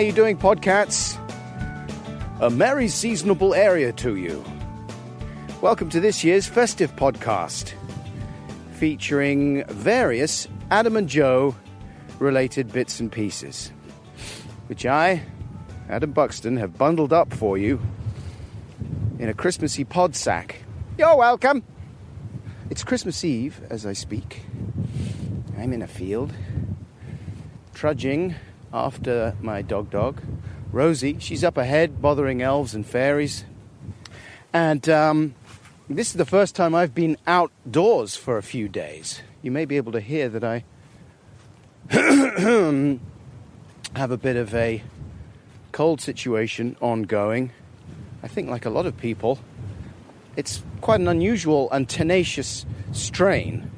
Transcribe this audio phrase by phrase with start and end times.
[0.00, 1.18] You doing, podcats?
[2.40, 4.42] A merry seasonable area to you.
[5.60, 7.74] Welcome to this year's festive podcast,
[8.72, 11.54] featuring various Adam and Joe
[12.18, 13.72] related bits and pieces,
[14.68, 15.22] which I,
[15.90, 17.78] Adam Buxton, have bundled up for you
[19.18, 20.62] in a Christmassy pod sack.
[20.96, 21.62] You're welcome.
[22.70, 24.40] It's Christmas Eve as I speak.
[25.58, 26.32] I'm in a field,
[27.74, 28.34] trudging
[28.72, 30.22] after my dog dog,
[30.72, 31.18] Rosie.
[31.18, 33.44] She's up ahead bothering elves and fairies.
[34.52, 35.34] And um,
[35.88, 39.22] this is the first time I've been outdoors for a few days.
[39.42, 40.64] You may be able to hear that I
[43.96, 44.82] have a bit of a
[45.72, 47.52] cold situation ongoing.
[48.22, 49.40] I think, like a lot of people,
[50.36, 53.70] it's quite an unusual and tenacious strain,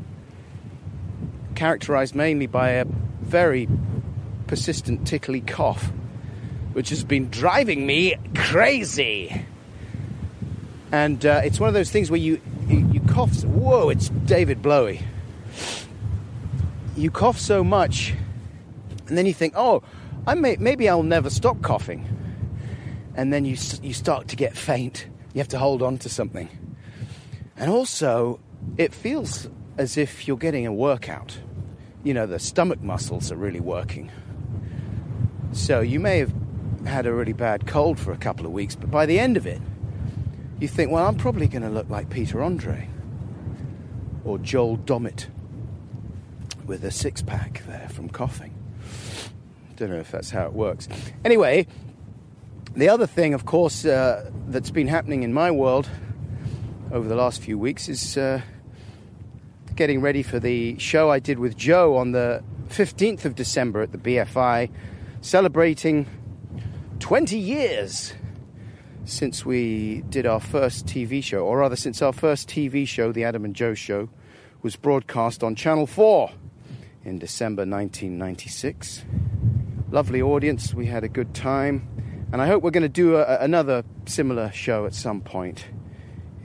[1.54, 2.84] characterized mainly by a
[3.20, 3.68] very
[4.52, 5.90] persistent tickly cough,
[6.74, 9.46] which has been driving me crazy.
[10.92, 13.42] And uh, it's one of those things where you, you, you cough.
[13.44, 15.00] Whoa, it's David Blowy.
[16.98, 18.12] You cough so much,
[19.06, 19.82] and then you think, oh,
[20.26, 22.06] I may, maybe I'll never stop coughing.
[23.14, 25.06] And then you, you start to get faint.
[25.32, 26.50] You have to hold on to something.
[27.56, 28.38] And also,
[28.76, 31.38] it feels as if you're getting a workout.
[32.04, 34.10] You know, the stomach muscles are really working.
[35.52, 36.32] So you may have
[36.86, 39.46] had a really bad cold for a couple of weeks, but by the end of
[39.46, 39.60] it,
[40.58, 42.88] you think, well, I'm probably going to look like Peter Andre
[44.24, 45.26] or Joel Dommett
[46.64, 48.54] with a six pack there from coughing.
[49.76, 50.88] Don't know if that's how it works.
[51.24, 51.66] Anyway,
[52.74, 55.88] the other thing, of course, uh, that's been happening in my world
[56.90, 58.40] over the last few weeks is uh,
[59.76, 63.92] getting ready for the show I did with Joe on the 15th of December at
[63.92, 64.70] the BFI
[65.22, 66.04] celebrating
[66.98, 68.12] 20 years
[69.04, 73.24] since we did our first TV show, or rather, since our first TV show, The
[73.24, 74.10] Adam and Joe Show,
[74.62, 76.30] was broadcast on Channel 4
[77.04, 79.04] in December 1996.
[79.90, 81.88] Lovely audience, we had a good time,
[82.32, 85.66] and I hope we're going to do a, another similar show at some point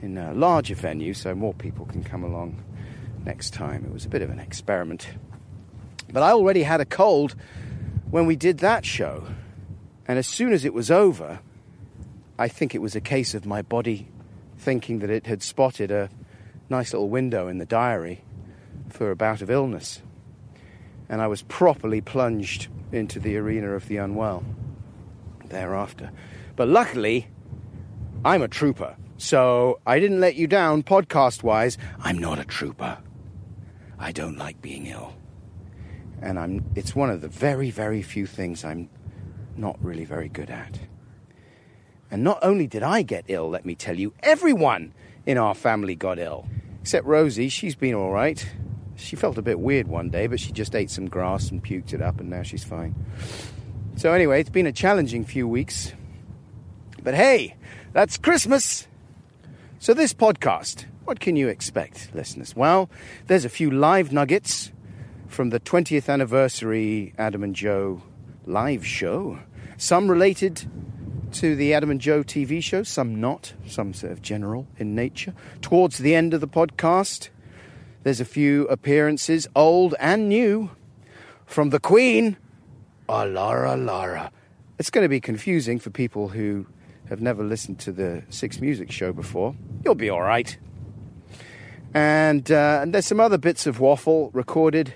[0.02, 2.62] in a larger venue so more people can come along
[3.24, 3.84] next time.
[3.84, 5.08] It was a bit of an experiment.
[6.12, 7.34] But I already had a cold
[8.10, 9.26] when we did that show,
[10.06, 11.40] and as soon as it was over,
[12.38, 14.08] I think it was a case of my body
[14.56, 16.08] thinking that it had spotted a
[16.70, 18.22] nice little window in the diary
[18.88, 20.00] for a bout of illness.
[21.08, 24.44] And I was properly plunged into the arena of the unwell
[25.46, 26.10] thereafter.
[26.56, 27.28] But luckily,
[28.24, 31.76] I'm a trooper, so I didn't let you down podcast wise.
[32.00, 32.98] I'm not a trooper.
[33.98, 35.17] I don't like being ill
[36.22, 38.88] and I'm it's one of the very very few things I'm
[39.56, 40.78] not really very good at.
[42.10, 44.94] And not only did I get ill, let me tell you, everyone
[45.26, 46.46] in our family got ill.
[46.80, 48.48] Except Rosie, she's been all right.
[48.96, 51.92] She felt a bit weird one day, but she just ate some grass and puked
[51.92, 52.94] it up and now she's fine.
[53.96, 55.92] So anyway, it's been a challenging few weeks.
[57.02, 57.56] But hey,
[57.92, 58.88] that's Christmas.
[59.78, 62.56] So this podcast, what can you expect, listeners?
[62.56, 62.90] Well,
[63.26, 64.72] there's a few live nuggets
[65.28, 68.02] from the 20th anniversary Adam and Joe
[68.46, 69.38] live show.
[69.76, 70.68] Some related
[71.32, 75.34] to the Adam and Joe TV show, some not, some sort of general in nature.
[75.60, 77.28] Towards the end of the podcast,
[78.02, 80.70] there's a few appearances, old and new,
[81.46, 82.36] from the Queen,
[83.08, 84.30] Alara Lara.
[84.78, 86.66] It's going to be confusing for people who
[87.08, 89.54] have never listened to the Six Music show before.
[89.84, 90.56] You'll be all right.
[91.94, 94.94] And, uh, and there's some other bits of waffle recorded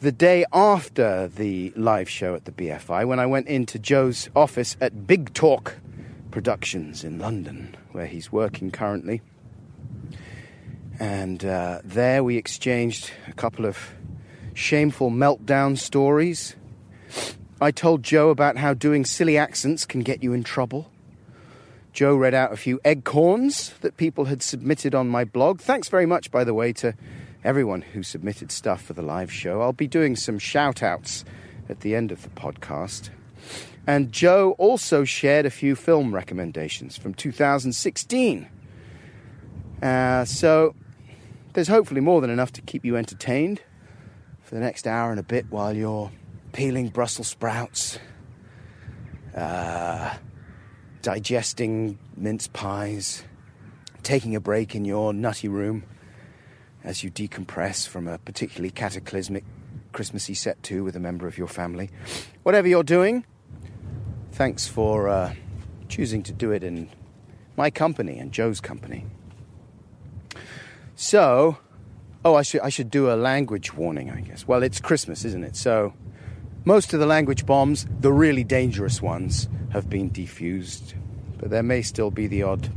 [0.00, 4.74] the day after the live show at the BFI when I went into Joe's office
[4.80, 5.76] at Big Talk
[6.30, 9.20] Productions in London, where he's working currently.
[10.98, 13.78] And uh, there we exchanged a couple of
[14.54, 16.56] shameful meltdown stories.
[17.60, 20.90] I told Joe about how doing silly accents can get you in trouble.
[21.92, 25.60] Joe read out a few eggcorns that people had submitted on my blog.
[25.60, 26.94] Thanks very much, by the way, to
[27.44, 29.62] everyone who submitted stuff for the live show.
[29.62, 31.24] I'll be doing some shout outs
[31.68, 33.10] at the end of the podcast.
[33.86, 38.48] And Joe also shared a few film recommendations from 2016.
[39.82, 40.74] Uh, so
[41.54, 43.62] there's hopefully more than enough to keep you entertained
[44.42, 46.10] for the next hour and a bit while you're
[46.52, 47.98] peeling Brussels sprouts,
[49.34, 50.14] uh,
[51.00, 53.24] digesting mince pies,
[54.02, 55.84] taking a break in your nutty room
[56.84, 59.44] as you decompress from a particularly cataclysmic
[59.92, 61.90] Christmassy set to with a member of your family.
[62.42, 63.24] Whatever you're doing,
[64.32, 65.34] thanks for uh,
[65.88, 66.88] choosing to do it in
[67.56, 69.04] my company and Joe's company.
[70.94, 71.58] So,
[72.24, 74.46] oh, I should I should do a language warning, I guess.
[74.46, 75.56] Well, it's Christmas, isn't it?
[75.56, 75.94] So,
[76.64, 80.94] most of the language bombs, the really dangerous ones, have been defused,
[81.38, 82.70] but there may still be the odd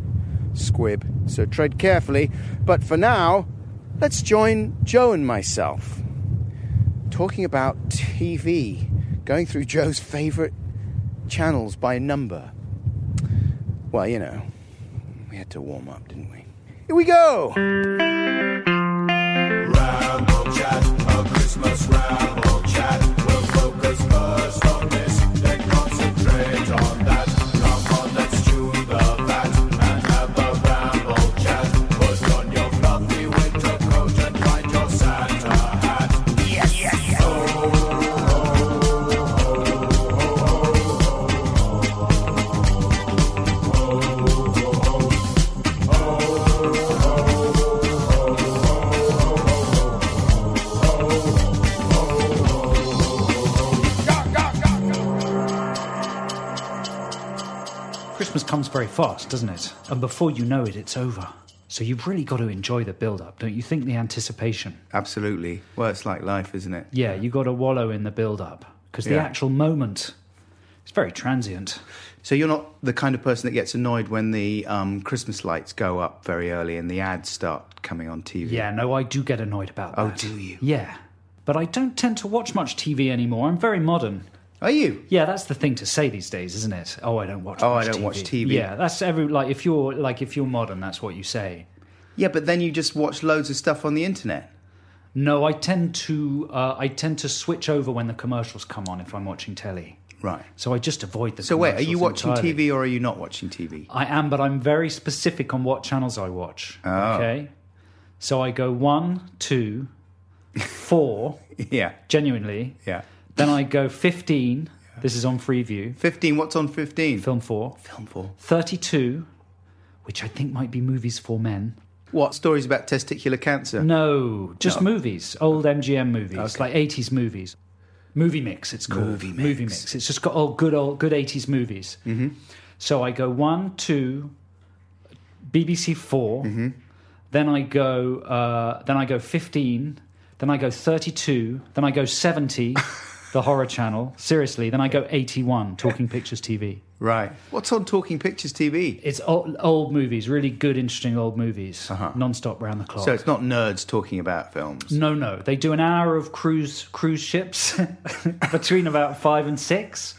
[0.53, 1.05] squib.
[1.29, 2.31] So tread carefully.
[2.63, 3.47] But for now,
[3.99, 6.01] let's join Joe and myself
[7.09, 8.87] talking about TV,
[9.23, 10.53] going through Joe's favorite
[11.27, 12.51] channels by number.
[13.91, 14.41] Well, you know,
[15.29, 16.45] we had to warm up, didn't we?
[16.87, 17.53] Here we go!
[17.55, 18.13] Ramble
[20.53, 22.99] chat, a Christmas ramble chat.
[23.27, 24.42] We'll focus on
[58.93, 59.73] fast, doesn't it?
[59.89, 61.27] And before you know it, it's over.
[61.67, 63.85] So you've really got to enjoy the build up, don't you think?
[63.85, 64.77] The anticipation.
[64.93, 65.63] Absolutely.
[65.75, 66.85] Well, it's like life, isn't it?
[66.91, 69.23] Yeah, you've got to wallow in the build up because the Yeah.
[69.23, 70.13] actual moment
[70.85, 71.79] is very transient.
[72.21, 75.73] So you're not the kind of person that gets annoyed when the um, Christmas lights
[75.73, 78.51] go up very early and the ads start coming on TV.
[78.51, 80.01] Yeah, no, I do get annoyed about that.
[80.01, 80.59] Oh, do you?
[80.61, 80.95] Yeah.
[81.45, 83.49] But I don't tend to watch much TV anymore.
[83.49, 84.25] I'm very modern.
[84.63, 85.03] Are you?
[85.09, 86.97] Yeah, that's the thing to say these days, isn't it?
[87.03, 87.61] Oh, I don't watch.
[87.61, 88.01] Oh, I don't TV.
[88.01, 88.51] watch TV.
[88.53, 91.67] Yeah, that's every like if you're like if you're modern, that's what you say.
[92.15, 94.51] Yeah, but then you just watch loads of stuff on the internet.
[95.13, 99.01] No, I tend to uh, I tend to switch over when the commercials come on
[99.01, 99.99] if I'm watching telly.
[100.21, 100.45] Right.
[100.55, 101.43] So I just avoid the.
[101.43, 102.53] So wait, are you watching entirely.
[102.53, 103.85] TV or are you not watching TV?
[103.89, 106.79] I am, but I'm very specific on what channels I watch.
[106.85, 107.13] Oh.
[107.15, 107.49] Okay.
[108.19, 109.89] So I go one, two,
[110.57, 112.77] four, yeah, genuinely.
[112.87, 113.01] yeah.
[113.35, 114.69] Then I go fifteen.
[115.01, 115.97] This is on Freeview.
[115.97, 117.19] 15, what's on 15?
[117.19, 117.75] Film four.
[117.81, 118.31] Film 4.
[118.37, 119.25] Thirty-two,
[120.03, 121.75] which I think might be movies for men.
[122.11, 123.83] What, stories about testicular cancer?
[123.83, 124.91] No, just No.
[124.91, 126.63] movies, old MGM movies, Okay.
[126.63, 127.55] like eighties movies.
[128.13, 129.05] Movie mix, it's called.
[129.07, 129.39] Movie mix.
[129.39, 129.95] Movie mix.
[129.95, 131.97] It's just got old, good old, good eighties movies.
[132.05, 132.27] Mm-hmm.
[132.77, 134.29] So I go one, two,
[135.51, 136.67] BBC 4 Mm-hmm.
[137.31, 139.97] Then I go, uh, then I go fifteen.
[140.37, 141.61] Then I go thirty-two.
[141.73, 142.75] Then I go seventy.
[143.33, 144.13] the horror channel.
[144.15, 144.69] Seriously.
[144.69, 145.75] Then I go eighty-one.
[145.75, 146.79] Talking Pictures TV.
[146.99, 147.33] Right.
[147.51, 149.01] What's on Talking Pictures TV?
[149.03, 152.99] It's old, old movies, really good, interesting old movies, non-stop round the clock.
[152.99, 153.05] Uh-huh.
[153.07, 154.89] So it's not nerds talking about films.
[154.89, 155.35] No, no.
[155.35, 157.77] They do an hour of cruise cruise ships
[158.53, 160.13] between about five and six,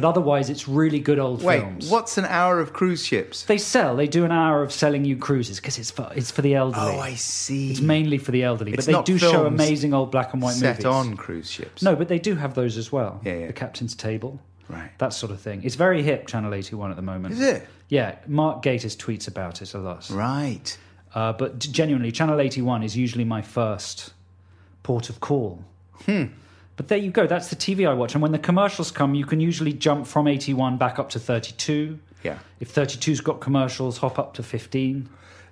[0.00, 1.90] but otherwise it's really good old Wait, films.
[1.90, 3.44] what's an hour of cruise ships?
[3.44, 3.96] They sell.
[3.96, 6.96] They do an hour of selling you cruises because it's for it's for the elderly.
[6.96, 7.70] Oh, I see.
[7.70, 10.54] It's mainly for the elderly, It's but they do show amazing old black and white
[10.54, 10.84] Set movies.
[10.86, 11.82] on cruise ships.
[11.82, 13.20] No, but they do have those as well.
[13.24, 13.46] Yeah, yeah.
[13.48, 14.90] The Captain's Table, Right.
[14.98, 15.62] that sort of thing.
[15.64, 16.26] It's very hip.
[16.26, 17.34] Channel Eighty One at the moment.
[17.34, 17.68] Is it?
[17.88, 20.08] Yeah, Mark Gatiss tweets about it a lot.
[20.10, 20.78] Right.
[21.14, 24.12] Uh, but genuinely, Channel 81 is usually my first
[24.84, 25.64] port of call.
[26.06, 26.26] Hmm.
[26.80, 27.26] But there you go.
[27.26, 28.14] That's the TV I watch.
[28.14, 31.98] And when the commercials come, you can usually jump from 81 back up to 32.
[32.22, 32.38] Yeah.
[32.58, 35.06] If 32's got commercials, hop up to 15.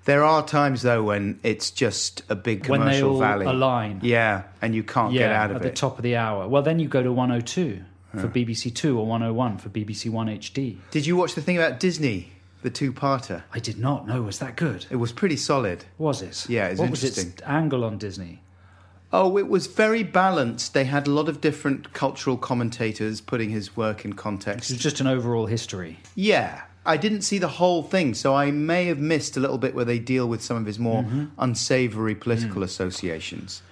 [0.06, 3.44] There are times though when it's just a big commercial When they all valley.
[3.44, 4.00] align.
[4.02, 5.66] Yeah, and you can't yeah, get out of at it.
[5.66, 6.48] At the top of the hour.
[6.48, 10.78] Well, then you go to 102 for BBC Two or 101 for BBC One HD.
[10.90, 12.32] Did you watch the thing about Disney,
[12.62, 13.42] the two-parter?
[13.52, 14.22] I did not know.
[14.22, 14.86] Was that good?
[14.88, 15.84] It was pretty solid.
[15.98, 16.48] Was it?
[16.48, 17.32] Yeah, what was interesting.
[17.34, 18.40] its angle on Disney?
[19.12, 20.74] Oh, it was very balanced.
[20.74, 24.70] They had a lot of different cultural commentators putting his work in context.
[24.70, 25.98] It was just an overall history.
[26.14, 29.74] Yeah, I didn't see the whole thing, so I may have missed a little bit
[29.74, 31.24] where they deal with some of his more Mm-hmm.
[31.38, 32.20] unsavory Mm.
[32.20, 33.62] political associations.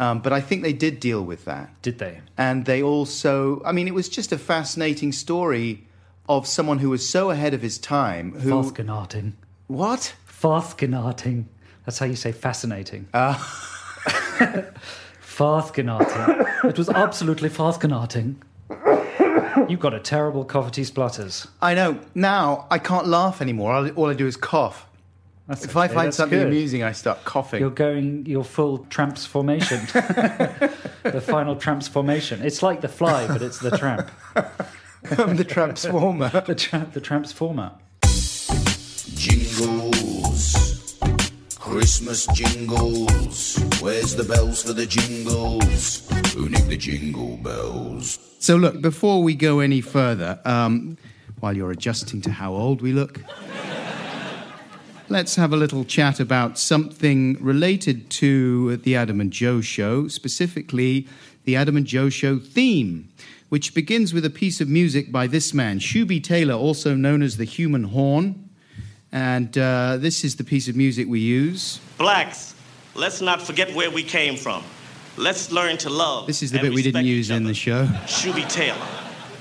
[0.00, 1.70] Um, but I think they did deal with that.
[1.82, 2.20] Did they?
[2.36, 5.86] And they also, I mean, it was just a fascinating story
[6.28, 8.32] of someone who was so ahead of his time.
[8.32, 9.34] Who Fascinating.
[9.68, 10.14] what?
[10.26, 11.48] Fascinating.
[11.84, 13.06] That's how you say fascinating.
[13.14, 13.38] Uh.
[15.20, 16.46] Fascinating.
[16.64, 18.42] it was absolutely fascinating.
[19.68, 21.46] You've got a terrible coffee splutters.
[21.60, 22.00] I know.
[22.14, 23.72] Now I can't laugh anymore.
[23.72, 24.86] All, all I do is cough.
[25.48, 26.48] That's If I find that's something good.
[26.48, 27.60] amusing, I start coughing.
[27.60, 29.80] You're going your full tramps formation.
[31.02, 32.42] the final transformation.
[32.42, 34.10] It's like the fly, but it's the tramp.
[35.18, 36.28] I'm the transformer.
[36.46, 37.72] The, tra- the transformer.
[39.14, 40.01] Jingles,
[41.72, 43.56] Christmas jingles.
[43.80, 46.06] Where's the bells for the jingles?
[46.34, 48.18] Who nicked the jingle bells?
[48.40, 50.98] So look, before we go any further, um,
[51.40, 53.22] while you're adjusting to how old we look,
[55.08, 61.08] let's have a little chat about something related to the Adam and Joe show, specifically
[61.44, 63.08] the Adam and Joe show theme,
[63.48, 67.38] which begins with a piece of music by this man, Shooby Taylor, also known as
[67.38, 68.50] the Human Horn.
[69.12, 71.80] And uh, this is the piece of music we use.
[71.98, 72.54] Blacks,
[72.94, 74.64] let's not forget where we came from.
[75.18, 76.26] Let's learn to love.
[76.26, 77.84] This is the bit we didn't use in the show.
[78.06, 78.88] Shooby Taylor.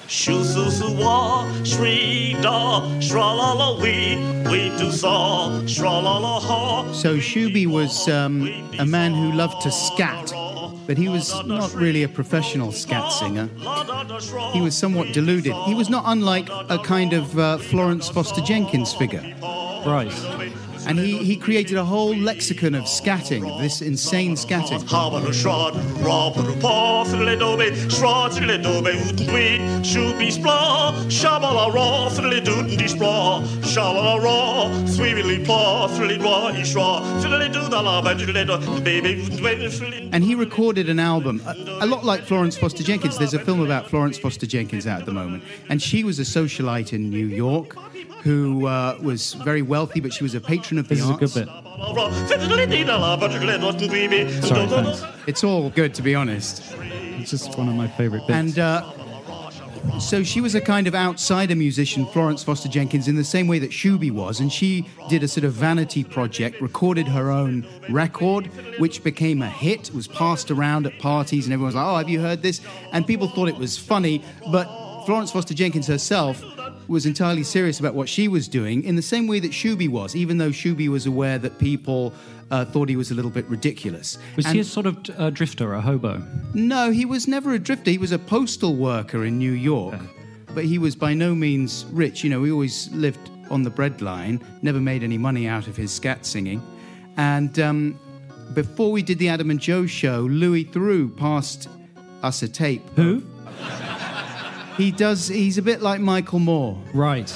[0.08, 4.18] Shoo su su wa, shri da, shra la la we,
[4.52, 6.92] we do saw, shra la la ha.
[6.92, 8.46] So Shooby was um,
[8.78, 10.34] a man who loved to scat,
[10.88, 13.50] but he was not really a professional scat singer.
[14.54, 15.54] He was somewhat deluded.
[15.66, 19.24] He was not unlike a kind of uh, Florence Foster Jenkins figure.
[19.86, 20.12] Right.
[20.88, 24.82] And he, he created a whole lexicon of scatting, this insane scatting.
[40.14, 43.18] And he recorded an album, a, a lot like Florence Foster Jenkins.
[43.18, 45.44] There's a film about Florence Foster Jenkins out at the moment.
[45.70, 47.76] And she was a socialite in New York
[48.24, 51.14] who uh, was very wealthy, but she was a patron of the This is a
[51.14, 51.48] good bit.
[54.44, 55.04] Sorry, Sorry, thanks.
[55.28, 56.74] It's all good, to be honest.
[57.20, 58.38] It's just one of my favourite bits.
[58.38, 58.92] And uh,
[60.00, 63.60] so she was a kind of outsider musician, Florence Foster Jenkins, in the same way
[63.60, 64.40] that Shooby was.
[64.40, 68.48] And she did a sort of vanity project, recorded her own record,
[68.80, 72.10] which became a hit, was passed around at parties, and everyone was like, oh, have
[72.10, 72.62] you heard this?
[72.92, 74.24] And people thought it was funny.
[74.52, 74.68] But
[75.06, 76.44] Florence Foster Jenkins herself
[76.88, 80.16] was entirely serious about what she was doing in the same way that Shooby was,
[80.16, 82.14] even though Shooby was aware that people
[82.52, 84.18] uh, thought he was a little bit ridiculous.
[84.36, 86.22] was And- he a sort of uh, drifter, a hobo?
[86.54, 87.92] no, he was never a drifter.
[87.92, 90.00] He was a postal worker in New York,
[90.54, 92.24] but he was by no means rich.
[92.24, 95.76] You know, he always lived on the bread line, never made any money out of
[95.78, 96.62] his scat singing.
[97.18, 98.00] And um,
[98.54, 101.68] before we did the Adam and Joe show, Louis Theroux passed
[102.22, 102.84] us a tape.
[102.96, 103.24] Who?
[104.78, 105.28] He does.
[105.28, 106.82] He's a bit like Michael Moore.
[106.94, 107.30] Right.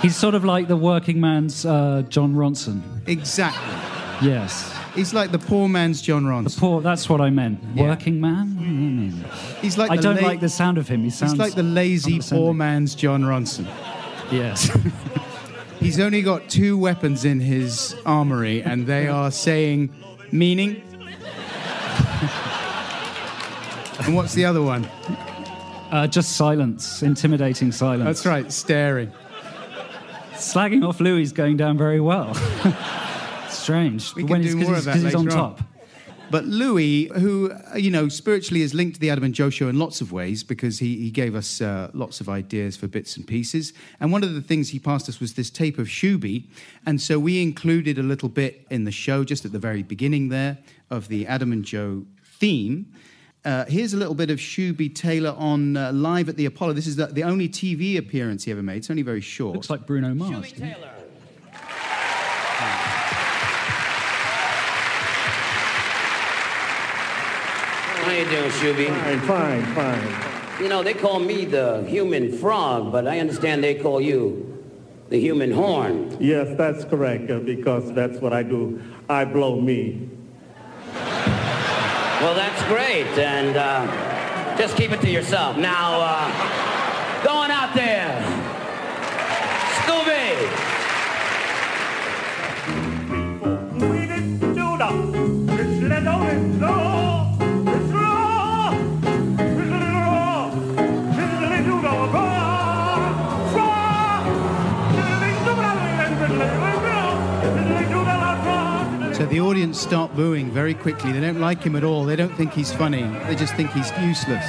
[0.00, 2.82] He's sort of like the working man's uh, Jon Ronson.
[3.08, 4.28] Exactly.
[4.28, 4.74] Yes.
[4.94, 6.54] He's like the poor man's Jon Ronson.
[6.54, 7.60] The poor, that's what I meant.
[7.74, 7.84] Yeah.
[7.84, 8.48] Working man?
[8.48, 9.58] Mm.
[9.60, 11.04] He's like I don't la- like the sound of him.
[11.04, 13.66] He sounds He's like the lazy poor man's Jon Ronson.
[14.30, 14.70] Yes.
[15.80, 19.90] He's only got two weapons in his armory, and they are saying
[20.32, 20.82] meaning.
[24.00, 24.88] and what's the other one?
[25.90, 28.04] Uh, just silence, intimidating silence.
[28.04, 29.10] That's right, staring.
[30.34, 32.34] Slagging off Louis is going down very well.
[33.48, 34.14] Strange.
[34.14, 35.38] We But can when do he's, 'cause more he's, of that 'cause he's on later
[35.38, 35.56] on.
[35.56, 35.64] top.
[36.30, 39.66] But Louis, who, uh, you know, spiritually is linked to the Adam and Joe show
[39.68, 43.16] in lots of ways because he, he gave us uh, lots of ideas for bits
[43.16, 43.72] and pieces.
[43.98, 46.44] And one of the things he passed us was this tape of Shooby.
[46.84, 50.28] And so we included a little bit in the show, just at the very beginning
[50.28, 50.58] there,
[50.90, 52.04] of the Adam and Joe
[52.38, 52.92] theme.
[53.44, 56.72] Uh, here's a little bit of Shooby Taylor on uh, Live at the Apollo.
[56.72, 58.78] This is the, the only TV appearance he ever made.
[58.78, 59.54] It's only very short.
[59.54, 60.52] Looks like Bruno Mars.
[60.52, 60.76] doesn't it?
[68.04, 68.88] How you doing, Shooby?
[68.88, 70.62] Fine, fine, fine.
[70.62, 74.64] You know, they call me the human frog, but I understand they call you
[75.08, 76.16] the human horn.
[76.18, 78.82] Yes, that's correct, uh, because that's what I do.
[79.08, 80.10] I blow me.
[82.20, 85.56] Well, that's great, and uh, just keep it to yourself.
[85.56, 88.18] Now, uh, going out there,
[109.30, 111.12] the audience start booing very quickly.
[111.12, 112.04] They don't like him at all.
[112.04, 113.02] They don't think he's funny.
[113.26, 114.46] They just think he's useless.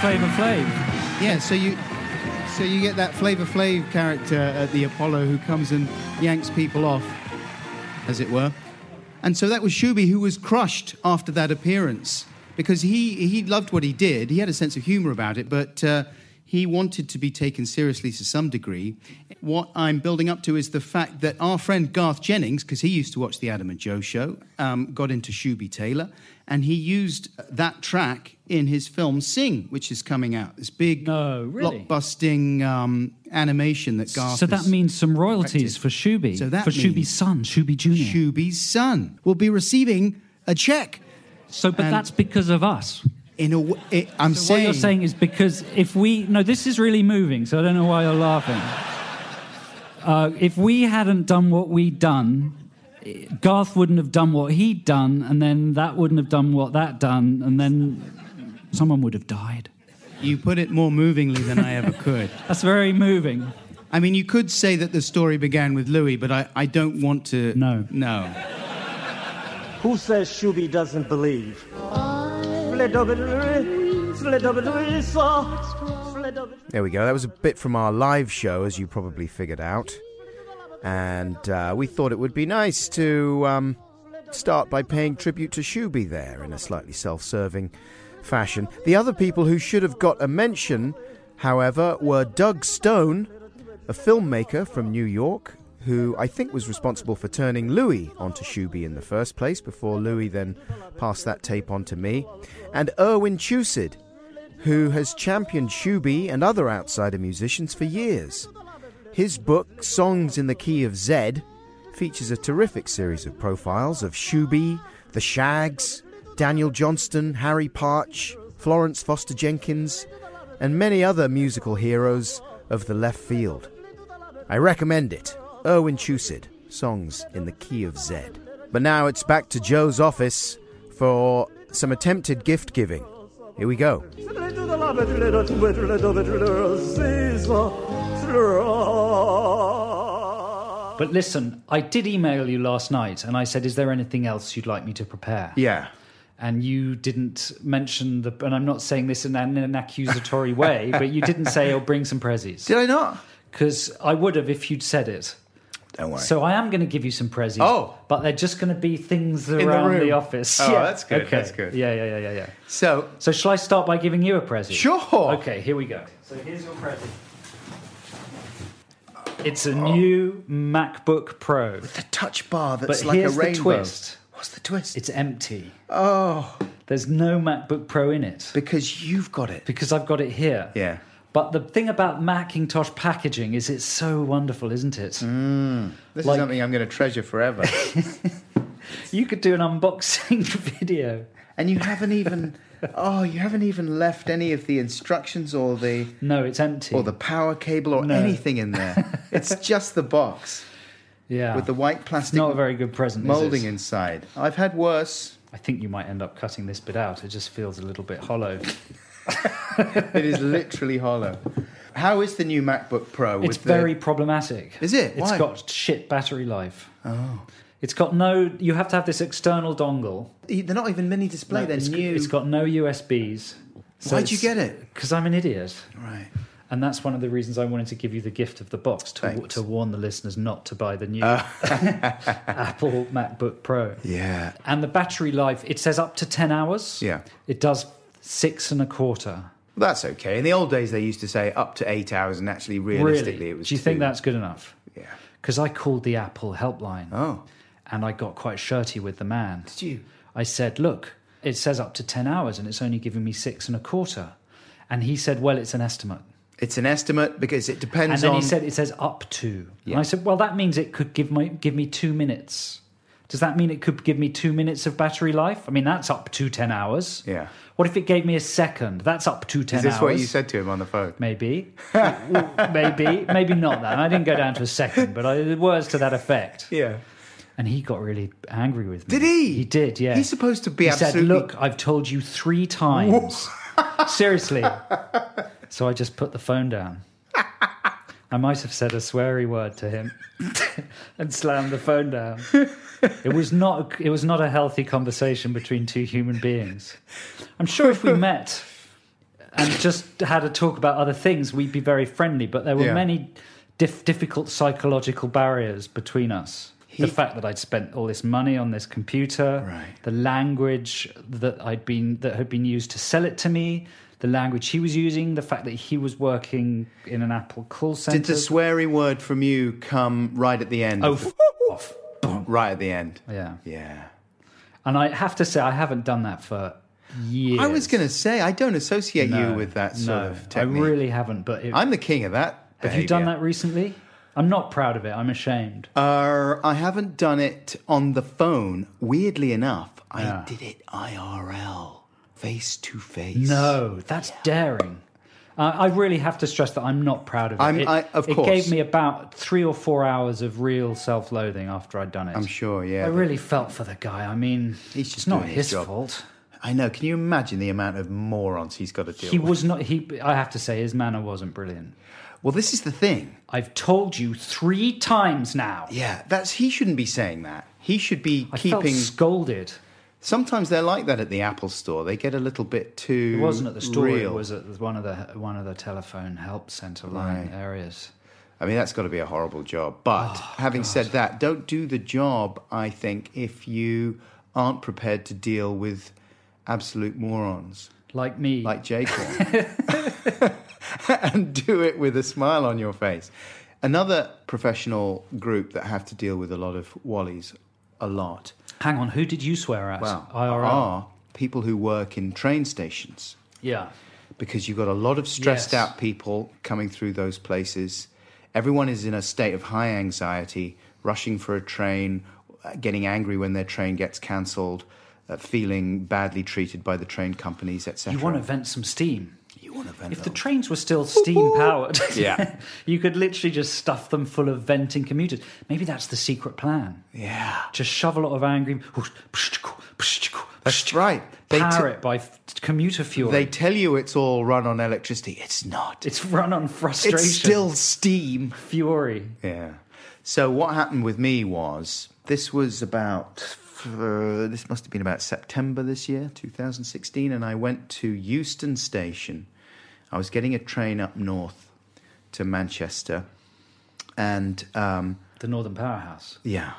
[0.00, 0.66] Flavor Flav.
[1.20, 1.76] Yeah, so you
[2.56, 5.88] so you get that Flavor Flav character at the Apollo who comes and
[6.20, 7.04] yanks people off,
[8.08, 8.52] as it were.
[9.22, 13.72] And so that was Shooby, who was crushed after that appearance because he, he loved
[13.72, 14.30] what he did.
[14.30, 16.04] He had a sense of humor about it, but uh,
[16.52, 18.94] he wanted to be taken seriously to some degree.
[19.40, 22.88] What I'm building up to is the fact that our friend Garth Jennings, because he
[22.88, 26.10] used to watch the Adam and Joe show, um, got into Shooby Taylor,
[26.46, 30.58] and he used that track in his film Sing, which is coming out.
[30.58, 31.86] This big, No, really?
[31.88, 34.38] blockbusting um, animation that Garth.
[34.38, 35.80] So that means some royalties directed.
[35.80, 36.36] for Shooby.
[36.36, 37.92] So that for Shooby's son, Shooby Jr.
[37.92, 41.00] Shooby's son will be receiving a check.
[41.48, 43.08] so, but and- that's because of us.
[43.42, 46.42] In a, w- it, I'm So saying, what you're saying is because if we no,
[46.42, 47.44] this is really moving.
[47.46, 48.60] So I don't know why you're laughing.
[50.04, 52.52] Uh, if we hadn't done what we'd done,
[53.40, 56.98] Garth wouldn't have done what he'd done, and then that wouldn't have done what that
[57.00, 58.02] done, and then
[58.72, 59.68] someone would have died.
[60.20, 62.30] you put it more movingly than I ever could.
[62.48, 63.52] That's very moving.
[63.92, 67.00] I mean, you could say that the story began with Louis, but I, I don't
[67.00, 67.52] want to.
[67.56, 67.86] No.
[67.90, 68.22] No.
[69.82, 71.64] Who says Shooby doesn't believe?
[76.70, 77.04] There we go.
[77.04, 79.94] That was a bit from our live show, as you probably figured out.
[80.82, 83.76] And uh, we thought it would be nice to um,
[84.30, 87.70] start by paying tribute to Shooby there in a slightly self serving
[88.22, 88.68] fashion.
[88.84, 90.94] The other people who should have got a mention,
[91.36, 93.28] however, were Doug Stone,
[93.88, 98.84] a filmmaker from New York, who I think was responsible for turning Louis onto Shooby
[98.84, 100.56] in the first place, before Louis then
[100.98, 102.26] passed that tape on to me,
[102.72, 103.94] and Irwin Chusid,
[104.58, 108.48] who has championed Shooby and other outsider musicians for years.
[109.12, 111.42] His book, Songs in the Key of Z,
[111.94, 114.80] features a terrific series of profiles of Shooby,
[115.12, 116.02] the Shags,
[116.36, 120.06] Daniel Johnston, Harry Partch, Florence Foster Jenkins,
[120.60, 123.68] and many other musical heroes of the left field.
[124.48, 125.36] I recommend it.
[125.64, 128.16] Irwin Chusid, Songs in the Key of Z.
[128.72, 130.58] But now it's back to Joe's office
[130.96, 133.04] for some attempted gift giving.
[133.56, 134.04] Here we go.
[140.98, 144.54] But listen, I did email you last night, and I said, "Is there anything else
[144.56, 145.88] you'd like me to prepare?" Yeah.
[146.38, 150.52] and you didn't mention the and i'm not saying this in an, in an accusatory
[150.52, 153.18] way but you didn't say oh bring some prezzies Did I not?
[153.50, 155.36] because i would have if you'd said it
[155.94, 156.20] Don't worry.
[156.20, 157.94] so i am going to give you some prezzies Oh.
[158.08, 160.14] but they're just going to be things the around the, room.
[160.14, 161.30] office Oh, that's good, okay.
[161.36, 161.74] that's good.
[161.74, 164.72] yeah yeah yeah yeah yeah so, so shall i start by giving you a prezzie
[164.72, 165.00] Sure.
[165.34, 167.08] okay here we go so here's your prezzie
[169.44, 173.60] it's a new macbook pro the touch bar that's but like here's a the rainbow.
[173.62, 174.96] twist What's the twist?
[174.96, 179.64] it's empty oh, there's no macbook pro in it because you've got it.
[179.66, 180.70] because I've got it here.
[180.74, 180.98] Yeah.
[181.32, 185.12] But the thing about Macintosh packaging is it's so wonderful, isn't it?
[185.14, 185.92] Mm.
[186.14, 187.64] This Like- is something I'm going to treasure forever.
[189.10, 190.42] You could do an unboxing
[190.80, 191.24] video.
[191.56, 192.54] and you haven't even.
[192.94, 196.94] Oh, you haven't even left any of the instructions or the No, it's empty.
[196.96, 198.14] or the power cable or No.
[198.14, 199.20] anything in there.
[199.30, 200.64] it's just the box
[201.28, 201.54] yeah.
[201.54, 203.24] with the white it's plastic not a very good present.
[203.24, 204.26] molding inside.
[204.36, 205.38] I've had worse.
[205.52, 207.22] I think you might end up cutting this bit out.
[207.22, 208.58] It just feels a little bit hollow.
[210.14, 211.38] It is literally hollow.
[211.94, 213.42] How is the new MacBook Pro?
[213.42, 214.72] It's the- very problematic.
[214.80, 215.12] Is it?
[215.16, 215.38] It's Why?
[215.38, 216.90] got shit battery life.
[217.04, 217.42] Oh.
[217.80, 218.50] It's got no.
[218.58, 220.28] You have to have this external dongle.
[220.46, 221.62] They're not even mini display.
[221.62, 222.14] No, They're it's, new.
[222.14, 223.54] it's got no USBs.
[224.10, 224.92] Why'd you get it?
[224.94, 225.74] Because I'm an idiot.
[225.96, 226.28] right.
[226.70, 228.78] And that's one of the reasons I wanted to give you the gift of the
[228.78, 231.44] box to, to warn the listeners not to buy the new uh.
[232.46, 233.94] Apple MacBook Pro.
[234.02, 234.52] Yeah.
[234.64, 237.02] And the battery life, it says up to 10 hours.
[237.02, 237.20] Yeah.
[237.46, 237.84] It does
[238.22, 239.44] six and a quarter.
[239.76, 240.38] That's okay.
[240.38, 243.32] In the old days, they used to say up to eight hours, and actually, realistically,
[243.32, 243.50] really?
[243.50, 243.68] it was.
[243.68, 244.74] Do you think that's good enough?
[244.96, 245.04] Yeah.
[245.40, 247.42] Because I called the Apple helpline Oh,
[247.90, 249.64] and I got quite shirty with the man.
[249.66, 250.00] did you?
[250.34, 253.66] I said, look, it says up to 10 hours and it's only giving me six
[253.66, 254.32] and a quarter.
[254.88, 256.20] And he said, well, it's an estimate.
[256.58, 258.36] It's an estimate because it depends And then on.
[258.36, 259.68] he said it says up to.
[259.84, 259.94] Yeah.
[259.94, 262.81] And I said, well, that means it could give my give me two minutes.
[263.32, 265.64] Does that mean it could give me two minutes of battery life?
[265.66, 267.22] I mean, that's up to ten hours.
[267.26, 267.48] Yeah.
[267.76, 269.00] What if it gave me a second?
[269.00, 270.02] That's up to ten Is this hours.
[270.02, 271.14] what you said to him on the phone?
[271.18, 273.98] Maybe, maybe, maybe not that.
[273.98, 276.66] I didn't go down to a second, but I, words to that effect.
[276.70, 276.98] Yeah.
[277.56, 279.18] And he got really angry with me.
[279.18, 279.54] Did he?
[279.54, 279.98] He did.
[279.98, 280.14] Yeah.
[280.14, 281.20] He's supposed to be he absolutely.
[281.22, 283.48] said, "Look, I've told you three times.
[284.08, 284.62] Seriously."
[285.70, 287.00] So I just put the phone down.
[288.32, 290.10] I might have said a sweary word to him
[291.18, 292.40] and slammed the phone down.
[293.24, 294.00] It was not.
[294.00, 296.96] It was not a healthy conversation between two human beings.
[297.58, 298.62] I'm sure if we met
[299.54, 302.46] and just had a talk about other things, we'd be very friendly.
[302.46, 302.94] But there were Yeah.
[302.94, 303.28] many
[303.76, 306.70] dif- difficult psychological barriers between us.
[306.86, 310.00] He- the fact that I'd spent all this money on this computer, Right.
[310.04, 313.88] the language that I'd been that had been used to sell it to me,
[314.22, 317.96] the language he was using, the fact that he was working in an Apple call
[317.96, 318.18] center.
[318.18, 321.04] Did the sweary word from you come right at the end?
[321.04, 321.18] oh,
[321.70, 321.92] off.
[322.46, 323.20] right at the end.
[323.28, 323.56] Yeah.
[323.64, 324.04] Yeah.
[324.84, 326.72] And I have to say, I haven't done that for
[327.24, 327.58] years.
[327.58, 330.82] I was going to say I don't associate you with that sort no, of technique.
[330.82, 331.42] I really haven't.
[331.42, 332.68] But it, I'm the king of that.
[332.78, 333.92] have you done that recently?
[334.36, 335.10] I'm not proud of it.
[335.10, 335.88] I'm ashamed.
[335.96, 338.86] Uh, I haven't done it on the phone.
[339.00, 340.42] Weirdly enough, Yeah.
[340.46, 342.01] I did it IRL,
[342.42, 343.48] face to face.
[343.48, 345.00] No, that's daring.
[345.56, 347.62] Uh, I really have to stress that I'm not proud of it.
[347.62, 348.46] I'm- it, I- of it course.
[348.48, 352.36] gave me about three or four hours of real self-loathing after I'd done it.
[352.36, 353.04] I'm sure, yeah.
[353.04, 354.24] I really felt for the guy.
[354.24, 356.24] I mean, He's just it's not his his fault.
[356.64, 356.88] I know.
[356.90, 359.48] Can you imagine the amount of morons he's got to deal He with?
[359.50, 359.82] was not.
[359.82, 360.20] He.
[360.20, 361.94] I have to say, his manner wasn't brilliant.
[362.42, 363.36] Well, this is the thing.
[363.48, 365.86] I've told you three times now.
[365.90, 367.66] Yeah, that's he shouldn't be saying that.
[367.78, 368.94] He should be I felt keeping.
[368.96, 369.72] scolded.
[370.24, 372.04] Sometimes they're like that at the Apple Store.
[372.04, 373.36] They get a little bit too.
[373.38, 374.04] It wasn't at the store.
[374.04, 374.30] Real.
[374.30, 377.54] It was at one of the one of the telephone help center line Right.
[377.54, 378.10] areas.
[378.60, 379.96] I mean, that's got to be a horrible job.
[380.04, 384.20] But Oh, having said that, don't do the job, I think, if you
[384.54, 386.12] aren't prepared to deal with
[386.68, 388.62] absolute morons Like me.
[388.62, 389.18] like Jacob.
[391.08, 393.30] and do it with a smile on your face.
[393.82, 397.54] Another professional group that have to deal with a lot of wallies,
[398.00, 400.00] a lot, Hang on, who did you swear at?
[400.00, 400.64] well, IRL.
[400.64, 403.36] are people who work in train stations.
[403.60, 403.88] Yeah.
[404.38, 405.80] because you've got a lot of stressed Yes.
[405.90, 408.08] out people coming through those places.
[408.54, 412.24] Everyone is in a state of high anxiety, rushing for a train,
[412.80, 414.84] getting angry when their train gets cancelled,
[415.28, 418.18] uh, feeling badly treated by the train companies, etc.
[418.18, 419.36] You want to vent some steam.
[419.72, 422.56] You want to If the trains were still steam powered, Yeah.
[422.86, 425.40] you could literally just stuff them full of venting commuters.
[425.68, 427.02] Maybe that's the secret plan.
[427.14, 428.80] yeah, Just shove a lot of angry.
[430.64, 431.22] that's right.
[431.48, 433.30] They, Power t- it by f- commuter fuel.
[433.30, 435.32] they tell you it's all run on electricity.
[435.42, 436.06] It's not.
[436.06, 437.18] it's run on frustration.
[437.18, 438.50] It's still steam.
[438.52, 439.28] fury.
[439.42, 439.74] Yeah.
[440.22, 445.20] So what happened with me was this was about uh, this must have been about
[445.20, 449.46] September this year, 2016, and I went to Euston Station.
[450.12, 451.68] I was getting a train up north
[452.32, 453.24] to Manchester,
[454.16, 456.38] and um, The Northern Powerhouse.
[456.44, 456.74] yeah,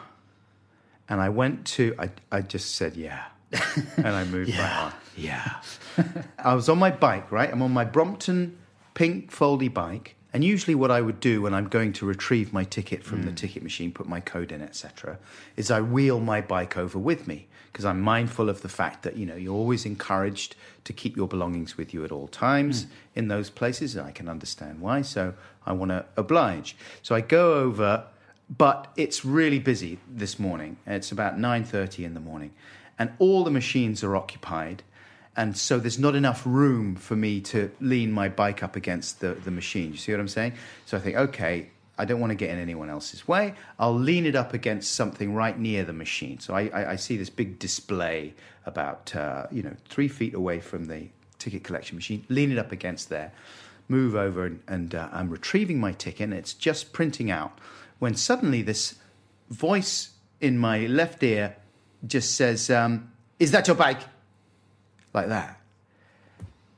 [1.10, 3.26] and I went to I I just said yeah,
[3.98, 4.94] and I moved right on.
[5.18, 5.62] Yeah,
[6.38, 7.52] I was on my bike, right?
[7.52, 8.58] I'm on my Brompton
[8.94, 12.64] pink foldy bike, and usually what I would do when I'm going to retrieve my
[12.64, 15.18] ticket from the ticket machine, put my code in, etc.,
[15.58, 19.18] is I wheel my bike over with me because I'm mindful of the fact that
[19.18, 20.56] you know you're always encouraged
[20.86, 22.90] to keep your belongings with you at all times hmm.
[23.16, 25.02] in those places, and I can understand why.
[25.02, 25.34] So
[25.66, 26.78] I want to oblige.
[27.02, 28.06] So I go over
[28.56, 30.78] but it's really busy this morning.
[30.86, 32.52] It's about 9:30 in the morning
[33.00, 34.84] and all the machines are occupied
[35.36, 39.34] and so there's not enough room for me to lean my bike up against the,
[39.34, 39.92] the machine.
[39.92, 40.54] You see what I'm saying?
[40.86, 43.54] So I think, okay, I don't want to get in anyone else's way.
[43.78, 46.40] I'll lean it up against something right near the machine.
[46.40, 48.34] So I, I, I see this big display
[48.66, 52.72] about, uh, you know, three feet away from the ticket collection machine, lean it up
[52.72, 53.32] against there,
[53.88, 57.60] move over, and, and uh, I'm retrieving my ticket, and it's just printing out.
[58.00, 58.96] When suddenly this
[59.50, 61.58] voice in my left ear
[62.08, 64.02] just says, um, Is that your bike?
[65.14, 65.60] Like that.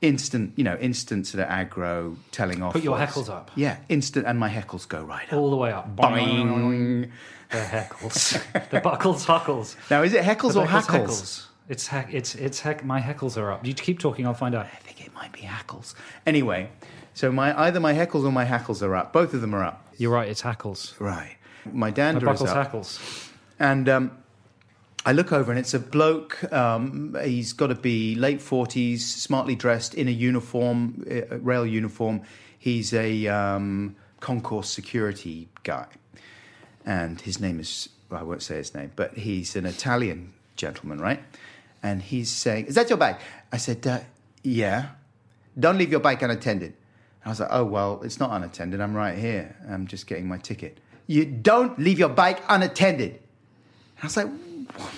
[0.01, 2.73] Instant, you know, instant sort of aggro telling off.
[2.73, 3.10] Put your voice.
[3.10, 3.49] heckles up.
[3.55, 5.34] Yeah, instant, and my heckles go right up.
[5.34, 5.95] All the way up.
[5.95, 7.10] Boing.
[7.49, 8.69] The heckles.
[8.69, 9.75] the buckles, huckles.
[9.89, 11.47] Now, is it heckles The or buckles, hackles?
[11.69, 12.13] It's heck.
[12.13, 12.84] It's it's heck.
[12.84, 13.65] My heckles are up.
[13.65, 14.27] You keep talking.
[14.27, 14.65] I'll find out.
[14.65, 15.95] I think it might be hackles.
[16.25, 16.69] Anyway,
[17.13, 19.13] so my either my heckles or my hackles are up.
[19.13, 19.88] Both of them are up.
[19.97, 20.27] You're right.
[20.29, 20.93] It's hackles.
[20.99, 21.38] Right.
[21.65, 22.58] My My dander is buckles, up.
[22.58, 23.29] hackles.
[23.60, 24.12] And um,
[25.07, 26.51] I look over, and it's a bloke.
[26.51, 32.21] Um, he's got to be late forties, smartly dressed in a uniform, a rail uniform.
[32.57, 35.85] He's a um, concourse security guy,
[36.83, 40.99] and his name is well, I won't say his name, but he's an Italian gentleman,
[40.99, 41.21] right?
[41.83, 43.19] And he's saying, "Is that your bike?"
[43.51, 43.99] I said, uh,
[44.41, 44.89] "Yeah."
[45.57, 46.73] Don't leave your bike unattended.
[47.23, 48.81] I was like, "Oh well, it's not unattended.
[48.81, 49.55] I'm right here.
[49.69, 53.19] I'm just getting my ticket." You don't leave your bike unattended.
[54.01, 54.27] I was like,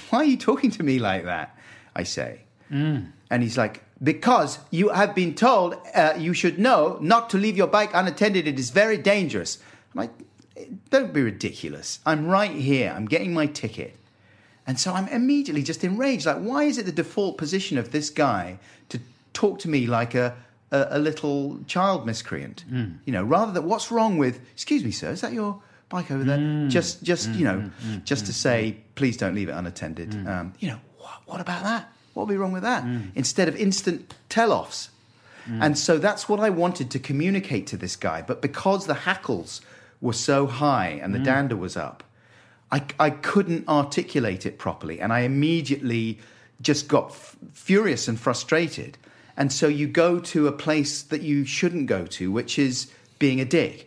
[0.10, 1.58] why are you talking to me like that?
[1.96, 2.42] I say.
[3.30, 7.58] And he's like, because you have been told uh, you should know not to leave
[7.58, 8.48] your bike unattended.
[8.48, 9.60] It is very dangerous.
[9.94, 10.12] I'm like,
[10.90, 12.00] don't be ridiculous.
[12.06, 12.94] I'm right here.
[12.96, 13.96] I'm getting my ticket.
[14.66, 16.26] And so I'm immediately just enraged.
[16.26, 18.60] Like, why is it the default position of this guy
[18.90, 19.00] to
[19.34, 20.36] talk to me like a
[20.72, 22.66] a, a little child miscreant.
[23.06, 26.24] You know, rather than what's wrong with, excuse me, sir, is that your bike over
[26.24, 26.38] there?
[26.38, 26.70] Mm.
[26.70, 30.14] Just, just you mm, know, mm, just to say, please don't leave it unattended.
[30.28, 31.92] Um, you know, what, what about that?
[32.14, 32.84] What would be wrong with that?
[33.16, 34.90] Instead of instant tell-offs.
[35.62, 38.22] And so that's what I wanted to communicate to this guy.
[38.22, 39.62] But because the hackles
[40.02, 42.04] were so high and the dander was up,
[42.70, 45.00] I, I couldn't articulate it properly.
[45.00, 46.20] And I immediately
[46.62, 48.98] just got f- furious and frustrated.
[49.38, 53.40] And so you go to a place that you shouldn't go to, which is being
[53.40, 53.87] a dick.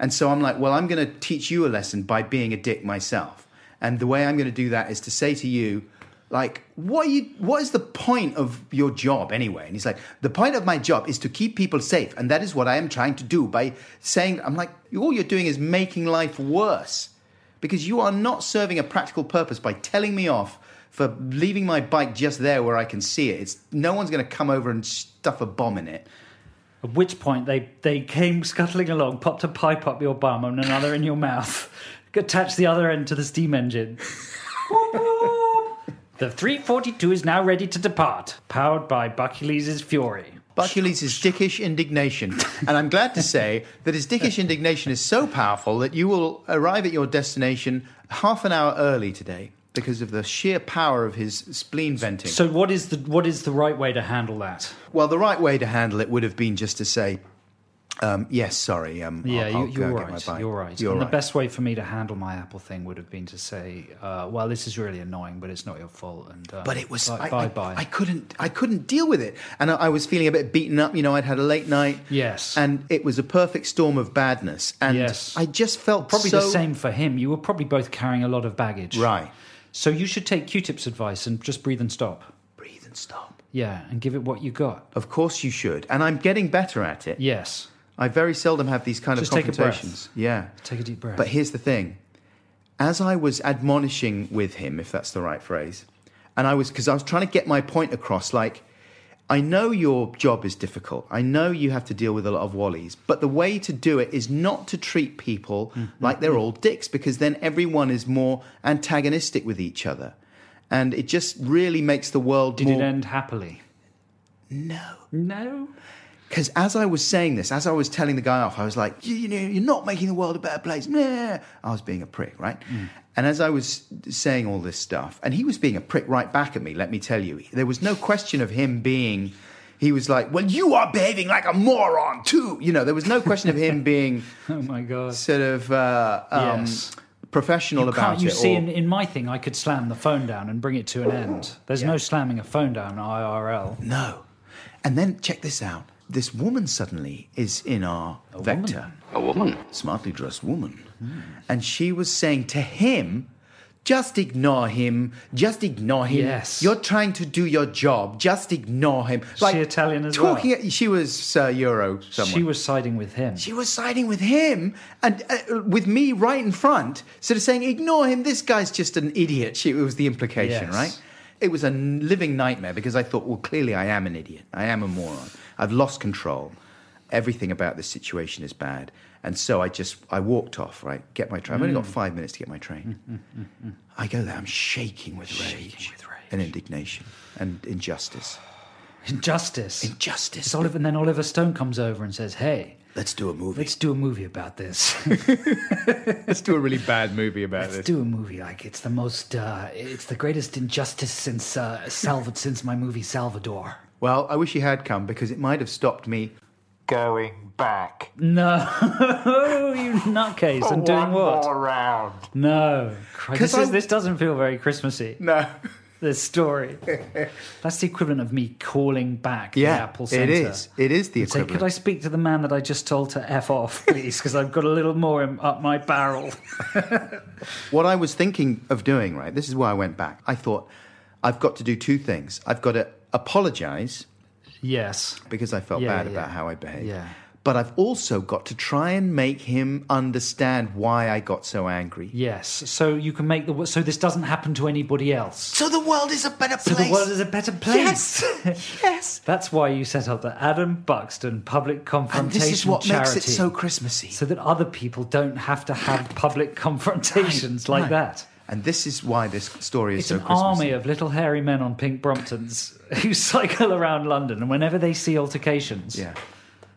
[0.00, 2.56] And so I'm like, well, I'm going to teach you a lesson by being a
[2.56, 3.46] dick myself.
[3.82, 5.84] And the way I'm going to do that is to say to you,
[6.30, 7.30] like, what you?
[7.38, 9.66] What is the point of your job anyway?
[9.66, 12.42] And he's like, the point of my job is to keep people safe, and that
[12.42, 14.40] is what I am trying to do by saying.
[14.40, 17.10] I'm like, all you're doing is making life worse
[17.60, 20.58] because you are not serving a practical purpose by telling me off
[20.90, 23.40] for leaving my bike just there where I can see it.
[23.40, 26.06] It's no one's going to come over and stuff a bomb in it.
[26.82, 30.58] At which point they, they came scuttling along, popped a pipe up your bum and
[30.58, 31.70] another in your mouth,
[32.14, 33.98] attached the other end to the steam engine.
[36.18, 40.32] the 342 is now ready to depart, powered by Buckules' Fury.
[40.56, 42.36] Buckules' dickish indignation.
[42.66, 46.44] And I'm glad to say that his dickish indignation is so powerful that you will
[46.48, 51.14] arrive at your destination half an hour early today because of the sheer power of
[51.14, 52.30] his spleen venting.
[52.30, 54.72] So what is the what is the right way to handle that?
[54.92, 57.20] well, the right way to handle it would have been just to say,
[58.02, 59.02] um, yes, sorry.
[59.02, 60.26] Um, Yeah, I'll, I'll you, go you're get my right.
[60.26, 60.80] bike." You're right.
[60.80, 61.06] You're and right.
[61.06, 63.88] the best way for me to handle my Apple thing would have been to say,
[64.00, 66.88] uh, "Well, this is really annoying, but it's not your fault." And uh, but it
[66.88, 67.44] was bye I, bye.
[67.44, 67.74] I, bye.
[67.76, 70.78] I couldn't I couldn't deal with it, and I, I was feeling a bit beaten
[70.78, 70.96] up.
[70.96, 71.98] You know, I'd had a late night.
[72.08, 72.56] Yes.
[72.56, 75.36] and it was a perfect storm of badness, and Yes.
[75.36, 77.18] I just felt probably so, the same for him.
[77.18, 78.96] You were probably both carrying a lot of baggage.
[78.96, 79.30] Right,
[79.72, 82.32] So you should take Q-Tip's advice and just breathe and stop.
[82.56, 83.42] breathe and stop.
[83.52, 84.86] Yeah, and give it what you got.
[84.94, 87.18] Of course you should, and I'm getting better at it.
[87.18, 87.68] Yes.
[87.98, 90.08] I very seldom have these kind Just of take a breath.
[90.14, 91.16] Yeah, Take a deep breath.
[91.16, 91.98] But here's the thing.
[92.78, 95.84] As I was admonishing with him, if that's the right phrase,
[96.36, 98.62] and I was, because I was trying to get my point across, like,
[99.30, 101.06] I know your job is difficult.
[101.10, 103.72] I know you have to deal with a lot of wallies, but the way to
[103.72, 106.04] do it is not to treat people Mm-hmm.
[106.04, 110.14] like they're all dicks because then everyone is more antagonistic with each other.
[110.70, 112.80] And it just really makes the world Did more.
[112.80, 113.62] it end happily?
[114.50, 114.82] No.
[115.12, 115.68] No.
[116.30, 118.76] Because as I was saying this, as I was telling the guy off, I was
[118.76, 120.86] like, you, you know, you're not making the world a better place.
[120.86, 121.38] Nah.
[121.64, 122.56] I was being a prick, right?
[123.16, 126.32] And as I was saying all this stuff, and he was being a prick right
[126.32, 129.32] back at me, let me tell you, there was no question of him being.
[129.78, 132.58] He was like, well, you are behaving like a moron too.
[132.60, 135.14] You know, there was no question of him being Oh my god.
[135.14, 136.94] sort of uh, um, Yes.
[137.32, 138.20] professional You about can't.
[138.22, 140.76] You see, or- in, in my thing, I could slam the phone down and bring
[140.76, 141.56] it to an end.
[141.66, 143.80] There's no slamming a phone down IRL.
[143.80, 144.26] no.
[144.84, 145.84] And then check this out.
[146.10, 148.92] This woman suddenly is in our vector.
[149.14, 149.56] A woman?
[149.70, 150.84] smartly dressed woman.
[151.48, 153.28] And she was saying to him,
[153.84, 155.12] just ignore him.
[155.32, 156.26] Just ignore him.
[156.26, 156.62] Yes.
[156.62, 158.20] You're trying to do your job.
[158.20, 159.22] Just ignore him.
[159.40, 160.34] Like she Italian as well?
[160.34, 162.34] talking, She was uh, Euro someone.
[162.34, 163.36] She was siding with him.
[163.38, 167.62] She was siding with him and uh, with me right in front, sort of saying,
[167.62, 168.22] ignore him.
[168.24, 169.56] This guy's just an idiot.
[169.56, 170.74] She, it was the implication, Yes.
[170.74, 171.02] right?
[171.40, 174.42] It was a living nightmare because I thought, well, clearly I am an idiot.
[174.52, 175.30] I am a moron.
[175.60, 176.52] I've lost control.
[177.10, 178.90] Everything about this situation is bad.
[179.22, 181.02] And so I just, I walked off, right?
[181.14, 181.56] Get my train.
[181.56, 182.98] I've only got five minutes to get my train.
[183.98, 185.92] I go there, I'm shaking with rage,
[186.32, 187.04] and indignation
[187.38, 188.38] and injustice.
[189.06, 189.82] Injustice.
[189.84, 190.46] Injustice.
[190.46, 193.58] It's Oliver, and then Oliver Stone comes over and says, "Hey, Let's do a movie.
[193.58, 194.94] let's do a movie about this.
[196.26, 197.76] Let's do a really bad movie about this.
[197.76, 201.88] let's do a movie like it's the most, uh, it's the greatest injustice since uh,
[201.88, 205.68] Salva- since my movie Salvador." Well, I wish he had come because it might have
[205.68, 206.32] stopped me
[206.86, 208.10] going back.
[208.16, 208.56] No,
[209.76, 210.70] you nutcase!
[210.72, 211.44] And doing what?
[211.44, 212.14] More round.
[212.34, 212.96] No,
[213.30, 215.16] this, is, this doesn't feel very Christmassy.
[215.18, 215.46] No.
[216.00, 216.78] This story.
[217.60, 220.32] That's the equivalent of me calling back the Apple it Centre.
[220.32, 220.70] is.
[220.78, 221.60] It is the and Say, equivalent.
[221.60, 224.16] could I speak to the man that I just told to f off, please?
[224.16, 226.30] Because I've got a little more in, up my barrel.
[227.70, 229.34] What I was thinking of doing, right?
[229.34, 230.22] This is why I went back.
[230.26, 230.70] I thought
[231.22, 232.40] I've got to do two things.
[232.46, 234.06] I've got to apologize
[234.62, 235.20] yes.
[235.28, 236.12] because I felt Yeah, bad yeah.
[236.12, 236.86] about how I behaved.
[236.86, 237.08] Yeah.
[237.42, 242.10] But I've also got to try and make him understand why I got so angry.
[242.12, 242.46] Yes.
[242.66, 245.40] So you can make the so this doesn't happen to anybody else.
[245.40, 246.76] So the world is a better place.
[246.76, 248.22] So the world is a better place.
[248.44, 248.78] Yes.
[248.82, 249.20] yes.
[249.24, 253.14] That's why you set up the Adam Buxton Public And Confrontation this is what Charity.
[253.14, 254.10] makes it so Christmassy.
[254.10, 257.90] so that other people don't have to have public confrontations like Right.
[257.90, 258.26] that.
[258.48, 260.44] And this is why this story is It's so an Christmassy.
[260.44, 264.92] army of little hairy men on pink Bromptons who cycle around London, and whenever they
[264.94, 266.14] see altercations, Yeah,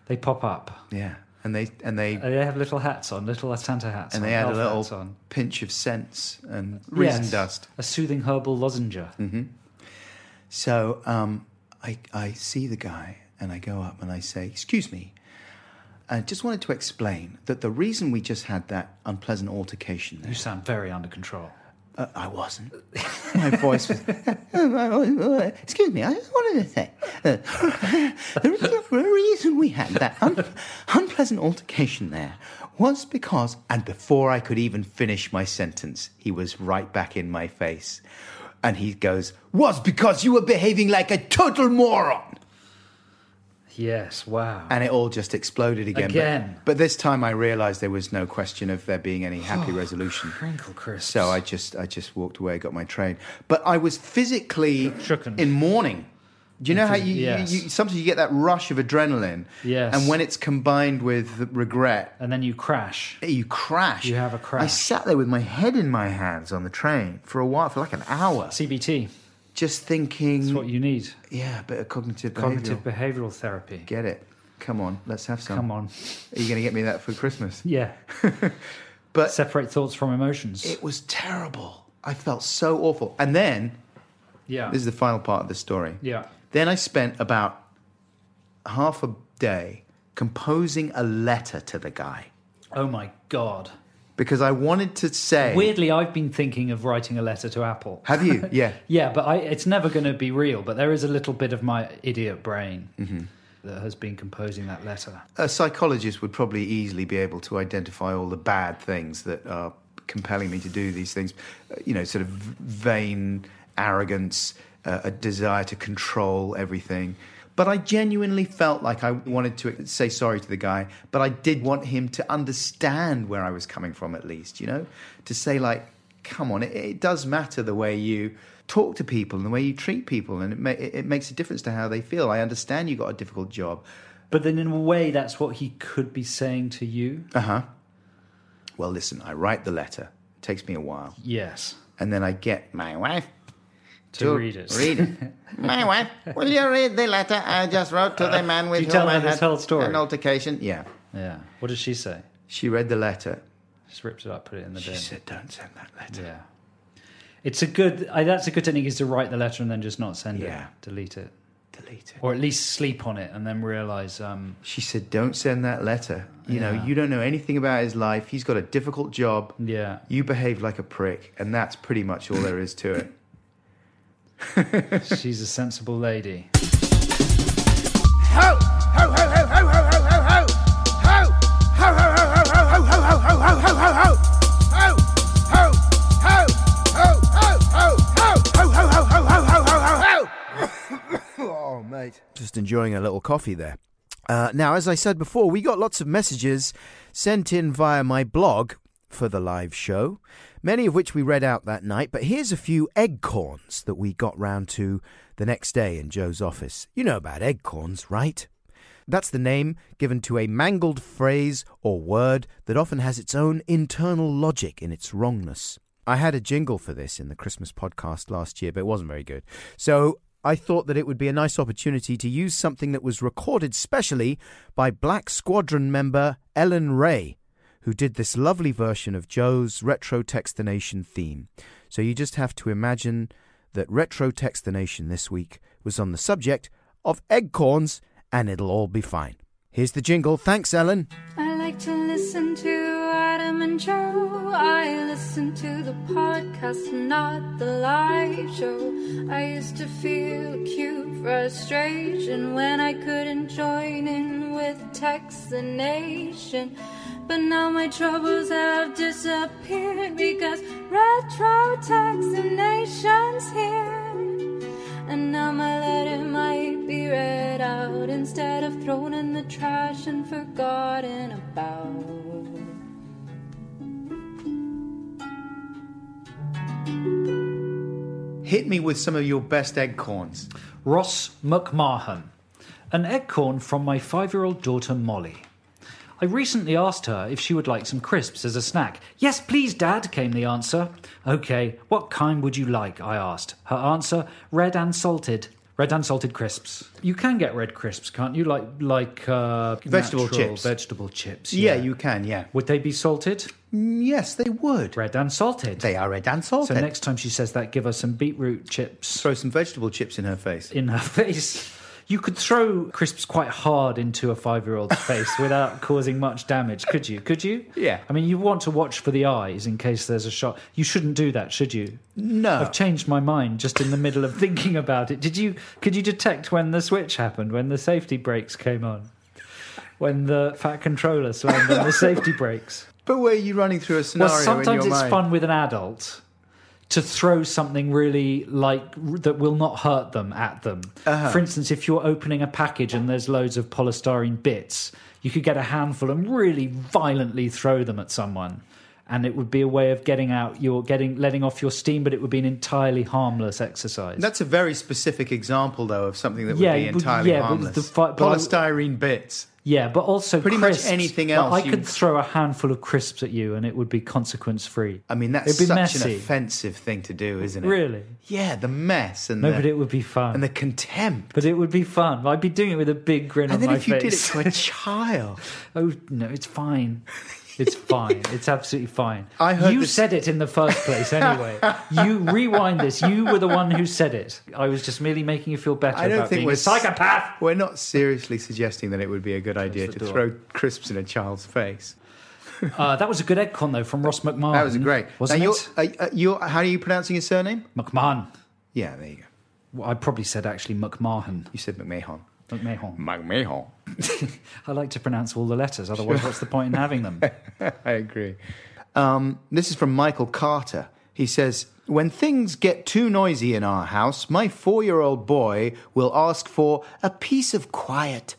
[0.07, 0.85] they pop up.
[0.91, 1.15] yeah.
[1.45, 4.29] And they and they Uh, They have little hats on, little Santa hats, and on,
[4.29, 7.67] they add a little pinch of sense and reason Yes, dust.
[7.77, 8.97] a soothing herbal lozenge.
[10.49, 11.45] So um,
[11.81, 15.11] I, I see the guy and I go up and I say, Excuse me,
[16.09, 20.29] I just wanted to explain that the reason we just had that unpleasant altercation there,
[20.29, 21.49] You sound very under control.
[21.97, 22.73] Uh, I wasn't.
[23.35, 24.01] My voice was,
[25.63, 26.91] Excuse me, I just wanted to say,
[27.23, 27.37] uh,
[28.41, 28.57] the, re-
[29.03, 30.43] the reason we had that un-
[30.93, 32.35] unpleasant altercation there
[32.77, 37.29] was because, and before I could even finish my sentence, he was right back in
[37.29, 38.01] my face.
[38.63, 42.37] And he goes, Was because you were behaving like a total moron.
[43.75, 44.65] Yes, wow.
[44.69, 46.03] And it all just exploded again.
[46.03, 46.55] But- Again.
[46.65, 49.75] But, this time I realized there was no question of there being any happy oh,
[49.75, 50.31] resolution.
[50.31, 51.11] Crinkle crisps.
[51.11, 53.17] So I just I just walked away, got my train.
[53.47, 55.39] But I was physically Shooken.
[55.39, 56.05] in mourning.
[56.61, 57.51] Do you know how you, Yes.
[57.51, 59.45] you, you sometimes you get that rush of adrenaline?
[59.63, 59.93] Yes.
[59.95, 63.17] And when it's combined with regret, and then you crash.
[63.21, 64.05] you crash.
[64.05, 64.63] You have a crash.
[64.63, 67.69] I sat there with my head in my hands on the train for a while,
[67.69, 69.09] for like an hour, CBT.
[69.53, 70.41] Just thinking.
[70.41, 71.09] It's what you need.
[71.29, 72.33] yeah, a bit of cognitive.
[72.33, 73.83] Cognitive behavioural therapy.
[73.85, 74.25] Get it?
[74.59, 75.57] Come on, let's have some.
[75.57, 75.89] Come on.
[76.35, 77.61] Are you going to get me that for Christmas?
[77.65, 77.91] Yeah.
[79.13, 80.65] But Separate thoughts from emotions.
[80.65, 81.85] it was terrible.
[82.03, 83.15] I felt so awful.
[83.19, 83.77] And then
[84.47, 84.71] yeah.
[84.71, 85.97] this is the final part of the story.
[86.01, 86.25] yeah.
[86.49, 87.61] Then I spent about
[88.65, 89.83] half a day
[90.15, 92.27] composing a letter to the guy
[92.75, 93.69] Oh my god.
[94.15, 95.55] Because I wanted to say.
[95.55, 98.01] Weirdly, I've been thinking of writing a letter to Apple.
[98.05, 98.47] Have you?
[98.51, 98.73] Yeah.
[98.87, 100.61] Yeah, but I, it's never going to be real.
[100.61, 103.21] But there is a little bit of my idiot brain Mm-hmm.
[103.63, 105.21] that has been composing that letter.
[105.37, 109.73] A psychologist would probably easily be able to identify all the bad things that are
[110.07, 111.33] compelling me to do these things.
[111.71, 113.45] Uh, You know, sort of vain
[113.77, 114.53] arrogance,
[114.85, 117.15] uh, a desire to control everything.
[117.55, 121.29] But I genuinely felt like I wanted to say sorry to the guy, but I
[121.29, 124.87] did want him to understand where I was coming from, at least, you know?
[125.25, 125.85] To say, like,
[126.23, 128.35] come on, it, it does matter the way you
[128.67, 131.29] talk to people and the way you treat people, and it, ma- it, it makes
[131.29, 132.31] a difference to how they feel.
[132.31, 133.83] I understand you got a difficult job.
[134.31, 137.25] But then, in a way, that's what he could be saying to you.
[137.35, 137.61] Uh huh.
[138.77, 140.09] Well, listen, I write the letter.
[140.37, 141.13] It takes me a while.
[141.23, 141.75] Yes.
[141.99, 143.27] And then I get my wife
[144.13, 144.75] To read it.
[144.75, 145.09] Read it.
[145.57, 148.85] my wife, will you read the letter I just wrote to the man with you
[148.87, 149.85] whom tell I her this had whole story?
[149.85, 150.59] an altercation?
[150.61, 150.83] Yeah.
[151.13, 151.37] Yeah.
[151.59, 152.21] What did she say?
[152.47, 153.41] She read the letter.
[153.89, 154.81] Just ripped it up, put it in the bin.
[154.81, 154.99] She bin.
[154.99, 156.21] said, don't send that letter.
[156.23, 157.01] Yeah.
[157.43, 158.07] It's a good.
[158.11, 160.39] I, that's a good technique is to write the letter and then just not send
[160.39, 160.63] Yeah.
[160.63, 161.29] it, delete it,
[161.73, 162.15] Delete it.
[162.21, 164.21] or at least sleep on it and then realize.
[164.21, 166.27] Um, She said, don't send that letter.
[166.47, 166.85] You know, Yeah.
[166.85, 168.27] you don't know anything about his life.
[168.29, 169.53] He's got a difficult job.
[169.59, 169.99] yeah.
[170.07, 171.33] You behaved like a prick.
[171.37, 173.11] And that's pretty much all there is to it.
[175.17, 176.49] She's a sensible lady.
[176.55, 178.57] Ho!
[178.59, 179.93] Ho, ho, ho, ho, ho, ho!
[191.39, 192.21] Oh, mate.
[192.35, 193.77] Just enjoying a little coffee there.
[194.29, 196.73] Uh, now, as I said before, we got lots of messages
[197.11, 198.73] sent in via my blog
[199.09, 200.19] for the live show,
[200.63, 202.09] many of which we read out that night.
[202.11, 205.01] But here's a few eggcorns that we got round to
[205.35, 206.87] the next day in Joe's office.
[206.95, 208.47] You know about eggcorns, right?
[209.07, 213.61] That's the name given to a mangled phrase or word that often has its own
[213.67, 215.77] internal logic in its wrongness.
[216.07, 219.09] I had a jingle for this in the Christmas podcast last year, but it wasn't
[219.09, 219.43] very good.
[219.77, 223.21] So I thought that it would be a nice opportunity to use something that was
[223.21, 224.37] recorded specially
[224.75, 227.37] by Black Squadron member Ellen Ray,
[227.83, 231.49] who did this lovely version of Joe's Retro Textination theme.
[231.89, 233.29] So you just have to imagine
[233.73, 236.69] that Retro Textination this week was on the subject
[237.03, 237.99] of eggcorns,
[238.31, 239.35] and it'll all be fine.
[239.71, 240.37] Here's the jingle.
[240.37, 241.07] Thanks, Ellen.
[241.37, 244.51] I like to listen to Adam and Joe.
[244.53, 248.93] I listen to the podcast, not the live show.
[249.31, 256.77] I used to feel acute frustration when I couldn't join in with Text the Nation.
[257.27, 262.35] But now my troubles have disappeared because Retro Text
[263.53, 264.03] here.
[265.07, 270.27] And now my letter might be read out instead of thrown in the trash and
[270.27, 272.23] forgotten about.
[278.45, 280.53] Hit me with some of your best eggcorns.
[280.85, 282.23] Ross McMahon.
[282.91, 285.37] An eggcorn from my five year old daughter Molly.
[286.21, 288.99] I recently asked her if she would like some crisps as a snack.
[289.17, 290.89] Yes, please, Dad, came the answer.
[291.27, 293.01] Okay, what kind would you like?
[293.01, 293.55] I asked.
[293.65, 295.47] Her answer red and salted.
[295.75, 296.87] Red and salted crisps.
[297.01, 298.43] You can get red crisps, can't you?
[298.43, 300.61] Like like uh, Vegetable chips.
[300.63, 301.51] Vegetable chips.
[301.51, 302.45] Yeah, you can, yeah.
[302.53, 303.47] Would they be salted?
[303.73, 304.95] Mm, Yes, they would.
[304.95, 305.79] Red and salted.
[305.79, 306.77] They are red and salted.
[306.77, 310.19] so next time she says that, give her some beetroot chips Throw some vegetable chips
[310.19, 310.71] in her face.
[310.71, 311.75] in her face.
[312.07, 317.07] You could throw crisps quite hard into a five-year-old's face without causing much damage, could
[317.07, 317.21] you?
[317.21, 317.65] Could you?
[317.75, 317.99] Yeah.
[318.09, 320.57] I mean, you want to watch for the eyes in case there's a shot.
[320.75, 321.97] You shouldn't do that, should you?
[322.15, 322.59] No.
[322.59, 325.19] I've changed my mind just in the middle of thinking about it.
[325.19, 325.55] Did you?
[325.81, 327.51] Could you detect when the switch happened?
[327.51, 329.09] When the safety brakes came on?
[329.97, 332.85] When the fat controller slammed on the safety brakes?
[333.05, 335.09] But were you running through a Well, scenario in sometimes it's mind?
[335.09, 336.21] fun with an adult
[336.93, 338.83] to throw something really like
[339.23, 340.81] that will not hurt them at them.
[341.05, 341.29] Uh-huh.
[341.29, 344.91] For instance, if you're opening a package and there's loads of polystyrene bits,
[345.21, 348.61] you could get a handful and really violently throw them at someone.
[349.07, 352.03] And it would be a way of getting out your getting letting off your steam,
[352.03, 354.17] but it would be an entirely harmless exercise.
[354.19, 357.39] That's a very specific example, though, of something that would Yeah, be but- entirely yeah,
[357.41, 357.75] but harmless.
[357.75, 359.47] the fi- but Polystyrene bits.
[359.63, 360.87] Yeah, but also Pretty much crisps.
[360.91, 363.75] anything Like, else I you- could throw a handful of crisps at you, and it
[363.75, 365.01] would be consequence free.
[365.09, 366.11] I mean, that's such messy.
[366.11, 367.67] an offensive thing to do, isn't it?
[367.67, 368.03] Really?
[368.27, 370.33] Yeah, the mess and No, the, but it would be fun.
[370.35, 371.33] and the contempt.
[371.33, 372.25] But it would be fun.
[372.27, 374.17] I'd be doing it with a big grin And on then if you did it
[374.17, 375.39] to a child,
[375.75, 377.03] oh no, it's fine.
[377.57, 378.21] It's fine.
[378.31, 379.27] It's absolutely fine.
[379.39, 381.59] I heard you this- said it in the first place anyway.
[381.91, 383.01] you rewind this.
[383.01, 384.41] You were the one who said it.
[384.55, 387.41] I was just merely making you feel better I don't about think we're psychopath.
[387.41, 390.09] We're not seriously suggesting that it would be a good idea to door.
[390.09, 391.95] throw crisps in a child's face.
[392.77, 394.53] Uh, that was a good egg con though from Ross McMahon.
[394.53, 395.07] That was great.
[395.19, 395.99] wasn't now, it?
[395.99, 397.65] Uh, how are you pronouncing your surname?
[397.75, 398.27] McMahon.
[398.73, 399.23] Yeah, there you go.
[399.73, 401.47] Well, I probably said actually McMahon.
[401.51, 402.19] You said McMahon.
[402.49, 402.97] McMahon.
[402.97, 404.39] McMahon.
[404.67, 405.89] I like to pronounce all the letters.
[405.89, 407.21] Otherwise, what's the point in having them?
[407.59, 408.35] I agree.
[408.95, 410.87] Um, this is from Michael Carter.
[411.13, 415.73] He says, When things get too noisy in our house, my four year old boy
[415.93, 418.35] will ask for a piece of quiet.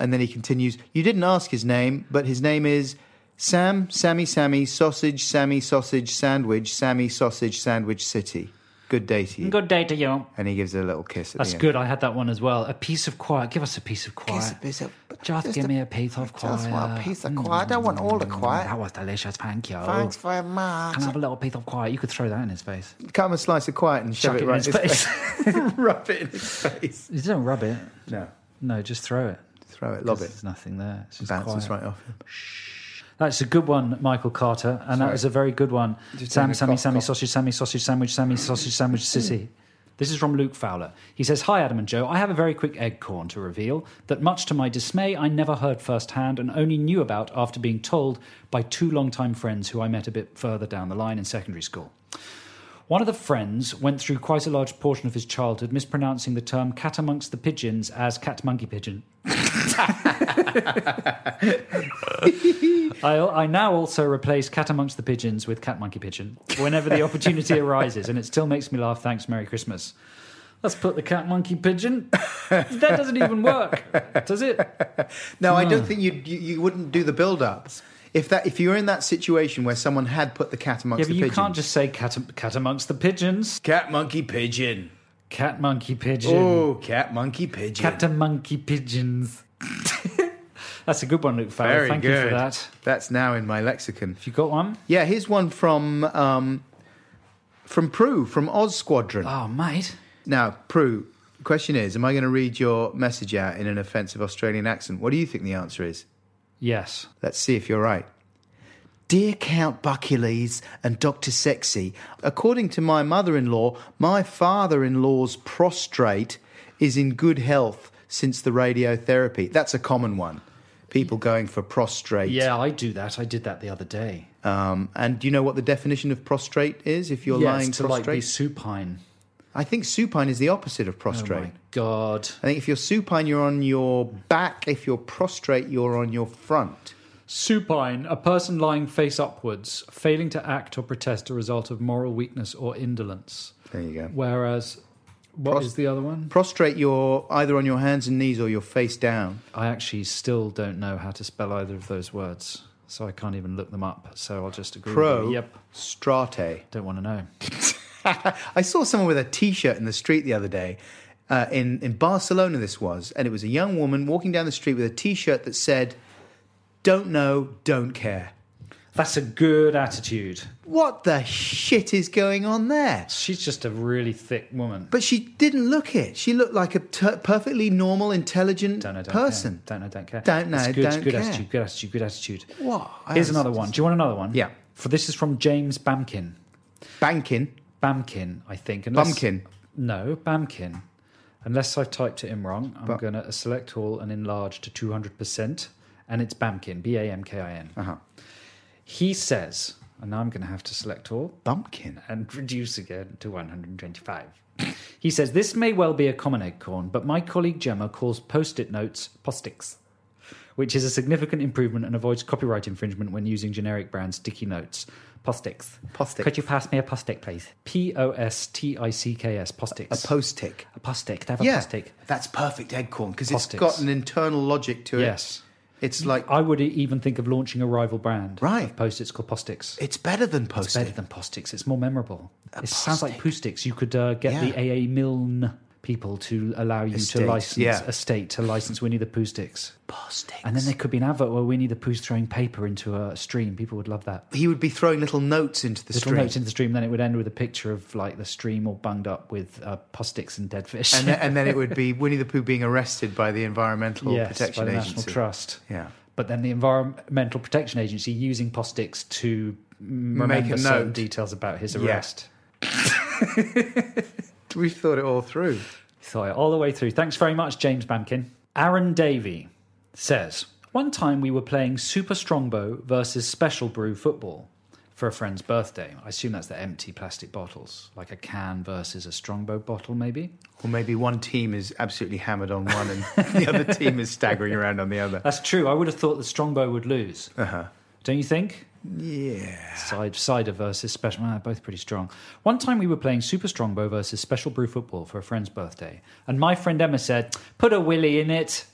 [0.00, 2.96] And then he continues, You didn't ask his name, but his name is
[3.36, 8.50] Sam, Sammy, Sammy, Sausage, Sammy, Sausage, Sandwich, Sammy, Sausage, Sandwich City.
[8.92, 9.48] Good day to you.
[9.48, 10.26] Good day to you.
[10.36, 11.60] And he gives a little kiss at That's the end.
[11.62, 11.76] good.
[11.76, 12.66] I had that one as well.
[12.66, 13.50] A piece of quiet.
[13.50, 14.38] Give us a piece of quiet.
[14.38, 16.56] Kiss a piece of- Just, give me a piece of quiet.
[16.58, 17.72] Just want a piece of quiet.
[17.72, 18.64] I want all the mm, quiet.
[18.64, 19.38] That was delicious.
[19.38, 19.76] Thank you.
[19.76, 20.92] Thanks very much.
[20.92, 21.90] Can I have a little piece of quiet?
[21.90, 22.94] You could throw that in his face.
[23.14, 25.72] Come him a slice of quiet and shove Chuck it it right in his face.
[25.78, 27.08] Rub it in his face.
[27.10, 27.78] you don't rub it.
[28.10, 28.28] No.
[28.60, 29.38] No, just throw it.
[29.68, 30.28] Throw it, lob it.
[30.28, 31.06] There's nothing there.
[31.16, 31.80] Just Bounces quiet.
[31.80, 32.14] right off him.
[33.22, 35.12] That's a good one, Michael Carter, and that Sorry.
[35.12, 35.94] was a very good one.
[36.16, 37.04] Just Sam, Sammy, cough, Sammy, cough.
[37.04, 39.16] sausage, Sammy, sausage, sandwich, Sammy, sausage, sandwich, mm.
[39.16, 39.48] sissy.
[39.98, 40.92] This is from Luke Fowler.
[41.14, 42.08] He says, Hi, Adam and Joe.
[42.08, 45.28] I have a very quick egg corn to reveal that, much to my dismay, I
[45.28, 48.18] never heard firsthand and only knew about after being told
[48.50, 51.62] by two longtime friends who I met a bit further down the line in secondary
[51.62, 51.92] school.
[52.88, 56.40] One of the friends went through quite a large portion of his childhood mispronouncing the
[56.40, 59.02] term cat amongst the pigeons as cat monkey pigeon.
[63.04, 67.02] I, I now also replace cat amongst the pigeons with cat monkey pigeon whenever the
[67.02, 69.02] opportunity arises, and it still makes me laugh.
[69.02, 69.94] Thanks, Merry Christmas.
[70.62, 72.08] Let's put the cat monkey pigeon.
[72.48, 73.84] That doesn't even work,
[74.26, 74.58] does it?
[75.40, 77.68] No, I don't think you'd, you you wouldn't do the build up.
[78.14, 81.14] If that if you're in that situation where someone had put the cat amongst the
[81.14, 81.14] pigeons.
[81.14, 83.58] Yeah, but the you pigeons, can't just say cat, cat amongst the pigeons.
[83.60, 84.90] cat monkey pigeon.
[85.30, 86.34] Cat monkey pigeon.
[86.34, 87.82] Oh, cat monkey pigeon.
[87.82, 89.42] Cat monkey pigeons.
[90.84, 91.72] That's a good one, Luke Fowler.
[91.72, 92.24] Very Thank good.
[92.24, 92.68] you for that.
[92.82, 94.14] That's now in my lexicon.
[94.14, 94.76] Have you got one?
[94.88, 96.64] Yeah, here's one from um,
[97.64, 99.24] from Prue from Oz Squadron.
[99.26, 99.96] Oh, mate.
[100.26, 101.06] Now, Prue,
[101.44, 105.00] question is: Am I going to read your message out in an offensive Australian accent?
[105.00, 106.04] What do you think the answer is?
[106.62, 107.08] Yes.
[107.22, 108.06] Let's see if you're right.
[109.08, 111.32] Dear Count Buckules and Dr.
[111.32, 111.92] Sexy,
[112.22, 116.38] according to my mother in law, my father in law's prostrate
[116.78, 119.52] is in good health since the radiotherapy.
[119.52, 120.40] That's a common one.
[120.88, 122.30] People going for prostrate.
[122.30, 123.18] Yeah, I do that.
[123.18, 124.28] I did that the other day.
[124.44, 127.88] Um, and do you know what the definition of prostrate is if you're lying to
[127.88, 129.00] like be supine.
[129.54, 131.42] I think supine is the opposite of Oh prostrate.
[131.42, 132.28] my god.
[132.42, 134.66] I think if you're supine, you're on your back.
[134.66, 136.94] If you're prostrate, you're on your front.
[137.26, 142.12] Supine, a person lying face upwards, failing to act or protest a result of moral
[142.12, 143.52] weakness or indolence.
[143.72, 144.08] There you go.
[144.12, 144.80] Whereas,
[145.34, 146.28] what is Pros- the other one?
[146.28, 149.40] Prostrate, you're either on your hands and knees or you're face down.
[149.54, 153.34] I actually still don't know how to spell either of those words, so I can't
[153.34, 154.10] even look them up.
[154.14, 154.92] So I'll just agree.
[154.92, 155.30] Pro.
[155.30, 155.56] Yep.
[155.72, 156.64] strate.
[156.70, 157.26] Don't want to know.
[158.56, 160.78] I saw someone with a T-shirt in the street the other day.
[161.30, 164.52] Uh, in in Barcelona, this was, and it was a young woman walking down the
[164.52, 165.94] street with a T-shirt that said
[166.82, 168.32] don't know, don't care.
[168.94, 170.42] That's a good attitude.
[170.64, 173.06] What the shit is going on there?
[173.08, 174.88] She's just a really thick woman.
[174.90, 176.14] But she didn't look it.
[176.18, 179.62] She looked like a t- perfectly normal, intelligent Don't know, don't person.
[179.64, 179.78] Care.
[179.78, 180.20] Don't know, don't care.
[180.20, 181.22] Don't know, It's good, don't good care.
[181.22, 182.44] attitude, good attitude, good attitude.
[182.58, 182.90] What?
[183.14, 183.70] Here's another one.
[183.70, 184.34] Do you want another one?
[184.34, 184.50] Yeah.
[184.74, 186.32] For this is from James Bamkin.
[187.00, 187.48] Banking.
[187.82, 188.86] Bamkin, I think.
[188.86, 189.42] Unless, Bumpkin.
[189.76, 190.82] No, Bamkin.
[191.44, 194.70] Unless I've typed it in wrong, I'm Bu- going to select all and enlarge to
[194.70, 195.68] 200%.
[196.08, 197.70] And it's Bamkin, B A M K I N.
[197.76, 197.96] Uh-huh.
[198.84, 202.00] He says, and now I'm going to have to select all Bumpkin.
[202.08, 204.24] and reduce again to 125.
[205.00, 208.60] He says, This may well be a common acorn, but my colleague Gemma calls post
[208.60, 209.78] it notes postics,
[210.56, 214.86] which is a significant improvement and avoids copyright infringement when using generic brand sticky notes.
[215.22, 215.78] Postics.
[215.92, 216.24] Postics.
[216.24, 217.48] Could you pass me a postic, please?
[217.64, 219.52] P O S T I C K S.
[219.52, 220.04] Postics.
[220.04, 220.66] A post tick.
[220.74, 221.24] A postic.
[221.26, 221.86] They have a Yeah, postic.
[222.06, 225.02] that's perfect eggcorn because it's got an internal logic to it.
[225.02, 225.42] Yes.
[225.80, 228.64] It's like, I would even think of launching a rival brand Right.
[228.70, 229.76] of post-its called Postics.
[229.80, 231.52] it's better than It's post better than Postics.
[231.52, 232.30] It's more memorable.
[232.62, 233.52] It sounds like Postic.
[233.52, 233.66] Poostix.
[233.66, 234.74] You could uh, get the Yeah.
[234.74, 235.52] AA Milne
[235.82, 237.82] people to allow you Estate, to license yeah.
[237.86, 239.72] a state to license Winnie the Pooh sticks.
[239.88, 242.96] Post And then there could be an advert where Winnie the Pooh's throwing paper into
[242.96, 243.56] a stream.
[243.56, 244.26] People would love that.
[244.32, 245.98] He would be throwing little notes into the stream.
[245.98, 246.24] Little stream.
[246.24, 248.66] notes into the stream, then it would end with a picture of like the stream
[248.66, 250.94] all bunged up with uh, sticks and dead fish.
[250.94, 254.12] and, then, and then it would be Winnie the Pooh being arrested by the Environmental
[254.12, 254.96] yes, Protection by the Agency.
[254.96, 255.60] National Trust.
[255.68, 255.88] Yeah.
[256.14, 260.92] But then the Environmental Protection Agency using sticks to Make a certain note.
[260.92, 262.02] details about his Yeah.
[264.52, 264.56] arrest.
[264.56, 265.58] We've thought it all through.
[266.00, 266.92] Thought it all the way through.
[266.92, 268.26] Thanks very much, James Bamkin.
[268.56, 269.48] Aaron Davey
[269.94, 274.48] says One time we were playing Super Strongbow versus Special Brew football
[274.94, 275.94] for a friend's birthday.
[276.04, 280.32] I assume that's the empty plastic bottles, like a can versus a Strongbow bottle, maybe.
[280.62, 283.02] Or maybe one team is absolutely hammered on one and
[283.34, 285.20] the other team is staggering around on the other.
[285.20, 285.66] That's true.
[285.66, 287.30] I would have thought the Strongbow would lose.
[287.36, 287.64] Uh-huh.
[288.04, 288.66] Don't you think?
[288.96, 289.74] Yeah.
[289.76, 291.22] Side, cider versus special.
[291.24, 292.10] Well, both pretty strong.
[292.42, 296.00] One time we were playing Super Strongbow versus Special Brew football for a friend's birthday,
[296.26, 298.66] and my friend Emma said, "Put a willy in it."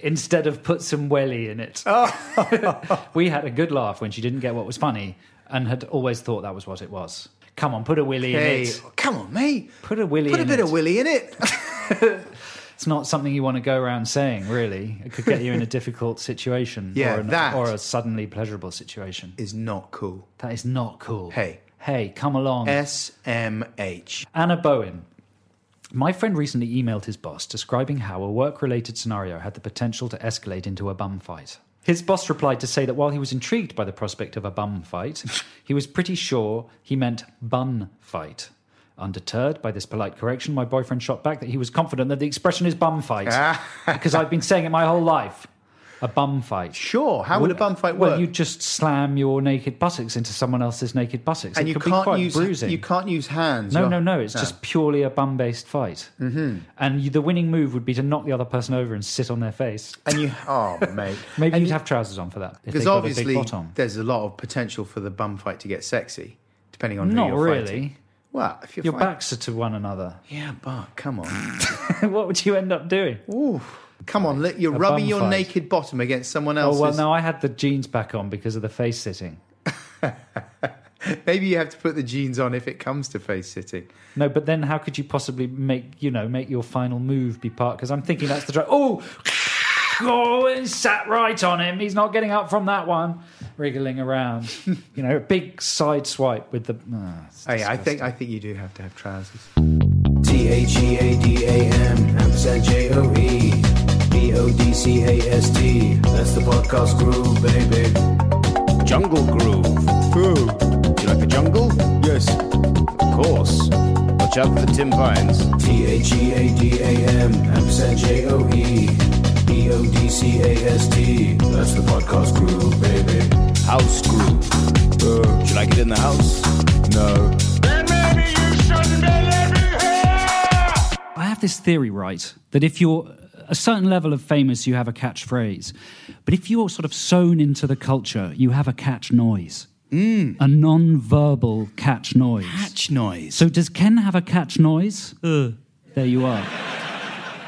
[0.00, 1.82] Instead of put some welly in it.
[1.84, 3.08] Oh.
[3.14, 5.16] we had a good laugh when she didn't get what was funny
[5.48, 7.28] and had always thought that was what it was.
[7.56, 8.82] Come on, put a willy Hey, in it.
[8.94, 9.72] come on, mate.
[9.82, 10.62] Put a willy Put a in bit it.
[10.62, 11.34] of willy in it.
[12.78, 15.02] It's not something you want to go around saying, really.
[15.04, 18.28] It could get you in a difficult situation Yeah, or, an- that- or a suddenly
[18.28, 19.32] pleasurable situation.
[19.36, 20.28] is not cool.
[20.38, 21.32] That is not cool.
[21.32, 21.58] Hey.
[21.80, 22.68] Hey, come along.
[22.68, 24.26] SMH.
[24.32, 25.04] Anna Bowen.
[25.92, 30.08] My friend recently emailed his boss describing how a work related scenario had the potential
[30.10, 31.58] to escalate into a bum fight.
[31.82, 34.52] His boss replied to say that while he was intrigued by the prospect of a
[34.52, 35.24] bum fight,
[35.64, 38.50] he was pretty sure he meant bun fight.
[38.98, 42.26] Undeterred by this polite correction, my boyfriend shot back that he was confident that the
[42.26, 45.46] expression is bum fight because I've been saying it my whole life.
[46.00, 46.76] A bum fight.
[46.76, 47.24] Sure.
[47.24, 48.10] How would a bum fight work?
[48.12, 51.58] Well, you just slam your naked buttocks into someone else's naked buttocks.
[51.58, 52.70] and it you could be can't quite use bruising.
[52.70, 53.74] you can't use hands.
[53.74, 54.20] No, You're- no, no.
[54.20, 56.08] It's just purely a bum based fight.
[56.20, 56.58] Mm-hmm.
[56.78, 59.28] And you, the winning move would be to knock the other person over and sit
[59.28, 59.96] on their face.
[60.06, 62.52] And you, oh mate, Maybe you'd you- have trousers on for that.
[62.64, 63.36] If because obviously
[63.74, 66.38] there's a lot of potential for the bum fight to get sexy,
[66.70, 67.64] depending on who Not you're really.
[67.66, 67.96] fighting.
[68.32, 70.16] Well, if you're Your fighting- backs are to one another.
[70.28, 71.26] yeah, but come on,
[72.12, 73.18] what would you end up doing?
[73.32, 73.60] Ooh,
[74.06, 75.30] come on, let- you're A rubbing bum your fight.
[75.30, 76.78] naked bottom against someone else's.
[76.80, 79.40] Oh, well, no, I had the jeans back on because of the face sitting.
[81.26, 83.88] Maybe you have to put the jeans on if it comes to face sitting.
[84.16, 87.50] No, but then how could you possibly make, you know, make your final move be
[87.50, 87.76] part?
[87.78, 88.66] Because I'm thinking that's the drive.
[88.68, 89.00] Oh,
[90.00, 91.78] oh, it sat right on him.
[91.78, 93.20] He's not getting up from that one.
[93.56, 94.54] Wriggling around.
[94.94, 96.76] you know, a big side swipe with the.
[96.94, 98.02] Ah, it's Oh, yeah, I think.
[98.02, 99.40] I think you do have to have trousers.
[100.24, 103.50] T H E A D A M ampersand J O E
[104.10, 105.94] B O D C A S T.
[105.94, 107.92] That's the podcast groove, baby.
[108.84, 109.64] Jungle groove.
[110.12, 111.72] Do you like the jungle?
[112.04, 112.28] Yes.
[112.30, 113.68] Of course.
[114.20, 115.38] Watch out for the Tim Vines.
[115.64, 118.86] T H E A D A M ampersand J O E
[119.48, 121.34] B O D C A S T.
[121.34, 123.20] That's the podcast groove, baby.
[123.64, 124.46] House groove.
[125.02, 126.42] Uh, do you like it in the house?
[126.94, 127.34] No.
[131.16, 133.10] I have this theory, right, that if you're
[133.48, 135.72] a certain level of famous, you have a catchphrase.
[136.24, 139.66] But if you're sort of sewn into the culture, you have a catch noise.
[139.90, 140.32] Hmm.
[140.40, 142.44] A non verbal catch noise.
[142.44, 143.34] Catch noise.
[143.34, 145.14] So does Ken have a catch noise?
[145.22, 145.52] Uh.
[145.94, 146.44] There you are.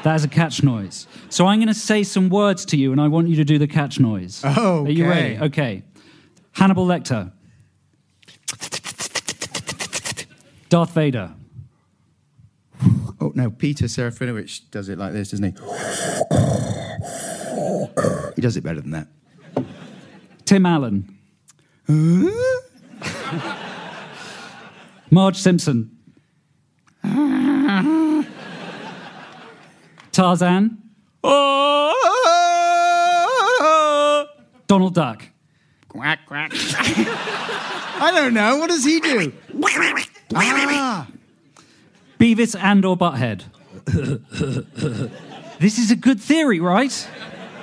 [0.03, 1.05] That is a catch noise.
[1.29, 3.57] So I'm going to say some words to you, and I want you to do
[3.59, 4.41] the catch noise.
[4.43, 5.37] Oh, Are you ready?
[5.37, 5.83] Okay.
[6.53, 7.31] Hannibal Lecter.
[10.69, 11.33] Darth Vader.
[13.19, 15.51] Oh no, Peter Serafinowicz does it like this, doesn't he?
[18.35, 19.07] He does it better than that.
[20.45, 21.17] Tim Allen.
[25.11, 25.91] Marge Simpson.
[30.21, 30.77] Tarzan.
[34.67, 35.23] Donald Duck.
[35.89, 36.51] Quack, quack.
[36.53, 38.57] I don't know.
[38.57, 39.33] What does he do?
[40.35, 41.07] Ah,
[42.19, 43.45] Beavis and or Butthead.
[45.59, 47.09] this is a good theory, right?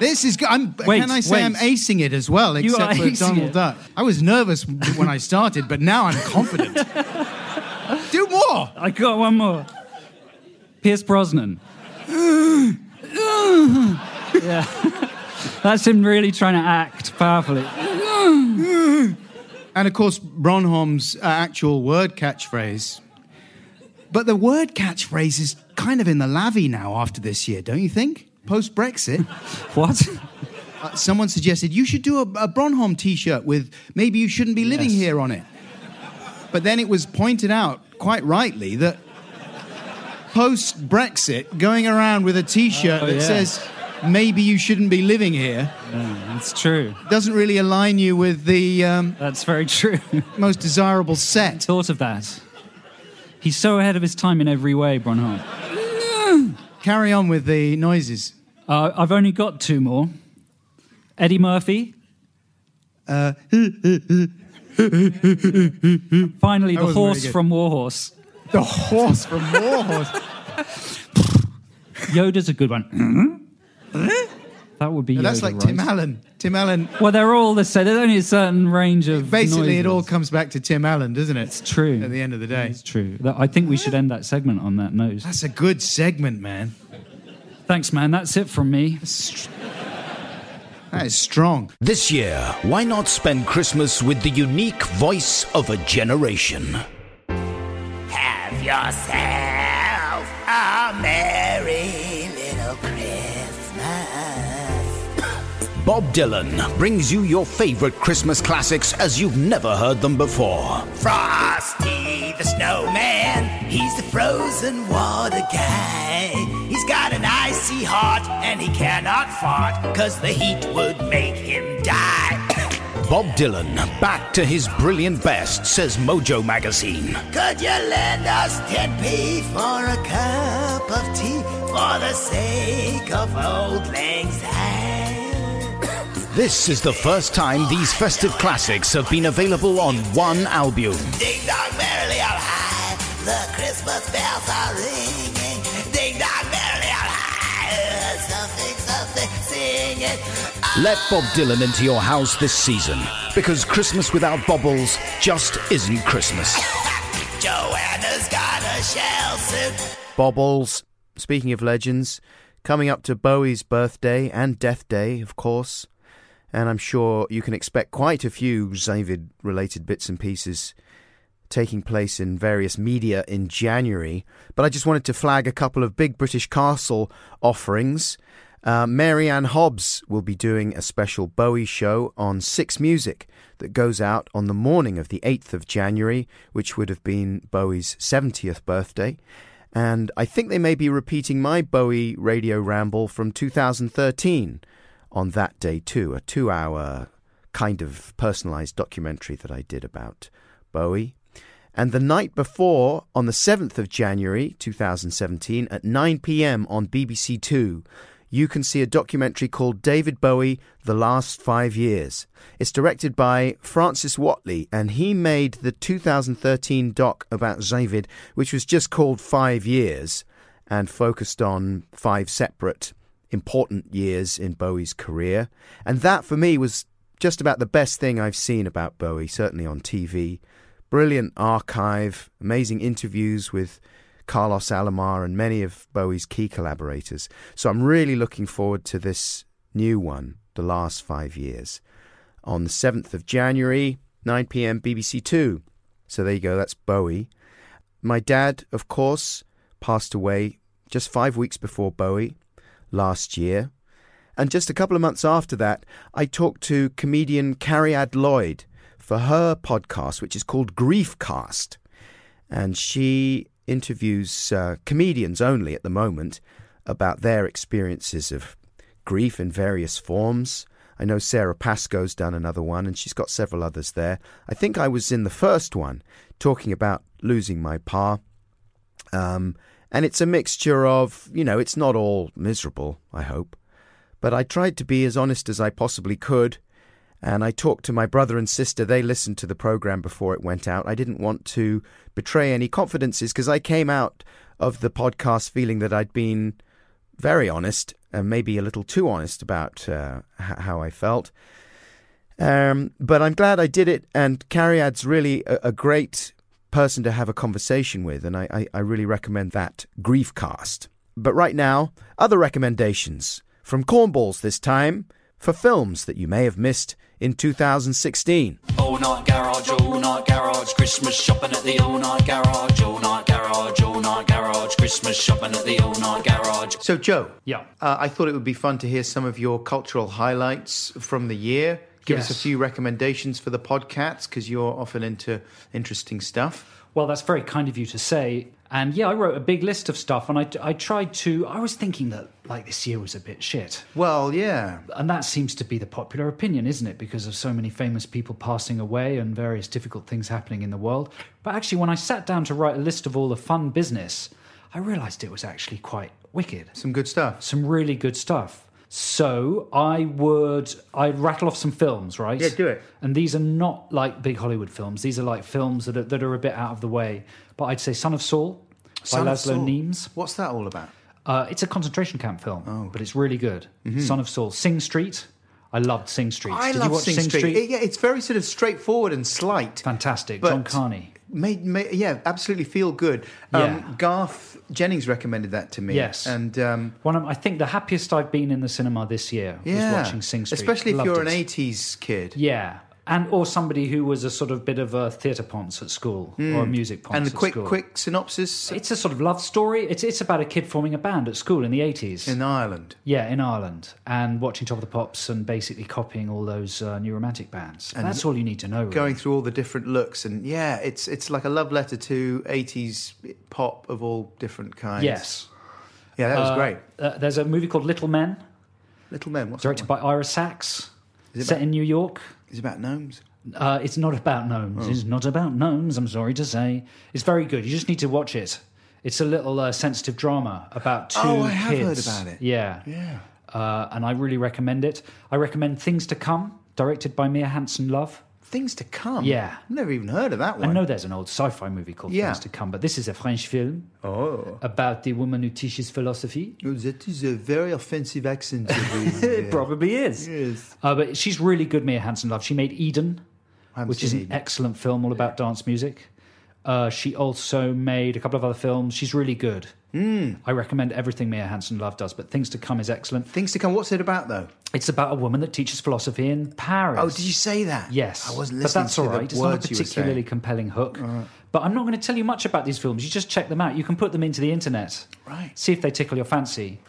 [0.01, 0.49] this is good.
[0.49, 1.45] I'm, Wait, can I say wait.
[1.45, 3.53] I'm acing it as well, You except are for acing Donald it.
[3.53, 3.77] Duck.
[3.97, 6.75] I was nervous when I started, but now I'm confident.
[8.11, 8.73] do more.
[8.77, 9.65] I got one more.
[10.83, 11.61] Pierce Brosnan.
[14.43, 14.67] Yeah.
[15.63, 17.65] That's him really trying to act powerfully.
[19.75, 23.01] And of course, Bronholm's uh, actual word catchphrase.
[24.11, 27.81] But the word catchphrase is kind of in the lavvy now after this year, don't
[27.81, 28.29] you think?
[28.47, 29.25] Post Brexit.
[29.75, 30.09] What?
[30.83, 34.57] Uh, someone suggested you should do a, a Bronholm t shirt with maybe you shouldn't
[34.57, 34.99] be living Yes.
[34.99, 35.43] here on it.
[36.53, 38.97] But then it was pointed out, quite rightly, that
[40.39, 43.21] post Brexit, going around with a t shirt Oh, that yeah.
[43.21, 43.61] says
[44.05, 46.95] maybe you shouldn't be living here That's true.
[47.11, 49.99] doesn't really align you with the um, That's very true.
[50.39, 51.65] most desirable set.
[51.65, 52.41] Thought of that.
[53.41, 55.41] He's so ahead of his time in every way, Bronholm.
[56.85, 58.33] Carry on with the noises.
[58.69, 60.09] Uh, I've only got two more.
[61.17, 61.95] Eddie Murphy.
[63.09, 63.33] Uh,
[66.41, 68.13] Finally, the horse from Warhorse.
[68.51, 70.09] The horse from Warhorse.
[72.13, 72.85] Yoda's a good one.
[73.93, 74.35] Mm-hmm.
[74.79, 75.67] that would be Yoda, That's like right?
[75.67, 76.21] Tim Allen.
[76.39, 76.89] Tim Allen.
[77.01, 77.85] Well, they're all the same.
[77.85, 79.31] There's only a certain range of.
[79.31, 81.43] Basically, it all comes back to Tim Allen, doesn't it?
[81.43, 82.01] It's true.
[82.03, 82.69] At the end of the day.
[82.69, 83.19] It's true.
[83.25, 85.23] I think we should end that segment on that note.
[85.23, 86.75] That's a good segment, man.
[87.67, 88.11] Thanks, man.
[88.13, 88.99] That's it from me.
[90.91, 91.71] That is strong.
[91.81, 96.79] This year, why not spend Christmas with the unique voice of a generation?
[98.69, 103.79] Yourself a merry little Christmas.
[105.87, 110.83] Bob Dylan brings you your favorite Christmas classics as you've never heard them before.
[110.97, 116.35] Frosty the snowman, he's the frozen water guy.
[116.69, 121.83] He's got an icy heart and he cannot fart, cause the heat would make him
[121.83, 122.48] die.
[123.09, 127.15] Bob Dylan, back to his brilliant best, says Mojo Magazine.
[127.33, 133.91] Could you lend us 10p for a cup of tea for the sake of old
[133.95, 135.81] lang syne?
[136.35, 140.93] This is the first time these festive classics have been available on one album.
[141.19, 142.95] Ding dong merrily on high,
[143.25, 145.48] the Christmas bells are ringing.
[149.99, 153.01] Let Bob Dylan into your house this season
[153.35, 156.55] because Christmas without Bobbles just isn't Christmas.
[157.41, 159.99] Joanna's got a shell suit.
[160.17, 160.85] Bobbles.
[161.17, 162.21] Speaking of legends,
[162.63, 165.89] coming up to Bowie's birthday and death day, of course.
[166.53, 170.75] And I'm sure you can expect quite a few Zavid related bits and pieces
[171.49, 174.25] taking place in various media in January.
[174.55, 177.11] But I just wanted to flag a couple of big British Castle
[177.43, 178.17] offerings.
[178.65, 183.29] Uh, Mary Anne Hobbs will be doing a special Bowie show on Six Music
[183.59, 187.47] that goes out on the morning of the 8th of January, which would have been
[187.51, 189.17] Bowie's 70th birthday.
[189.73, 194.61] And I think they may be repeating my Bowie radio ramble from 2013
[195.13, 197.09] on that day too, a two hour
[197.53, 200.31] kind of personalised documentary that I did about
[200.73, 201.15] Bowie.
[201.75, 207.41] And the night before, on the 7th of January 2017, at 9 pm on BBC
[207.41, 207.85] Two,
[208.31, 212.27] you can see a documentary called David Bowie The Last Five Years.
[212.59, 218.65] It's directed by Francis Whately, and he made the 2013 doc about David, which was
[218.65, 220.25] just called Five Years
[220.67, 222.93] and focused on five separate
[223.31, 225.49] important years in Bowie's career.
[225.85, 226.87] And that, for me, was
[227.21, 230.41] just about the best thing I've seen about Bowie, certainly on TV.
[230.91, 233.81] Brilliant archive, amazing interviews with
[234.29, 237.29] Carlos Alomar and many of Bowie's key collaborators.
[237.57, 241.81] So I'm really looking forward to this new one, The Last Five Years,
[242.45, 245.63] on the 7th of January, 9 pm BBC Two.
[246.07, 247.29] So there you go, that's Bowie.
[248.03, 249.43] My dad, of course,
[249.81, 250.59] passed away
[250.91, 252.37] just five weeks before Bowie
[252.93, 253.71] last year.
[254.37, 258.67] And just a couple of months after that, I talked to comedian Cariad Lloyd
[258.99, 261.79] for her podcast, which is called Griefcast.
[262.51, 266.41] And she interviews uh, comedians only at the moment
[266.87, 268.57] about their experiences of
[269.05, 270.67] grief in various forms.
[270.99, 274.19] I know Sara Pascoe's done another one, and she's got several others there.
[274.49, 276.03] I think I was in the first one
[276.39, 278.19] talking about losing my pa.
[279.13, 279.57] Um,
[279.93, 283.57] and it's a mixture of, you know, it's not all miserable, I hope.
[284.21, 286.59] But I tried to be as honest as I possibly could.
[287.21, 288.85] And I talked to my brother and sister.
[288.85, 290.89] They listened to the program before it went out.
[290.89, 291.83] I didn't want to
[292.15, 294.23] betray any confidences because I came out
[294.61, 296.55] of the podcast feeling that I'd been
[297.17, 301.31] very honest and maybe a little too honest about uh, how I felt.
[302.39, 304.05] Um, but I'm glad I did it.
[304.15, 306.33] And Cariad's really a, a great
[306.71, 310.89] person to have a conversation with, and I, I, I really recommend that Griefcast.
[311.17, 315.07] But right now, other recommendations from Cornballs this time
[315.39, 318.59] for films that you may have missed in 2016.
[318.79, 323.27] All night garage, all night garage, Christmas shopping at the all night garage, all night
[323.27, 326.77] garage, all night garage, Christmas shopping at the all night garage.
[326.81, 327.63] So, Joe, Yeah.
[327.81, 331.29] uh, I thought it would be fun to hear some of your cultural highlights from
[331.29, 331.81] the year.
[332.05, 335.43] Give us a few recommendations for the podcasts because you're often into
[335.75, 336.65] interesting stuff.
[336.95, 338.49] Well, that's very kind of you to say.
[338.71, 341.47] And yeah, I wrote a big list of stuff, and I, I tried to.
[341.47, 344.81] I was thinking that like this year was a bit shit, Well, yeah.
[344.95, 346.99] and that seems to be the popular opinion, isn't it?
[346.99, 350.77] Because of so many famous people passing away and various difficult things happening in the
[350.77, 351.13] world.
[351.43, 354.31] But actually, when I sat down to write a list of all the fun business,
[354.75, 356.71] I realised it was actually quite wicked.
[356.75, 357.43] Some good stuff.
[357.43, 358.67] Some really good stuff.
[358.91, 362.41] So I would I'd rattle off some films, right?
[362.41, 362.83] Yeah, do it.
[363.03, 365.03] And these are not like big Hollywood films.
[365.03, 367.25] These are like films that are, that are a bit out of the way.
[367.59, 368.65] But I'd say Son of Saul
[369.03, 369.59] Son by Laszlo.
[369.59, 370.09] Nemes.
[370.15, 370.89] What's that all about?
[371.27, 372.89] Uh, it's a concentration camp film, Oh.
[372.91, 373.67] but it's really good.
[374.01, 375.27] Son of Saul, Sing Street.
[375.71, 376.53] I loved Sing Street.
[376.55, 376.63] Mm-hmm.
[376.63, 377.55] I Did love you watch Sing, Street.
[377.57, 379.81] It- yeah, it's very sort of straightforward and slight.
[379.81, 380.43] Fantastic.
[380.43, 381.13] John Carney.
[381.31, 383.27] Made, made yeah, absolutely feel good.
[383.53, 383.95] Um, Yeah.
[383.99, 385.95] Garth Jennings recommended that to me.
[385.95, 386.27] Yes.
[386.27, 389.61] and um, One of, I think the happiest I've been in the cinema this year
[389.65, 390.61] yeah, was watching Sing Street.
[390.61, 392.35] especially if Loved you're an '80s kid.
[392.37, 392.79] Yeah.
[393.11, 396.35] And or somebody who was a sort of bit of a theatre ponce at school
[396.39, 397.17] or a music ponce Hmm.
[397.17, 397.67] and the quick, school.
[397.67, 399.87] quick synopsis It's a sort of love story.
[399.89, 402.29] It's it's about a kid forming a band at school in the eighties.
[402.29, 402.97] in Ireland.
[403.05, 406.99] Yeah, in Ireland, and watching Top of the Pops and basically copying all those uh,
[406.99, 407.95] new romantic bands.
[407.97, 408.83] And That's all you need to know.
[408.83, 408.95] Really.
[408.95, 412.43] Going through all the different looks, and yeah, it's it's like a love letter to
[412.47, 413.15] '80s
[413.49, 415.05] pop of all different kinds.
[415.05, 415.49] Yes,
[416.19, 416.77] yeah, that was Uh, great.
[416.99, 418.37] Uh, there's a movie called Little Men,
[419.11, 420.91] Little Men, what's directed by Ira Sachs,
[421.33, 422.21] Is it set about- in New York.
[422.51, 423.21] Is it about gnomes?
[423.55, 424.87] Uh, it's not about gnomes.
[424.87, 424.91] Oh.
[424.91, 425.97] It's not about gnomes.
[425.97, 426.85] I'm sorry to say.
[427.13, 427.65] It's very good.
[427.65, 428.61] You just need to watch it.
[429.05, 432.07] It's a little uh, sensitive drama about two Oh, I have heard kids.
[432.07, 432.43] about it.
[432.43, 433.21] Yeah, Yeah.
[433.53, 435.03] uh, and I really recommend it.
[435.31, 438.23] I recommend Things to Come, directed by Mia Hansen Love.
[438.51, 439.25] Things to come.
[439.25, 439.57] Yeah.
[439.63, 440.71] I've never even heard of that one.
[440.71, 442.33] I know there's an old sci-fi movie called Yeah.
[442.33, 445.91] Things to Come, but this is a French film Oh, about the woman who teaches
[445.91, 446.57] philosophy.
[446.63, 448.71] that is a very offensive accent.
[449.23, 450.27] It probably is.
[450.27, 450.77] Yes.
[450.83, 452.43] Uh, but she's really good, Mia Hansen Love.
[452.43, 453.21] She made Eden,
[453.87, 454.33] which is an Eden.
[454.33, 456.09] excellent film all about dance music.
[456.69, 458.93] Uh, she also made a couple of other films.
[458.93, 459.67] She's really good.
[459.93, 460.35] Hmm.
[460.45, 463.27] I recommend everything Mia Hansen Love does, but Things to Come is excellent.
[463.27, 463.73] Things to come.
[463.73, 464.49] What's it about though?
[464.75, 467.01] It's about a woman that teaches philosophy in Paris.
[467.03, 467.91] Oh, did you say that?
[467.91, 469.23] Yes, I wasn't listening but that's all right.
[469.23, 471.01] It's not a words you were particularly compelling hook.
[471.53, 473.03] But I'm not going to tell you much about these films.
[473.03, 473.75] You just check them out.
[473.75, 475.53] You can put them into the internet, Right.
[475.55, 476.81] See if they tickle your fancy.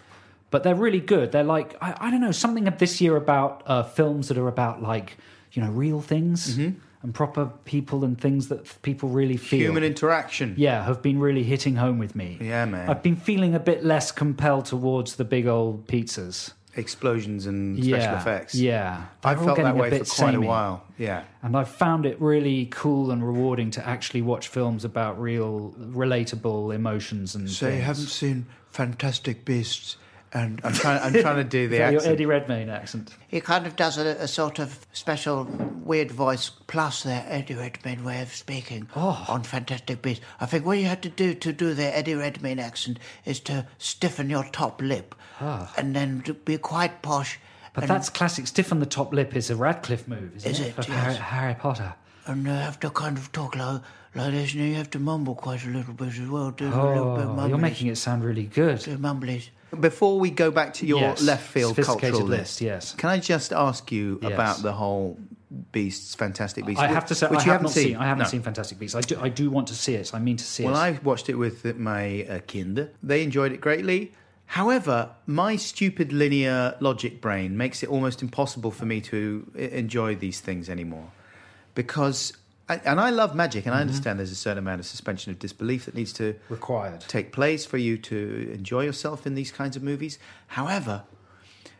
[0.51, 1.31] But they're really good.
[1.31, 4.49] They're like I, I don't know something of this year about uh, films that are
[4.49, 5.15] about like
[5.53, 6.79] you know real things Mm-hmm.
[7.01, 9.59] And proper people and things that people really feel.
[9.59, 10.55] Human interaction.
[10.57, 12.37] yeah, have been really hitting home with me.
[12.41, 12.89] Yeah, man.
[12.89, 16.53] I've been feeling a bit less compelled towards the big old pizzas.
[16.75, 18.55] Explosions and special yeah, effects.
[18.55, 20.85] Yeah, I They're all felt that way for quite a while.
[20.97, 21.23] Yeah.
[21.41, 26.73] And I found it really cool and rewarding to actually watch films about real, relatable
[26.73, 27.49] emotions and.
[27.49, 29.97] So you haven't seen Fantastic Beasts,
[30.33, 31.01] and I'm trying.
[31.01, 32.01] I'm trying to do Is the that your.
[32.03, 33.15] Eddie Redmayne accent.
[33.27, 35.45] He kind of does a, a sort of special
[35.83, 39.25] weird voice plus their Eddie Redmayne way of speaking Oh.
[39.27, 40.23] on Fantastic Beasts.
[40.39, 43.65] I think what you had to do to do the Eddie Redmayne accent is to
[43.79, 45.73] stiffen your top lip ah.
[45.77, 47.39] and then to be quite posh.
[47.73, 48.45] But and, that's classic.
[48.45, 50.67] Stiffen the top lip is a Radcliffe move, isn't Is it?
[50.67, 50.73] it?
[50.73, 51.03] For Yes.
[51.03, 51.93] Harry, Harry Potter.
[52.27, 53.81] and you have to kind of talk like,
[54.15, 56.51] like this, and you have to mumble quite a little bit as well.
[56.51, 58.79] Do a little bit of Oh, you're making it sound really good.
[58.79, 59.49] Do mumblies.
[59.77, 61.21] Before we go back to your Yes.
[61.21, 62.93] left field cultural list, yes.
[62.95, 64.31] Can I just ask you Yes.
[64.33, 65.17] about the whole
[65.71, 66.81] Beasts, Fantastic Beasts?
[66.81, 67.95] I have to say, which I you have haven't not seen.
[67.97, 68.29] I haven't No.
[68.29, 68.95] seen Fantastic Beasts.
[68.95, 69.19] I do.
[69.19, 70.11] I do want to see it.
[70.13, 70.75] I mean to see Well, it.
[70.77, 72.89] Well, I watched it with my uh, kinder.
[73.03, 74.11] They enjoyed it greatly.
[74.53, 80.15] However, my stupid linear logic brain makes it almost impossible for me to e- enjoy
[80.15, 81.11] these things anymore.
[81.75, 82.33] Because,
[82.69, 83.69] I, and I love magic, Mm-hmm.
[83.69, 83.89] and I mm-hmm.
[83.89, 87.01] understand there's a certain amount of suspension of disbelief that needs to Required.
[87.01, 90.19] take place for you to enjoy yourself in these kinds of movies.
[90.47, 91.03] However,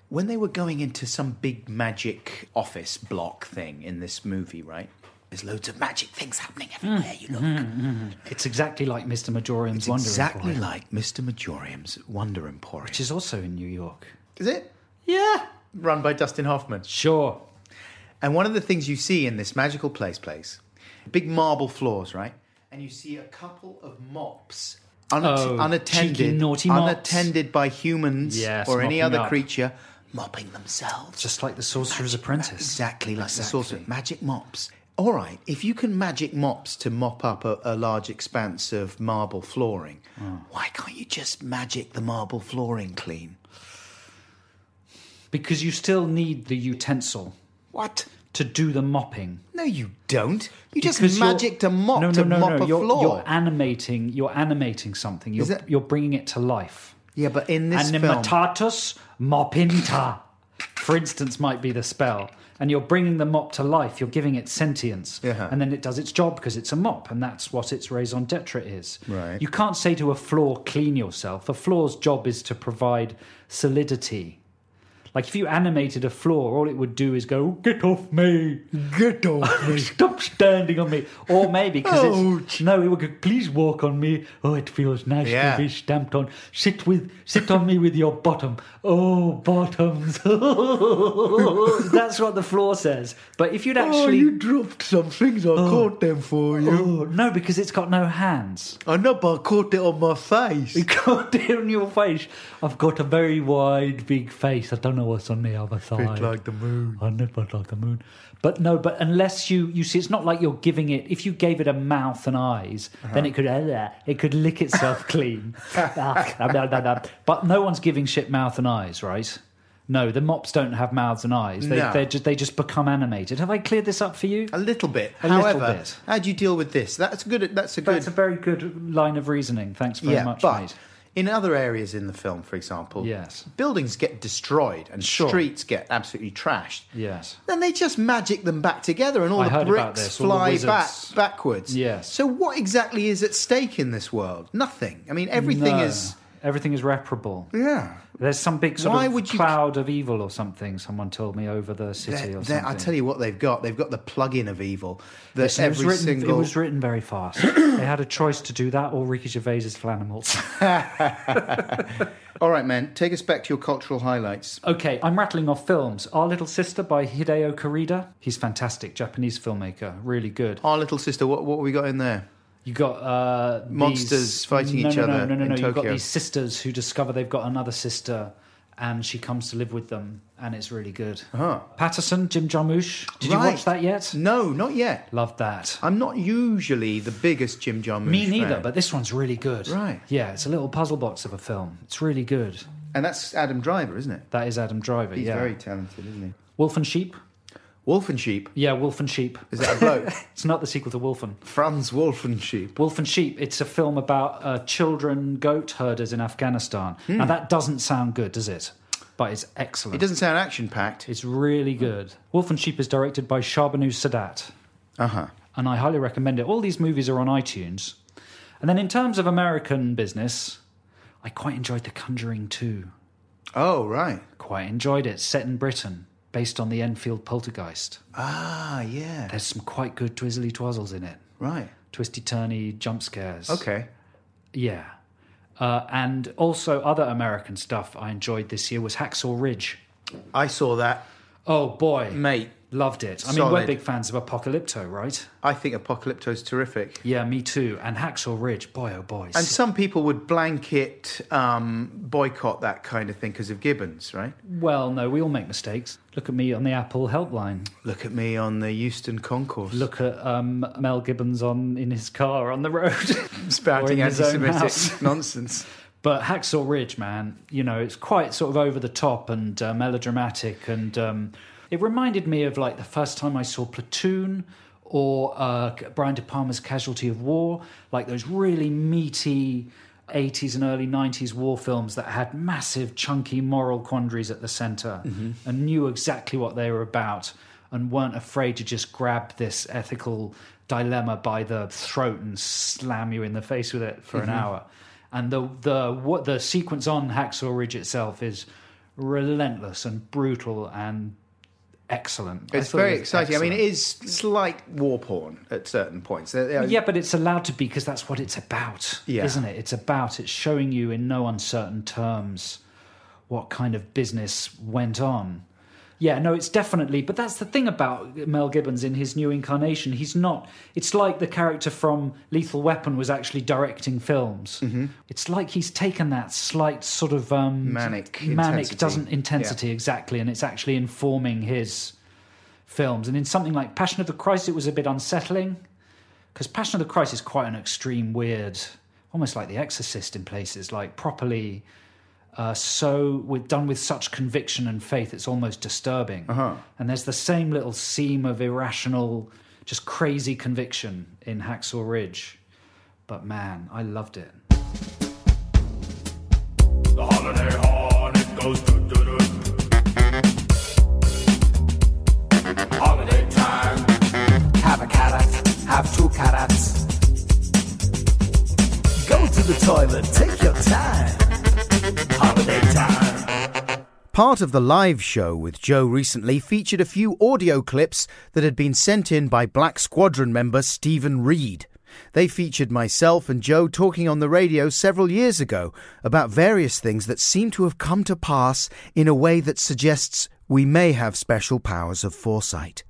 [0.09, 4.89] when they were going into some big magic office block thing in this movie, right?
[5.29, 6.87] There's loads of magic things happening hmm.
[6.87, 7.15] everywhere.
[7.19, 7.41] You look.
[7.41, 9.29] Hmm, hmm, it's exactly like Mr.
[9.29, 11.23] Magorium's It's Wonder exactly Emporium, like Mr.
[11.23, 12.85] Magorium's Wonder Emporium.
[12.85, 14.07] which is also in New York.
[14.37, 14.71] Is it?
[15.05, 15.45] Yeah.
[15.75, 16.81] Run by Dustin Hoffman.
[16.81, 17.39] Sure.
[18.21, 20.59] And one of the things you see in this magical place place,
[21.11, 22.33] big marble floors, right?
[22.71, 24.77] And you see a couple of mops
[25.11, 26.81] unatt- Oh, unattended, cheeky naughty mops.
[27.11, 29.29] unattended by humans Yes, or any other up.
[29.29, 29.73] creature,
[30.13, 31.21] mopping themselves.
[31.21, 32.51] Just like the Sorcerer's Apprentice.
[32.61, 33.63] Exactly like the Exactly.
[33.63, 33.81] sorcerer.
[33.87, 34.69] Magic mops.
[34.97, 38.99] All right, if you can magic mops to mop up a, a large expanse of
[38.99, 40.41] marble flooring, Oh.
[40.51, 43.37] why can't you just magic the marble flooring clean?
[45.31, 47.33] Because you still need the utensil.
[47.71, 48.05] What?
[48.33, 49.39] To do the mopping.
[49.55, 50.47] No, you don't.
[50.73, 52.63] You just Because magicked a mop no, no, to no, mop no.
[52.63, 53.01] a you're, floor.
[53.01, 54.09] You're animating.
[54.09, 55.33] You're animating something.
[55.33, 56.95] You're, Is you're bringing it to life.
[57.15, 60.19] yeah, but in this film, Animatatus mopinta,
[60.75, 62.29] for instance, might be the spell.
[62.61, 63.99] And you're bringing the mop to life.
[64.01, 65.47] You're giving it sentience, Yeah.
[65.49, 68.25] and then it does its job because it's a mop, and that's what its raison
[68.25, 68.99] d'être is.
[69.07, 69.41] Right.
[69.41, 73.15] You can't say to a floor, "Clean yourself." A floor's job is to provide
[73.47, 74.38] solidity.
[75.15, 78.61] Like if you animated a floor, all it would do is go, "Get off me!
[78.97, 79.77] get off me.
[79.79, 82.03] Stop standing on me!" Or maybe because
[82.43, 85.55] it's no, it would go, "Please walk on me." Oh, it feels nice Yeah.
[85.55, 86.29] to be stamped on.
[86.51, 88.57] Sit with, sit on me with your bottom.
[88.83, 90.19] Oh, bottoms.
[91.91, 93.15] That's what the floor says.
[93.37, 95.45] But if you'd oh, actually, Oh, you dropped some things.
[95.45, 95.69] I oh.
[95.69, 96.69] caught them for you.
[96.69, 98.77] Oh, no, because it's got no hands.
[98.87, 100.75] I know, but I caught it on my face.
[100.79, 102.27] You got it on your face.
[102.63, 104.71] I've got a very wide, big face.
[104.71, 106.19] I don't what's on the other side.
[106.19, 106.97] like the moon.
[107.01, 108.01] I never like the moon.
[108.41, 111.09] But no, but unless you you see, it's not like you're giving it.
[111.09, 113.13] If you gave it a mouth and eyes, uh-huh.
[113.13, 115.55] then it could it could lick itself clean.
[115.75, 119.37] but no one's giving shit mouth and eyes, right?
[119.91, 121.67] No, the mops don't have mouths and eyes.
[121.67, 121.91] They No.
[121.91, 123.39] they just they just become animated.
[123.39, 124.47] Have I cleared this up for you?
[124.53, 125.13] A little bit.
[125.23, 125.97] A little However, bit.
[126.05, 126.95] how do you deal with this?
[126.95, 127.55] That's good.
[127.55, 127.95] That's a good.
[127.95, 129.73] That's a very good line of reasoning.
[129.73, 130.75] Thanks very yeah, much, but mate.
[131.19, 133.43] In other areas in the film, for example, Yes.
[133.57, 135.27] buildings get destroyed and Sure.
[135.29, 136.81] streets get absolutely trashed.
[136.93, 137.37] Yes.
[137.47, 140.57] Then they just magic them back together, and all I the bricks this, all the
[140.57, 141.75] fly back backwards.
[141.75, 142.11] Yes.
[142.11, 144.49] So what exactly is at stake in this world?
[144.53, 145.03] Nothing.
[145.09, 145.83] I mean, everything No.
[145.83, 146.15] is.
[146.41, 147.47] everything is reparable.
[147.53, 147.97] Yeah.
[148.19, 150.77] There's some big sort Why of would you- cloud of evil or something.
[150.77, 152.65] Someone told me over the city They're- or something.
[152.65, 153.63] I tell you what they've got.
[153.63, 154.99] They've got the plug-in of evil.
[155.35, 156.05] That Listen, it was every written.
[156.05, 156.29] single.
[156.35, 157.41] It was written very fast.
[157.55, 160.35] they had a choice to do that or Ricky Gervais's Flanimals.
[162.41, 162.93] All right, man.
[162.93, 164.59] Take us back to your cultural highlights.
[164.65, 166.07] okay, I'm rattling off films.
[166.07, 168.07] Our Little Sister by Hideo Karida.
[168.19, 170.59] He's fantastic, Japanese filmmaker, really good.
[170.63, 171.25] Our little sister.
[171.27, 172.27] What what have we got in there?
[172.69, 175.55] You got uh, Monsters these- fighting no, each no, other No, no, no, no.
[175.55, 178.31] You've got these sisters who discover they've got another sister,
[178.77, 181.19] and she comes to live with them, and it's really good.
[181.33, 181.61] Uh-huh.
[181.77, 183.07] Paterson, Jim Jarmusch.
[183.17, 183.43] Did Right.
[183.45, 184.13] you watch that yet?
[184.13, 185.07] No, not yet.
[185.11, 185.79] Loved that.
[185.81, 188.61] I'm not usually the biggest Jim Jarmusch Me neither, fan.
[188.61, 189.67] but this one's really good.
[189.67, 189.99] Right.
[190.07, 191.79] Yeah, it's a little puzzle box of a film.
[191.85, 192.61] It's really good.
[192.93, 194.29] and that's Adam Driver, isn't it?
[194.29, 195.15] That is Adam Driver.
[195.15, 195.35] He's yeah.
[195.35, 196.33] very talented, isn't he?
[196.57, 197.15] Wolf and Sheep.
[197.85, 198.49] Wolf and Sheep.
[198.53, 199.37] Yeah, Wolf and Sheep.
[199.51, 200.13] Is that a bloke?
[200.33, 201.35] It's not the sequel to Wolfen.
[201.43, 202.77] Franz Wolf and Sheep.
[202.79, 203.37] Wolf and Sheep.
[203.41, 206.95] It's a film about uh, children goat herders in Afghanistan.
[207.07, 207.17] Hmm.
[207.17, 208.71] Now that doesn't sound good, does it?
[209.17, 209.95] But it's excellent.
[209.95, 211.09] It doesn't sound action packed.
[211.09, 212.13] It's really good.
[212.31, 214.51] Wolf and Sheep is directed by Shahrbanoo Sadat,
[214.97, 215.27] Uh huh.
[215.55, 216.45] and I highly recommend it.
[216.45, 217.95] All these movies are on iTunes.
[218.61, 220.59] And then in terms of American business,
[221.23, 222.85] I quite enjoyed The Conjuring 2.
[223.55, 224.21] Oh right.
[224.37, 225.19] Quite enjoyed it.
[225.19, 227.99] Set in Britain, based on the Enfield poltergeist.
[228.15, 229.27] Ah yeah.
[229.27, 231.17] There's some quite good twizzly twazzles in it.
[231.39, 231.69] Right.
[231.91, 233.49] Twisty turny jump scares.
[233.49, 233.87] Okay.
[234.53, 234.85] Yeah.
[235.59, 239.77] Uh, and also other American stuff I enjoyed this year was Hacksaw Ridge.
[240.33, 241.05] I saw that,
[241.45, 242.49] Oh boy, mate.
[242.71, 243.23] Loved it.
[243.27, 245.27] I mean, we're big fans of Apocalypto, right?
[245.41, 246.99] I think Apocalypto's terrific.
[247.03, 247.79] Yeah, me too.
[247.81, 249.31] And Hacksaw Ridge, boy oh boy.
[249.35, 254.33] And some people would blanket um, boycott that kind of thing because of Gibbons, right?
[254.59, 255.97] well, no, we all make mistakes.
[256.15, 257.67] Look at me on the Apple helpline.
[257.83, 259.73] Look at me on the Euston Concourse.
[259.73, 262.93] Look at um, Mel Gibbons on in his car on the road.
[263.49, 264.55] spouting in his own house.
[264.55, 265.65] anti-Semitic nonsense.
[266.01, 269.73] But Hacksaw Ridge, man, you know, it's quite sort of over the top and uh,
[269.73, 271.33] melodramatic, and um,
[271.71, 274.43] it reminded me of like the first time I saw Platoon
[274.83, 277.61] or uh, Brian De Palma's Casualty of War,
[277.91, 279.67] like those really meaty
[280.09, 285.01] 80s and early 90s war films that had massive, chunky moral quandaries at the center
[285.45, 287.33] and knew exactly what they were about
[287.71, 290.33] and weren't afraid to just grab this ethical
[290.67, 294.63] dilemma by the throat and slam you in the face with it for an hour.
[295.11, 298.45] And the the what the sequence on Hacksaw Ridge itself is
[298.95, 301.15] relentless and brutal and
[301.89, 302.53] excellent.
[302.53, 303.35] It's it very was exciting.
[303.35, 304.11] I mean, it is excellent.
[304.13, 306.33] slight war porn at certain points.
[306.33, 309.25] Yeah, but it's allowed to be because that's what it's about, Yeah.
[309.25, 309.57] isn't it?
[309.57, 312.59] It's about it's showing you in no uncertain terms
[313.27, 315.43] what kind of business went on.
[316.01, 317.01] Yeah, no, it's definitely.
[317.01, 319.91] But that's the thing about Mel Gibbons in his new incarnation.
[319.91, 320.47] He's not.
[320.73, 324.63] It's like the character from Lethal Weapon was actually directing films.
[325.09, 328.75] It's like he's taken that slight sort of um, Manic manic intensity.
[328.77, 331.93] doesn't intensity exactly, and it's actually informing his
[332.65, 333.09] films.
[333.09, 335.57] And in something like Passion of the Christ, it was a bit unsettling
[336.33, 338.57] because Passion of the Christ is quite an extreme, weird,
[339.11, 341.63] almost like The Exorcist in places, like properly
[342.39, 346.23] uh, so with done with such conviction and faith, it's almost disturbing.
[346.29, 346.55] Uh-huh.
[346.79, 349.29] And there's the same little seam of irrational,
[349.65, 352.39] just crazy conviction in Hacksaw Ridge.
[353.07, 354.31] But man, I loved it.
[356.95, 359.17] The holiday horn, it goes do do do.
[362.77, 363.79] Holiday time.
[364.63, 366.85] Have a carrot, have two carrots.
[369.09, 371.19] Go to the toilet, take your time.
[374.11, 378.55] Part of the live show with Joe recently featured a few audio clips that had
[378.55, 381.67] been sent in by Black Squadron member Stephen Reed.
[382.13, 385.73] They featured myself and Joe talking on the radio several years ago
[386.03, 390.27] about various things that seem to have come to pass in a way that suggests
[390.47, 392.83] we may have special powers of foresight.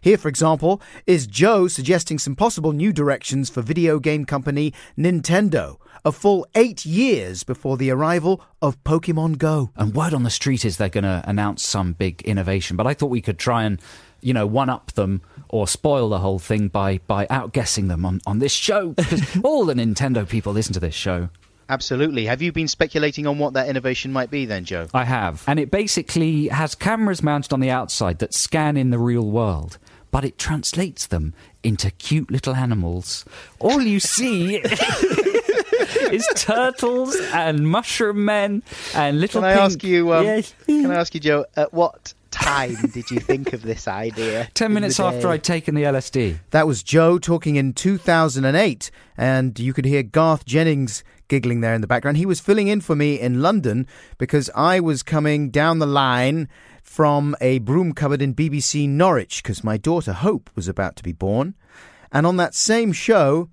[0.00, 5.76] Here, for example, is Joe suggesting some possible new directions for video game company Nintendo,
[6.04, 9.70] a full eight years before the arrival of Pokemon Go.
[9.76, 12.76] And word on the street is they're going to announce some big innovation.
[12.76, 13.80] But I thought we could try and,
[14.20, 18.20] you know, one up them or spoil the whole thing by by outguessing them on,
[18.26, 18.90] on this show.
[18.90, 21.28] Because all the Nintendo people listen to this show.
[21.72, 22.26] Absolutely.
[22.26, 24.88] Have you been speculating on what that innovation might be then, Joe?
[24.92, 25.42] I have.
[25.46, 29.78] And it basically has cameras mounted on the outside that scan in the real world,
[30.10, 33.24] but it translates them into cute little animals.
[33.58, 34.56] All you see
[36.10, 38.62] is turtles and mushroom men
[38.94, 40.12] and little Can I pink- ask you?
[40.12, 40.54] Um, Yes.
[40.66, 41.46] Can I ask you, Joe?
[41.56, 44.48] At what time did you think of this idea?
[44.54, 45.28] Ten minutes after day?
[45.28, 46.38] I'd taken the LSD.
[46.50, 51.02] That was Joe talking in 2008, and you could hear Garth Jennings
[51.32, 52.18] giggling there in the background.
[52.18, 53.86] He was filling in for me in London
[54.18, 56.46] because I was coming down the line
[56.82, 61.12] from a broom cupboard in BBC Norwich because my daughter Hope was about to be
[61.12, 61.54] born.
[62.12, 63.48] And on that same show,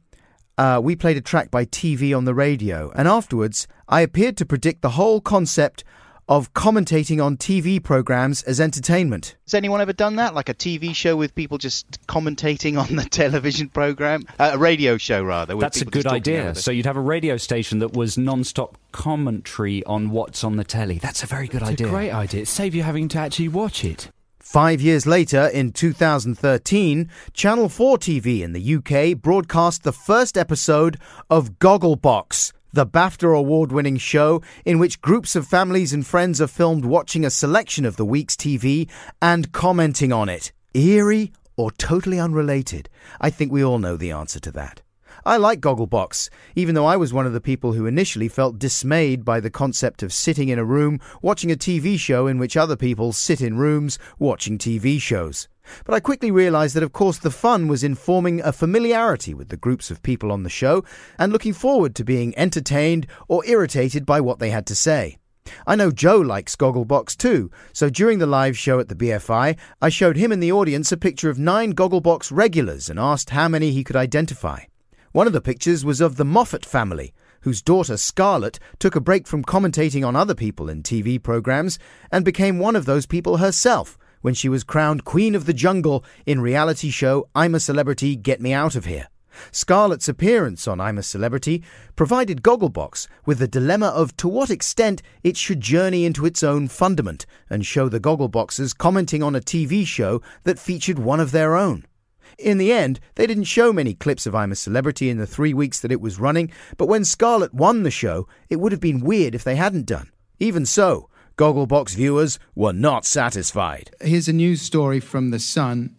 [0.57, 4.45] uh, we played a track by TV on the radio, and afterwards, I appeared to
[4.45, 5.85] predict the whole concept
[6.29, 9.35] of commentating on TV programs as entertainment.
[9.47, 10.35] Has anyone ever done that?
[10.35, 14.23] Like a TV show with people just commentating on the television program?
[14.39, 15.57] Uh, a radio show, rather.
[15.57, 16.53] with That's a good idea.
[16.55, 20.99] So you'd have a radio station that was non-stop commentary on what's on the telly.
[20.99, 21.87] That's a very good It's idea.
[21.87, 22.45] a great idea.
[22.45, 24.11] Save you having to actually watch it.
[24.37, 30.97] Five years later, in 2013, Channel 4 TV in the UK broadcast the first episode
[31.29, 36.47] of Gogglebox, the BAFTA award winning show in which groups of families and friends are
[36.47, 38.89] filmed watching a selection of the week's TV
[39.21, 40.51] and commenting on it.
[40.73, 42.89] Eerie or totally unrelated?
[43.19, 44.81] I think we all know the answer to that.
[45.25, 49.25] I like Gogglebox, even though I was one of the people who initially felt dismayed
[49.25, 52.77] by the concept of sitting in a room watching a TV show in which other
[52.77, 55.47] people sit in rooms watching TV shows.
[55.85, 59.49] But I quickly realised that, of course, the fun was in forming a familiarity with
[59.49, 60.83] the groups of people on the show
[61.17, 65.17] and looking forward to being entertained or irritated by what they had to say.
[65.65, 69.89] I know Joe likes Gogglebox too, so during the live show at the BFI, I
[69.89, 73.71] showed him in the audience a picture of nine Gogglebox regulars and asked how many
[73.71, 74.63] he could identify.
[75.11, 79.27] One of the pictures was of the Moffat family, whose daughter Scarlett took a break
[79.27, 81.79] from commentating on other people in TV programs
[82.11, 86.03] and became one of those people herself when she was crowned Queen of the Jungle
[86.25, 89.07] in reality show I'm a Celebrity, Get Me Out of Here.
[89.51, 91.63] Scarlett's appearance on I'm a Celebrity
[91.95, 96.67] provided Gogglebox with the dilemma of to what extent it should journey into its own
[96.67, 101.55] fundament and show the Goggleboxers commenting on a TV show that featured one of their
[101.55, 101.85] own.
[102.37, 105.53] In the end, they didn't show many clips of I'm a Celebrity in the three
[105.53, 109.01] weeks that it was running, but when Scarlett won the show, it would have been
[109.01, 110.09] weird if they hadn't done.
[110.39, 111.08] Even so,
[111.39, 113.91] Gogglebox viewers were not satisfied.
[114.01, 115.95] Here's a news story from The Sun.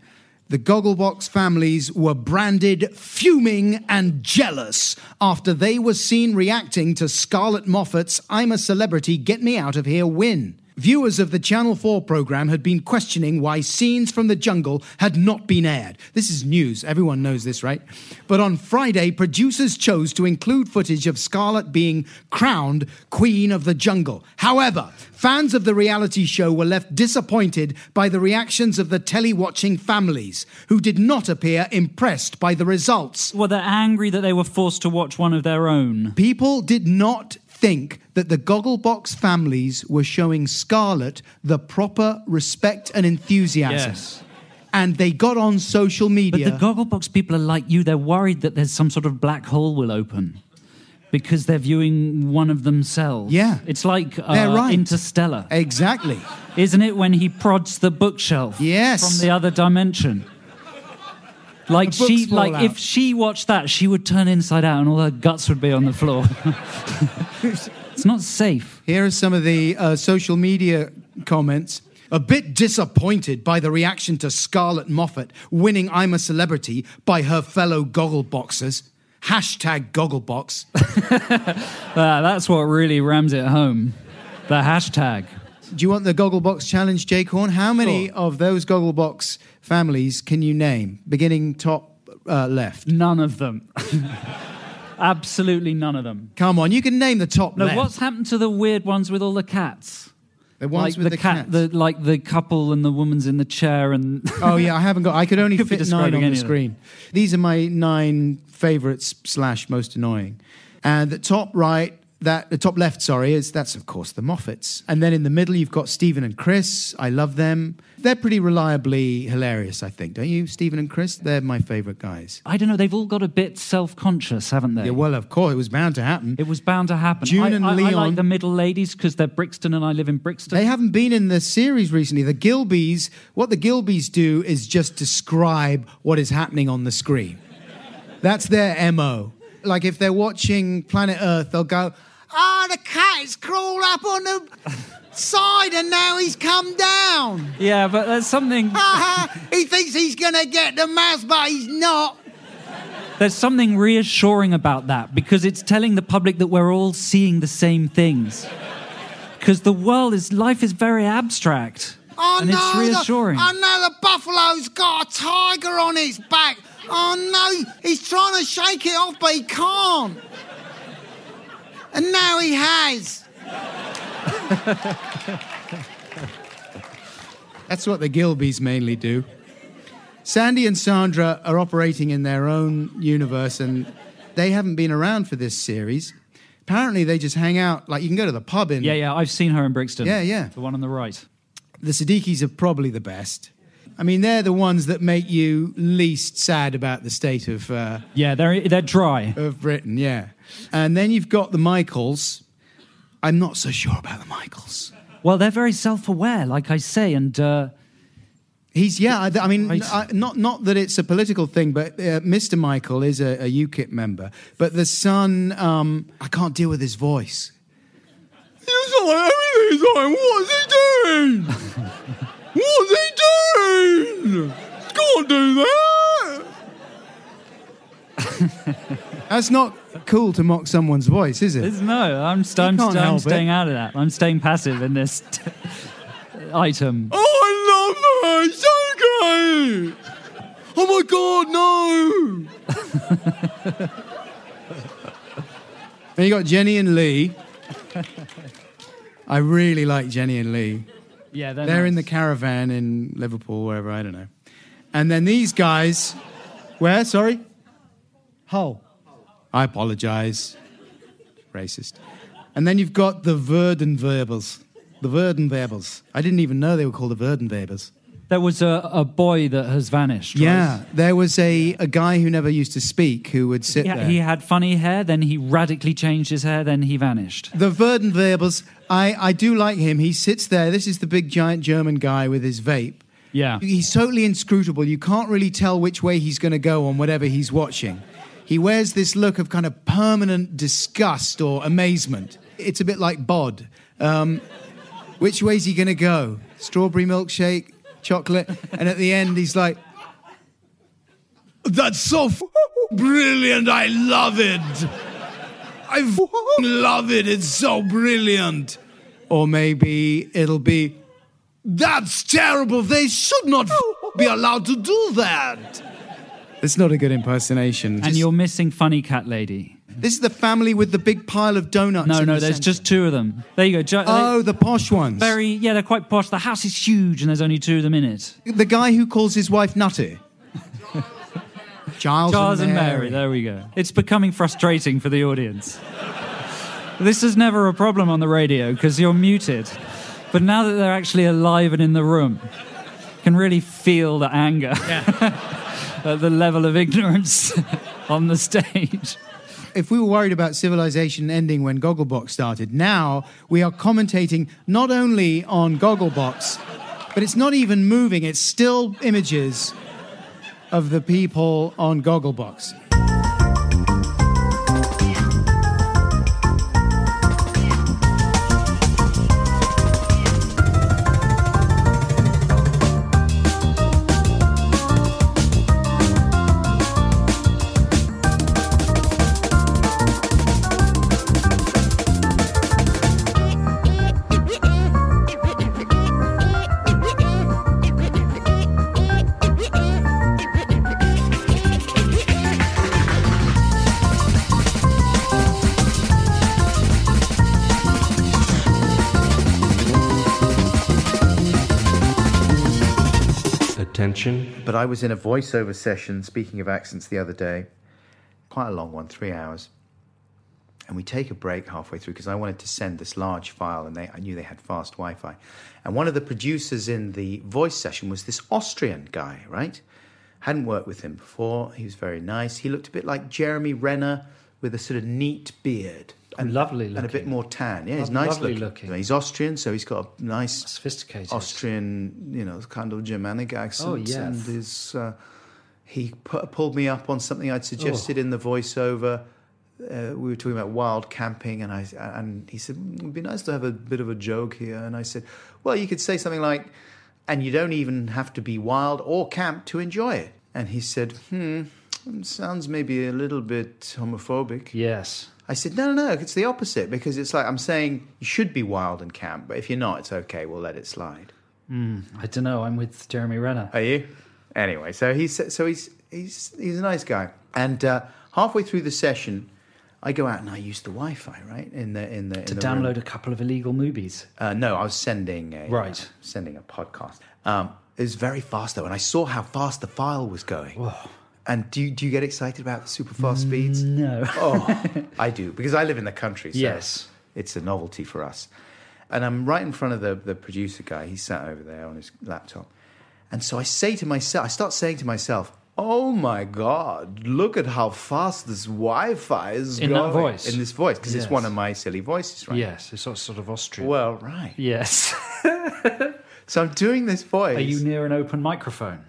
[0.50, 7.66] The Gogglebox families were branded fuming and jealous after they were seen reacting to Scarlett
[7.66, 10.59] Moffat's I'm a Celebrity, Get Me Out of Here win.
[10.80, 15.14] Viewers of the Channel 4 program had been questioning why scenes from the jungle had
[15.14, 15.98] not been aired.
[16.14, 17.82] This is news, everyone knows this, right?
[18.26, 23.74] But on Friday, producers chose to include footage of Scarlett being crowned Queen of the
[23.74, 24.24] Jungle.
[24.36, 29.76] However, fans of the reality show were left disappointed by the reactions of the telly-watching
[29.76, 33.34] families, who did not appear impressed by the results.
[33.34, 36.14] Well, they're angry that they were forced to watch one of their own.
[36.16, 43.04] People did not think that the Gogglebox families were showing Scarlett the proper respect and
[43.04, 43.90] enthusiasm.
[43.90, 44.22] Yes.
[44.72, 46.50] And they got on social media.
[46.50, 47.82] But the Gogglebox people are like you.
[47.84, 50.40] They're worried that there's some sort of black hole will open
[51.10, 53.32] because they're viewing one of themselves.
[53.32, 53.58] Yeah.
[53.66, 54.72] It's like uh, They're right.
[54.72, 55.46] Interstellar.
[55.50, 56.20] Exactly.
[56.56, 58.60] Isn't it when he prods the bookshelf?
[58.60, 59.18] Yes.
[59.18, 60.24] From the other dimension.
[61.70, 62.64] Like she, like out.
[62.64, 65.72] if she watched that, she would turn inside out and all her guts would be
[65.72, 66.24] on the floor.
[67.42, 68.82] it's not safe.
[68.84, 70.90] Here are some of the uh, social media
[71.26, 71.82] comments.
[72.12, 77.40] A bit disappointed by the reaction to Scarlett Moffat winning I'm a Celebrity by her
[77.40, 78.82] fellow Goggleboxers.
[79.22, 80.64] Hashtag Gogglebox.
[81.92, 83.94] Uh, that's what really rams it home.
[84.48, 85.26] The hashtag.
[85.74, 87.50] Do you want the Gogglebox challenge, Jake Horn?
[87.50, 90.98] How many of those Gogglebox families can you name?
[91.08, 91.96] Beginning top
[92.28, 92.88] uh, left.
[92.88, 93.68] None of them.
[94.98, 96.30] Absolutely none of them.
[96.36, 97.76] Come on, you can name the top No, left.
[97.76, 100.10] what's happened to the weird ones with all the cats?
[100.58, 101.50] The ones like with the, the cat, cats.
[101.50, 104.28] the like the couple and the woman's in the chair and.
[104.42, 105.14] Oh yeah, I haven't got.
[105.14, 106.36] I could only Could fit nine on the any of them.
[106.46, 106.76] screen.
[107.12, 110.38] These are my nine favourites slash most annoying.
[110.84, 114.82] And the top right, that the top left, sorry, is that's of course the Moffats.
[114.86, 116.94] And then in the middle, you've got Stephen and Chris.
[116.98, 117.76] I love them.
[117.98, 121.16] They're pretty reliably hilarious, I think, don't you, Stephen and Chris?
[121.16, 122.40] They're my favourite guys.
[122.46, 122.76] I don't know.
[122.76, 124.84] They've all got a bit self-conscious, haven't they?
[124.86, 126.36] Yeah, well, of course, it was bound to happen.
[126.38, 127.26] It was bound to happen.
[127.26, 129.92] June I, and I, I Leon- like the middle ladies because they're Brixton and I
[129.92, 130.56] live in Brixton.
[130.56, 132.22] They haven't been in the series recently.
[132.22, 137.38] The Gilbys, what the Gilbys do is just describe what is happening on the screen.
[138.22, 139.32] That's their MO.
[139.62, 141.92] Like if they're watching Planet Earth, they'll go,
[142.32, 144.48] Ah, the cat's crawled up on the
[145.12, 147.52] side and now he's come down.
[147.58, 148.70] Yeah, but there's something
[149.50, 152.16] he thinks he's going to get the mouse, but he's not.
[153.18, 157.48] there's something reassuring about that because it's telling the public that we're all seeing the
[157.48, 158.46] same things.
[159.38, 161.96] Because the world is life is very abstract.
[162.18, 162.56] Oh and no!
[162.56, 163.38] it's reassuring.
[163.38, 163.88] The, oh no!
[163.88, 166.58] The buffalo's got a tiger on its back.
[166.90, 167.72] Oh no!
[167.82, 170.18] He's trying to shake it off, but he can't.
[171.92, 173.24] And now he has.
[177.68, 179.24] That's what the Gilbys mainly do.
[180.22, 183.92] Sandy and Sandra are operating in their own universe, and
[184.34, 186.14] they haven't been around for this series.
[186.62, 187.88] Apparently, they just hang out.
[187.88, 190.06] Like you can go to the pub in Yeah, yeah, I've seen her in Brixton.
[190.06, 190.48] Yeah, yeah.
[190.48, 191.24] The one on the right.
[191.80, 193.50] the Siddiquis are probably the best.
[194.00, 197.98] I mean, they're the ones that make you least sad about the state of uh,
[198.14, 199.34] Yeah, they're they're dry.
[199.36, 199.98] of Britain.
[199.98, 200.28] Yeah,
[200.72, 202.42] and then you've got the Michaels.
[203.22, 204.92] I'm not so sure about the Michaels.
[205.22, 207.68] Well, they're very self-aware, like I say, and uh,
[208.72, 209.18] He's yeah.
[209.20, 209.82] I, I mean, Right.
[209.92, 212.56] I, not not that it's a political thing, but uh, Mr.
[212.56, 214.30] Michael is a, a UKIP member.
[214.56, 217.52] But the son, um, I can't deal with his voice.
[218.60, 221.46] He's like everything's like, what's he doing?
[222.54, 223.10] what's they
[224.24, 224.52] doing?
[224.94, 226.44] Can't do that.
[229.28, 229.76] That's not
[230.06, 231.64] cool to mock someone's voice, is it?
[231.64, 233.22] it's- no, I'm, st- I'm, can't st- I'm help it.
[233.22, 233.94] staying out of that.
[233.96, 235.22] I'm staying passive in this
[236.54, 237.08] item.
[237.12, 238.42] Oh, I love her.
[238.44, 239.94] It's okay.
[240.76, 242.46] Oh my God, no.
[246.16, 247.32] then you got Jenny and Lee.
[249.26, 250.84] I really like Jenny and Lee.
[251.32, 254.26] Yeah, they're, They're in the caravan in Liverpool, wherever, I don't know.
[254.92, 256.12] And then these guys,
[256.78, 257.40] where, sorry?
[258.46, 258.82] Hull.
[259.52, 260.56] I apologize.
[261.54, 261.94] Racist.
[262.54, 264.64] And then you've got the Woerdenwebers.
[265.02, 266.02] The Woerdenwebers.
[266.14, 267.92] I didn't even know they were called the Woerdenwebers.
[268.30, 270.36] There was a, a boy that has vanished.
[270.36, 270.42] right?
[270.44, 273.96] Yeah, there was a, a guy who never used to speak who would sit Yeah,
[273.96, 274.06] there.
[274.06, 277.50] he had funny hair, then he radically changed his hair, then he vanished.
[277.58, 279.98] The Woerdenwebers, I, I do like him.
[279.98, 280.70] He sits there.
[280.70, 282.94] This is the big giant German guy with his vape.
[283.32, 283.58] Yeah.
[283.60, 284.84] He's totally inscrutable.
[284.84, 288.00] You can't really tell which way he's going to go on whatever he's watching.
[288.44, 292.38] He wears this look of kind of permanent disgust or amazement.
[292.58, 293.68] It's a bit like Bod.
[294.00, 294.40] Um,
[295.18, 296.38] which way's he going to go?
[296.58, 298.48] Strawberry milkshake, chocolate?
[298.72, 299.76] And at the end, he's like,
[301.64, 302.42] That's so f-
[302.92, 303.68] brilliant.
[303.68, 304.60] I love it.
[305.88, 306.18] I f-
[306.60, 307.26] love it.
[307.28, 308.78] It's so brilliant.
[309.28, 310.96] Or maybe it'll be,
[311.64, 312.82] That's terrible.
[312.82, 313.70] They should not
[314.16, 315.82] be allowed to do that.
[316.62, 318.04] It's not a good impersonation.
[318.04, 319.79] And you're missing Funny Cat Lady.
[319.98, 322.08] This is the family with the big pile of donuts.
[322.08, 322.64] No, in no, the there's centre.
[322.64, 323.44] just two of them.
[323.56, 323.82] There you go.
[323.82, 325.18] Jo- Oh, the posh ones.
[325.18, 326.30] Very, yeah, they're quite posh.
[326.30, 328.34] The house is huge and there's only two of them in it.
[328.46, 330.18] The guy who calls his wife Nutty.
[331.98, 332.96] Giles, Charles and and Mary.
[332.98, 333.10] Mary.
[333.10, 333.62] There we go.
[333.76, 335.78] It's becoming frustrating for the audience.
[337.00, 339.70] this is never a problem on the radio because you're muted.
[340.32, 344.32] But now that they're actually alive and in the room, you can really feel the
[344.32, 344.72] anger
[346.04, 347.52] at the level of ignorance
[348.08, 349.18] on the stage.
[349.74, 354.90] If we were worried about civilization ending when Gogglebox started, now we are commentating not
[354.90, 356.58] only on Gogglebox,
[357.14, 359.72] but it's not even moving, it's still images
[360.72, 362.89] of the people on Gogglebox.
[404.20, 404.62] Attention.
[404.66, 407.66] But I was in a voiceover session, speaking of accents, the other day.
[408.50, 409.70] Quite a long one, three hours.
[410.86, 413.86] And we take a break halfway through because I wanted to send this large file
[413.86, 415.36] and they, I knew they had fast Wi Fi.
[415.86, 419.80] And one of the producers in the voice session was this Austrian guy, right?
[420.40, 421.72] Hadn't worked with him before.
[421.72, 422.58] He was very nice.
[422.58, 424.26] He looked a bit like Jeremy Renner
[424.60, 426.12] with a sort of neat beard.
[426.38, 427.88] And, Lovely And a bit more tan.
[427.88, 428.58] Yeah, he's Lo- nice looking.
[428.60, 428.94] looking.
[428.94, 431.32] He's Austrian, so he's got a nice Sophisticated.
[431.32, 433.88] Austrian, you know, kind of Germanic accent.
[433.90, 434.14] Oh, yes.
[434.16, 435.12] And his, uh,
[435.84, 439.24] he pu- pulled me up on something I'd suggested in the voiceover.
[439.80, 443.22] Uh, we were talking about wild camping, and I and he said "Mm, it'd be
[443.22, 444.76] nice to have a bit of a joke here.
[444.76, 445.24] And I said,
[445.64, 446.66] well, you could say something like,
[447.26, 450.32] and you don't even have to be wild or camp to enjoy it.
[450.54, 451.62] And he said, hmm,
[452.22, 454.74] sounds maybe a little bit homophobic.
[454.74, 455.28] Yes.
[455.50, 458.50] I said, no, no, no, it's the opposite because it's like I'm saying you should
[458.54, 460.46] be wild and camp, but if you're not, it's okay.
[460.46, 461.32] We'll let it slide.
[461.70, 462.62] Mm, I don't know.
[462.62, 463.68] I'm with Jeremy Renner.
[463.72, 464.06] Are you?
[464.54, 467.30] Anyway, so he's so he's he's he's a nice guy.
[467.54, 468.02] And uh,
[468.32, 469.50] halfway through the session,
[470.02, 472.60] I go out and I use the Wi-Fi right in the in the To the
[472.60, 472.98] download room.
[472.98, 474.26] a couple of illegal movies.
[474.38, 476.00] Uh, no, I was sending a Right.
[476.00, 477.18] uh, sending a podcast.
[477.44, 480.76] Um, it was very fast though, and I saw how fast the file was going.
[481.50, 483.82] And do you, do you get excited about super fast speeds?
[483.82, 484.22] No.
[484.46, 484.84] oh,
[485.18, 486.52] I do because I live in the country.
[486.52, 487.08] So Yes.
[487.34, 488.48] it's a novelty for us.
[489.10, 491.06] And I'm right in front of the the producer guy.
[491.06, 492.66] He's sat over there on his laptop,
[493.32, 495.46] and so I say to myself, I start saying to myself.
[495.78, 497.26] Oh my God!
[497.40, 500.52] Look at how fast this Wi-Fi is In that going." voice?
[500.52, 501.24] In this voice, because Yes.
[501.24, 502.58] it's one of my silly voices, right?
[502.58, 503.88] Yes, it's sort sort of Austrian.
[503.90, 504.54] Well, right.
[504.56, 505.14] Yes.
[506.46, 507.56] So I'm doing this voice.
[507.56, 509.04] Are you near an open microphone?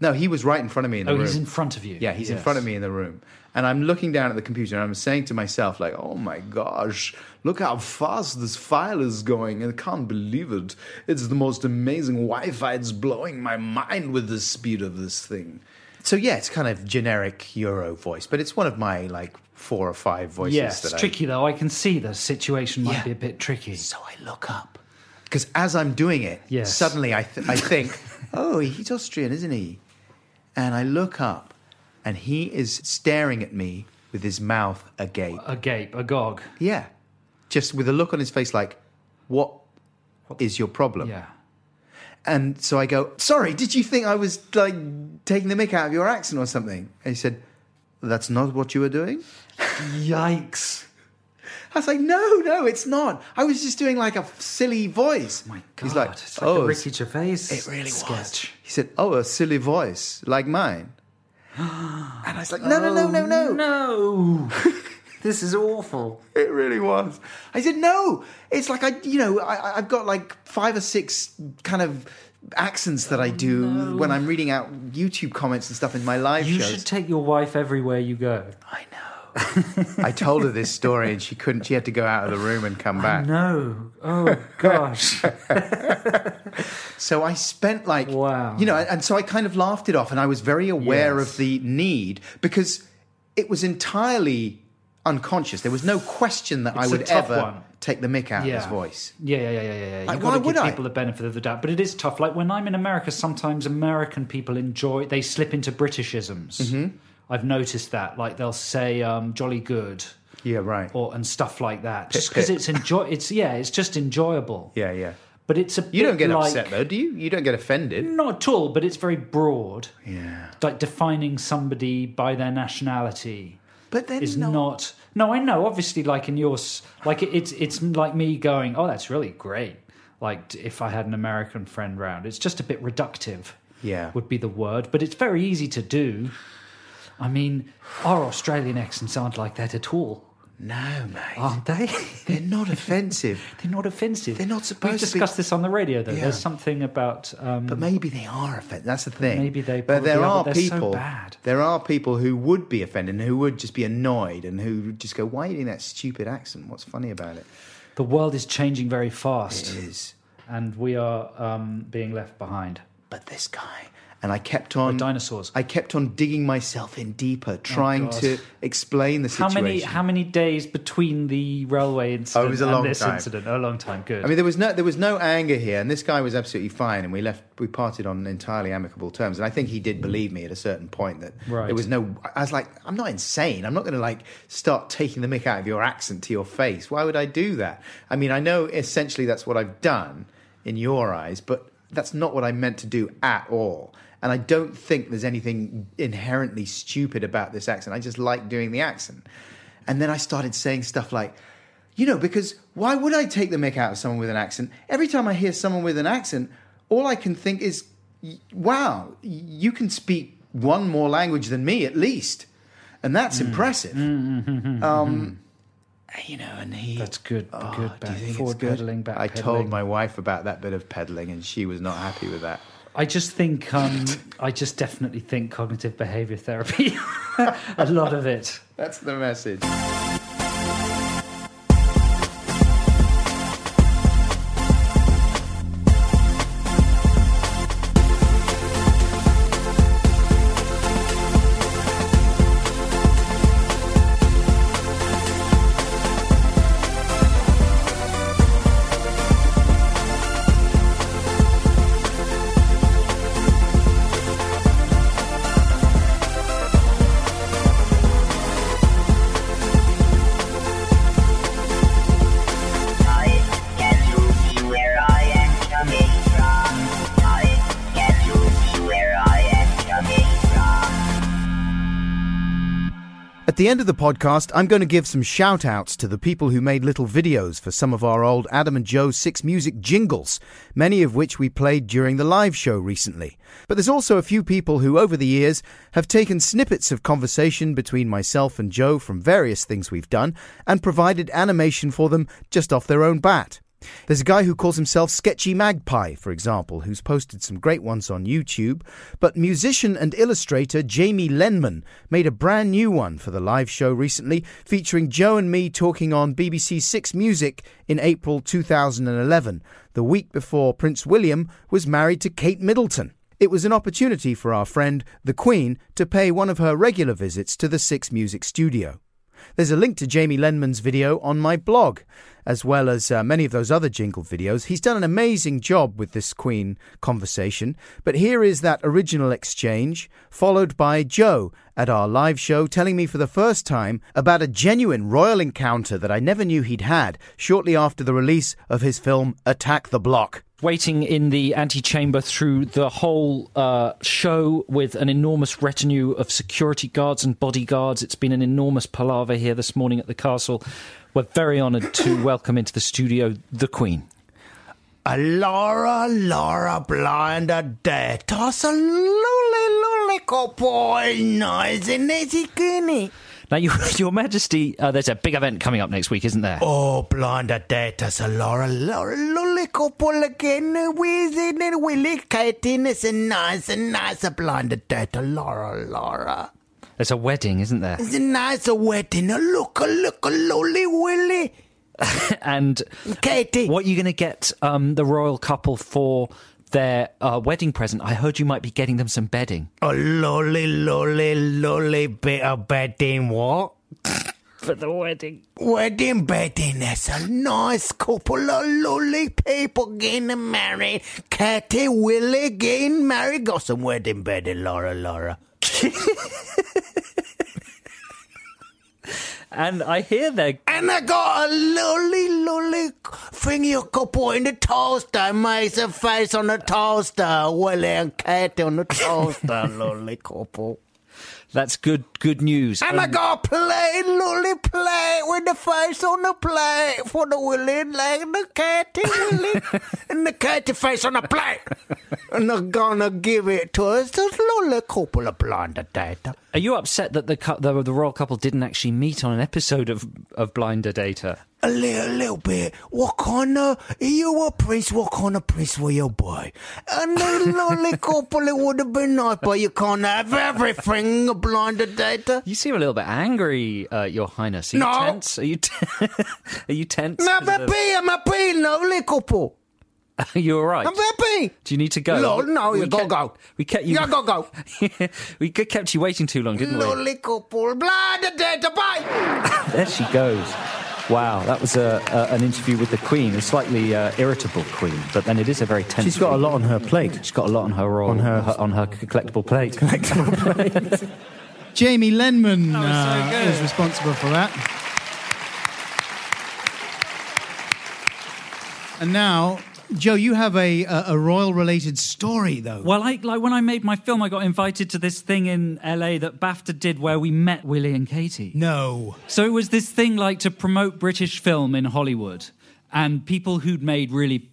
[0.00, 1.22] No, he was right in front of me in the Oh, room.
[1.22, 1.96] Oh, he's in front of you.
[2.00, 3.22] Yeah, he's in front of me in the room.
[3.54, 6.40] And I'm looking down at the computer and I'm saying to myself, like, oh my
[6.40, 9.66] gosh, look how fast this file is going.
[9.66, 10.76] I can't believe it.
[11.06, 12.74] It's the most amazing Wi Fi.
[12.74, 15.60] It's blowing my mind with the speed of this thing.
[16.02, 19.88] So, yeah, it's kind of generic Euro voice, but it's one of my like four
[19.88, 20.98] or five voices yes, that it's I.
[20.98, 21.46] tricky though.
[21.46, 23.04] I can see the situation might Yeah.
[23.04, 23.74] be a bit tricky.
[23.76, 24.78] So I look up.
[25.24, 26.74] Because as I'm doing it, Yes.
[26.76, 27.98] suddenly I, th- I think,
[28.34, 29.78] oh, he's Austrian, isn't he?
[30.56, 31.52] And I look up,
[32.04, 35.38] and he is staring at me with his mouth agape.
[35.46, 36.40] Agape, agog.
[36.58, 36.86] Yeah.
[37.50, 38.76] Just with a look on his face like,
[39.28, 39.52] what
[40.38, 41.08] is your problem?
[41.10, 41.26] Yeah.
[42.24, 44.74] And so I go, sorry, did you think I was like
[45.26, 46.88] taking the mick out of your accent or something?
[47.04, 47.40] And he said,
[48.02, 49.22] that's not what you were doing?
[49.58, 50.85] Yikes.
[51.76, 53.22] I was like, no, no, it's not.
[53.36, 55.44] I was just doing like a silly voice.
[55.44, 58.46] Oh my God, He's like, it's like oh, a Ricky Gervais It really was.
[58.62, 60.94] He said, "Oh, a silly voice like mine."
[61.58, 64.48] and I was like, "No, no, no, no, no, oh, no!
[65.22, 67.20] this is awful." It really was.
[67.52, 71.34] I said, "No, it's like I, you know, I, I've got like five or six
[71.62, 72.06] kind of
[72.56, 76.16] accents that I oh, do when I'm reading out YouTube comments and stuff in my
[76.16, 78.46] live You shows." should take your wife everywhere you go.
[78.64, 78.86] I
[80.16, 81.66] told her this story and she couldn't.
[81.66, 83.26] She had to go out of the room and come back.
[83.26, 83.90] No.
[84.02, 85.22] Oh gosh.
[86.98, 88.56] So I spent like, Wow.
[88.58, 91.18] you know, and so I kind of laughed it off, and I was very aware
[91.18, 91.30] Yes.
[91.32, 92.88] of the need because
[93.36, 94.62] it was entirely
[95.04, 95.60] unconscious.
[95.60, 97.54] There was no question that I It's a would ever one.
[97.80, 99.12] take the mick out of his voice.
[99.22, 100.04] Yeah, yeah, yeah, yeah, yeah.
[100.06, 100.70] Like, You've why got to give I?
[100.70, 102.18] people the benefit of the doubt, but it is tough.
[102.18, 106.62] Like when I'm in America, sometimes American people enjoy they slip into Britishisms.
[106.62, 106.92] Mhm.
[107.28, 108.18] I've noticed that.
[108.18, 110.04] Like they'll say um, "jolly good,"
[110.44, 110.90] Yeah, right.
[110.94, 113.02] or and stuff like that, just because it's enjoy.
[113.02, 114.72] It's yeah, it's just enjoyable.
[114.74, 115.12] Yeah, yeah.
[115.46, 117.12] But it's a You don't get like, upset though, do you?
[117.14, 118.04] You don't get offended.
[118.04, 119.88] Not at all, but it's very broad.
[120.04, 120.50] Yeah.
[120.60, 123.58] Like defining somebody by their nationality.
[123.90, 124.92] But then is no- not.
[125.14, 125.64] No, I know.
[125.66, 129.76] Obviously, like in yours, like it, it's it's like me going, "Oh, that's really great."
[130.20, 133.52] Like if I had an American friend round, it's just a bit reductive.
[133.82, 134.10] Yeah.
[134.14, 136.30] would be the word, but it's very easy to do.
[137.18, 137.72] I mean,
[138.04, 140.22] our Australian accents aren't like that at all.
[140.58, 141.36] No, mate.
[141.36, 141.90] Aren't they?
[142.26, 143.42] They're not offensive.
[143.62, 144.38] They're not offensive.
[144.38, 146.12] They're not supposed We've to be- discussed this on the radio, though.
[146.12, 146.22] Yeah.
[146.22, 147.34] There's something about.
[147.38, 148.86] Um, But maybe they are offended.
[148.86, 149.38] That's the thing.
[149.38, 150.92] Maybe they But there are, but so people.
[150.92, 151.36] bad.
[151.42, 154.80] There are people who would be offended and who would just be annoyed and who
[154.80, 156.68] would just go, "Why are you doing that stupid accent?
[156.68, 157.44] What's funny about it?"
[157.96, 159.74] the world is changing very fast.
[159.74, 160.14] It is.
[160.48, 162.80] And we are um, being left behind.
[163.10, 163.88] But this guy,
[164.26, 165.52] and I kept on dinosaurs.
[165.54, 168.12] I kept on digging myself in deeper, oh, trying God.
[168.22, 169.62] to explain the How situation.
[169.62, 172.98] many how many days between the railway incident Oh, it was a and long this
[172.98, 173.14] time.
[173.14, 173.46] incident?
[173.46, 174.02] A long time.
[174.04, 174.24] Good.
[174.24, 176.70] I mean, there was no there was no anger here, and this guy was absolutely
[176.70, 177.44] fine, and we left.
[177.60, 180.56] We parted on entirely amicable terms, and I think he did believe me at a
[180.56, 181.66] certain point that Right.
[181.66, 182.16] there was no.
[182.34, 183.64] I was like, I'm not insane.
[183.64, 186.44] I'm not going to like start taking the mick out of your accent to your
[186.44, 186.90] face.
[186.90, 187.80] Why would I do that?
[188.10, 190.26] I mean, I know essentially that's what I've done
[190.64, 193.94] in your eyes, but that's not what I meant to do at all.
[194.22, 197.94] And I don't think there's anything inherently stupid about this accent.
[197.94, 199.26] I just like doing the accent.
[199.86, 201.34] And then I started saying stuff like,
[201.94, 204.70] you know, because why would I take the mick out of someone with an accent?
[204.88, 206.50] Every time I hear someone with an accent,
[206.88, 207.84] all I can think is,
[208.52, 212.46] wow, you can speak one more language than me at least.
[213.02, 213.46] And that's mm.
[213.46, 213.94] impressive.
[213.94, 214.82] Mm.
[214.82, 215.38] Um,
[216.10, 216.32] mm-hmm.
[216.32, 216.98] you know, and he.
[216.98, 217.48] That's good.
[217.52, 218.00] Oh, good.
[218.00, 218.70] Back, forward good?
[218.70, 219.44] pedaling, back I pedaling.
[219.44, 222.60] told my wife about that bit of pedaling, and she was not happy with that.
[222.98, 224.06] I just think um,
[224.40, 226.96] I just definitely think cognitive behavior therapy.
[227.76, 228.58] a lot of it.
[228.76, 229.60] That's the message.
[273.66, 276.50] The end of the podcast, I'm going to give some shout outs to the people
[276.50, 280.38] who made little videos for some of our old Adam and Joe Six Music jingles,
[280.76, 283.36] many of which we played during the live show recently.
[283.66, 285.64] But there's also a few people who, over the years,
[285.94, 290.80] have taken snippets of conversation between myself and Joe from various things we've done and
[290.80, 293.58] provided animation for them just off their own bat.
[294.06, 298.10] There's a guy who calls himself Sketchy Magpie, for example, who's posted some great ones
[298.10, 298.82] on YouTube.
[299.20, 303.92] But musician and illustrator Jamie Lenman made a brand new one for the live show
[303.92, 309.62] recently, featuring Joe and me talking on BBC Six Music in April 2011,
[309.94, 313.12] the week before Prince William was married to Kate Middleton.
[313.38, 317.14] It was an opportunity for our friend, the Queen, to pay one of her regular
[317.14, 318.98] visits to the Six Music studio.
[319.54, 322.00] There's a link to Jamie Lenman's video on my blog,
[322.44, 324.64] as well as uh, many of those other jingle videos.
[324.64, 330.10] He's done an amazing job with this Queen conversation, but here is that original exchange,
[330.30, 334.48] followed by Joe at our live show telling me for the first time about a
[334.48, 338.98] genuine royal encounter that I never knew he'd had shortly after the release of his
[338.98, 340.45] film Attack the Block.
[340.62, 346.88] Waiting in the antechamber through the whole uh, show with an enormous retinue of security
[346.88, 348.02] guards and bodyguards.
[348.02, 350.62] It's been an enormous palaver here this morning at the castle.
[351.12, 354.04] We're very honoured to welcome into the studio the Queen.
[355.04, 358.26] A Laura, Laura, blind a dead.
[358.26, 360.20] Toss a lully, lully,
[360.56, 363.12] boy, noise in goony.
[363.50, 366.58] Now, Your, Your Majesty, uh, there's a big event coming up next week, isn't there?
[366.62, 367.98] Oh, blind a dead.
[367.98, 370.94] Toss a Laura, Laura, lully, couple again.
[370.96, 372.86] Wheezing and willy, kiting.
[372.86, 375.10] It's a nice, a nice, a blind a dead.
[375.14, 376.52] A Laura, Laura.
[376.96, 377.96] There's a wedding, isn't there?
[378.00, 379.30] It's a nice a wedding.
[379.30, 381.52] A look, a look, a lolly, willy.
[382.42, 382.82] and
[383.22, 386.28] Katie, what are you going to get um, the royal couple for
[386.76, 388.02] their uh, wedding present?
[388.02, 389.70] I heard you might be getting them some bedding.
[389.80, 393.30] A lolly, lolly, lolly bit of bedding.
[393.30, 393.72] What?
[394.56, 395.42] for the wedding.
[395.58, 401.02] Wedding bedding, that's a nice couple of lovely people getting married.
[401.30, 403.44] Katie, Willie getting married.
[403.44, 405.38] Got some wedding bedding, Laura, Laura.
[409.56, 412.90] And I hear they're And I got a lovely, lovely
[413.32, 415.32] thing you could put in the toaster.
[415.32, 417.46] Makes a face on the toaster.
[417.48, 420.78] Willie and Katie on the toaster, lovely couple.
[421.52, 422.82] That's good good news.
[422.82, 427.26] And I um, got a plate, lovely plate with the face on the plate for
[427.26, 431.60] the Willie and the Katie Willie and the Katie face on the plate.
[432.32, 434.10] And I'm gonna give it to us.
[434.10, 436.34] This lovely couple of blind data.
[436.52, 439.88] Are you upset that the, the the royal couple didn't actually meet on an episode
[439.88, 441.38] of of Blinder Data?
[441.62, 442.74] A little, little bit.
[442.90, 446.52] What kind of, you a prince, what kind of prince were you boy?
[446.92, 451.34] And the lovely couple, it would have been nice, but you can't have everything, a
[451.34, 452.42] blind data.
[452.44, 454.74] You seem a little bit angry, uh, Your Highness.
[454.74, 454.92] Are you No.
[455.06, 455.38] tense?
[455.38, 455.72] Are you t-
[456.68, 457.26] are you tense?
[457.26, 459.56] I'm happy, I'm happy, lovely couple.
[460.34, 460.86] You're all right.
[460.86, 461.54] I'm happy.
[461.64, 462.20] Do you need to go?
[462.20, 463.34] No, no, you gotta go.
[463.56, 463.98] We kept you.
[463.98, 464.98] You gotta go.
[465.38, 466.84] we kept you waiting too long, didn't we?
[466.84, 469.64] Lovely couple, blind data, bye.
[469.72, 470.46] There she goes.
[471.08, 474.98] Wow, that was a, a, an interview with the Queen, a slightly uh, irritable Queen,
[475.14, 476.04] but then it is a very tense.
[476.04, 477.14] She's got a lot on her plate.
[477.14, 479.76] She's got a lot on her roll, on her, on her collectible plate.
[479.76, 480.36] Collectible
[481.00, 481.10] plate.
[481.74, 484.50] Jamie Lenman That was so uh, is responsible for that.
[489.00, 489.60] And now,
[489.94, 492.82] Joe, you have a, a, a royal related story, though.
[492.82, 495.78] Well, I, like when I made my film, I got invited to this thing in
[495.84, 498.52] LA that BAFTA did where we met Willie and Katie.
[498.54, 499.16] No.
[499.28, 502.46] So it was this thing like to promote British film in Hollywood,
[502.92, 504.50] and people who'd made really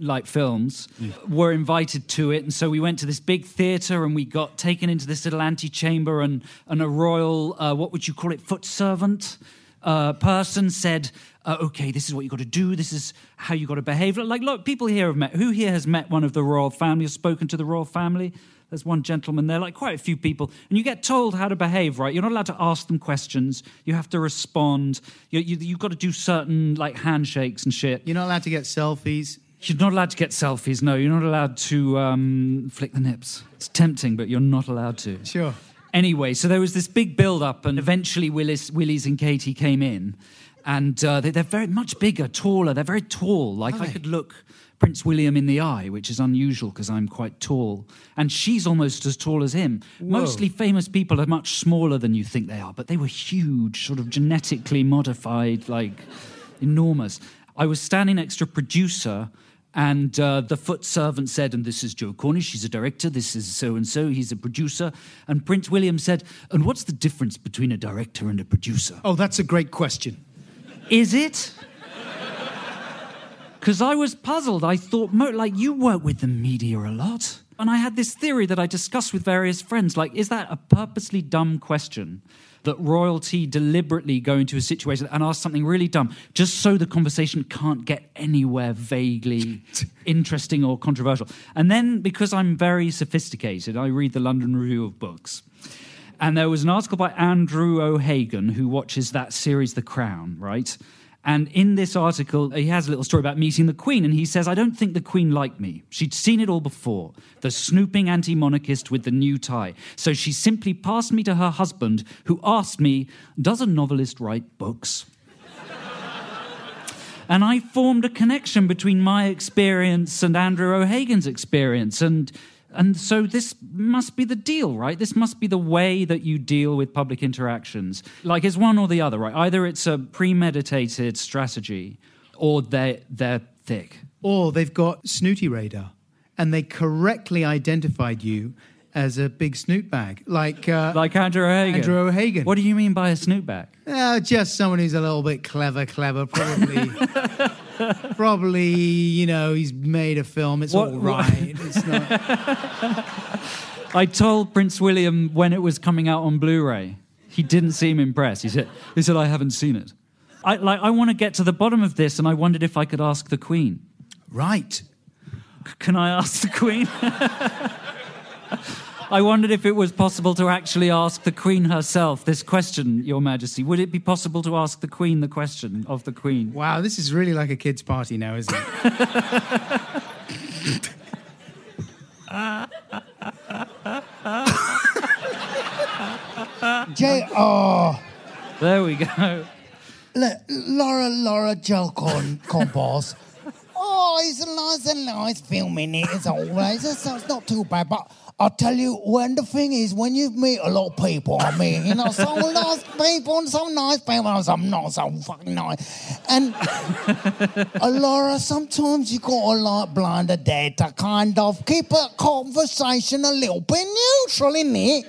[0.00, 0.86] like films
[1.28, 4.56] were invited to it and so we went to this big theater and we got
[4.56, 8.40] taken into this little antechamber and and a royal uh, what would you call it
[8.40, 9.38] foot servant
[9.82, 11.10] uh, person said
[11.44, 13.82] uh, okay this is what you got to do this is how you got to
[13.82, 16.70] behave like look people here have met who here has met one of the royal
[16.70, 18.32] family or spoken to the royal family
[18.70, 21.56] there's one gentleman there, like quite a few people, and you get told how to
[21.56, 22.12] behave, right?
[22.12, 23.62] You're not allowed to ask them questions.
[23.84, 25.00] You have to respond.
[25.30, 28.02] You, you, you've got to do certain like handshakes and shit.
[28.04, 29.38] You're not allowed to get selfies.
[29.60, 30.82] You're not allowed to get selfies.
[30.82, 33.42] No, you're not allowed to um, flick the nips.
[33.54, 35.24] It's tempting, but you're not allowed to.
[35.24, 35.54] Sure.
[35.94, 39.82] Anyway, so there was this big build up, and eventually Willis, Willis and Katie came
[39.82, 40.14] in,
[40.68, 42.74] and uh, they, they're very much bigger, taller.
[42.74, 43.56] They're very tall.
[43.56, 44.44] Like I could look
[44.78, 47.88] Prince William in the eye, which is unusual because I'm quite tall,
[48.18, 49.80] and she's almost as tall as him.
[49.98, 50.20] Whoa.
[50.20, 53.86] Mostly famous people are much smaller than you think they are, but they were huge,
[53.86, 56.02] sort of genetically modified, like
[56.60, 57.18] enormous.
[57.56, 59.30] I was standing next to a producer.
[59.74, 63.36] And uh, the foot servant said, and this is Joe Cornish, he's a director, this
[63.36, 64.90] is so and so, he's a producer.
[65.28, 68.98] And Prince William said, and what's the difference between a director and a producer?
[69.04, 70.24] Oh, that's a great question.
[70.90, 71.52] Is it?
[73.60, 74.64] Because I was puzzled.
[74.64, 77.42] I thought, Mo, like, you work with the media a lot.
[77.58, 79.96] And I had this theory that I discussed with various friends.
[79.96, 82.22] Like, is that a purposely dumb question?
[82.62, 86.86] That royalty deliberately go into a situation and ask something really dumb just so the
[86.86, 89.64] conversation can't get anywhere vaguely
[90.06, 91.28] interesting or controversial.
[91.54, 95.42] And then, because I'm very sophisticated, I read the London Review of Books.
[96.20, 100.76] And there was an article by Andrew O'Hagan, who watches that series, The Crown, right?
[101.24, 104.24] And in this article, he has a little story about meeting the Queen, and he
[104.24, 105.82] says, I don't think the Queen liked me.
[105.90, 109.74] She'd seen it all before the snooping anti monarchist with the new tie.
[109.94, 113.08] So she simply passed me to her husband, who asked me,
[113.40, 115.06] Does a novelist write books?
[117.28, 122.00] and I formed a connection between my experience and Andrew O'Hagan's experience.
[122.00, 122.32] And
[122.70, 124.98] and so this must be the deal, right?
[124.98, 128.02] This must be the way that you deal with public interactions.
[128.24, 129.34] Like it's one or the other, right?
[129.34, 131.98] Either it's a premeditated strategy
[132.36, 134.00] or they're, they're thick.
[134.22, 135.92] Or they've got snooty radar
[136.36, 138.54] and they correctly identified you
[138.98, 140.22] as a big snoot bag.
[140.26, 141.74] Like, uh, like Andrew O'Hagan.
[141.76, 142.44] Andrew O'Hagan.
[142.44, 143.68] What do you mean by a snoot bag?
[143.86, 146.90] Uh, just someone who's a little bit clever, clever, probably.
[148.16, 150.62] probably, you know, he's made a film.
[150.62, 152.04] It's What- all what- It's not.
[153.94, 156.96] I told Prince William when it was coming out on Blu-ray.
[157.28, 158.42] He didn't seem impressed.
[158.42, 159.92] He said, "He said I haven't seen it."
[160.44, 160.80] I like.
[160.82, 163.00] I want to get to the bottom of this, and I wondered if I could
[163.00, 163.78] ask the Queen.
[164.30, 164.72] Right.
[164.74, 164.82] C-
[165.78, 166.88] Can I ask the Queen?
[169.10, 173.22] I wondered if it was possible to actually ask the Queen herself this question, Your
[173.22, 173.62] Majesty.
[173.62, 176.52] Would it be possible to ask the Queen the question of the Queen?
[176.52, 178.84] Wow, this is really like a kid's party now, isn't it?
[186.94, 187.98] Jay, oh,
[188.60, 189.46] There we go.
[190.14, 193.14] Look, Laura, Laura, Joe Con, Compos.
[193.74, 196.84] Oh, it's a nice and nice film in it, as always.
[196.84, 198.10] It's, it's not too bad, but
[198.40, 201.56] I'll tell you, when the thing is, when you meet a lot of people, I
[201.58, 205.54] mean, you know, some nice people and so nice people, and some not so fucking
[205.54, 206.20] nice.
[206.28, 206.54] And
[208.00, 213.32] Laura, sometimes you gotta like blind a dead to kind of keep a conversation a
[213.32, 213.84] little bit
[214.24, 215.06] neutral, in innit?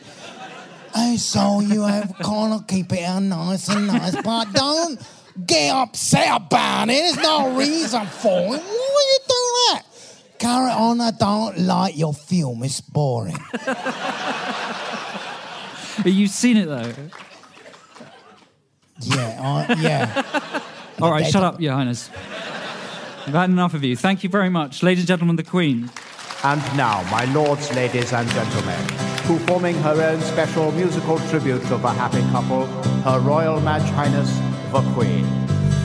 [0.95, 4.99] And so you have kind of keep it out nice and nice, but don't
[5.45, 6.93] get upset about it.
[6.93, 8.59] There's no reason for it.
[8.59, 9.33] Why you do
[9.69, 9.83] that?
[10.39, 12.63] Carry on, I don't like your film.
[12.63, 13.37] It's boring.
[16.05, 16.93] You've seen it though.
[19.01, 20.61] Yeah, I, yeah.
[21.01, 22.09] All right, shut up, Your Highness.
[23.27, 23.95] I've had enough of you.
[23.95, 24.81] Thank you very much.
[24.81, 25.91] Ladies and gentlemen, the Queen.
[26.43, 28.79] And now, my lords, ladies, and gentlemen,
[29.27, 32.65] performing her own special musical tribute of a happy couple,
[33.03, 34.31] Her Royal Maj Highness,
[34.71, 35.25] the Queen.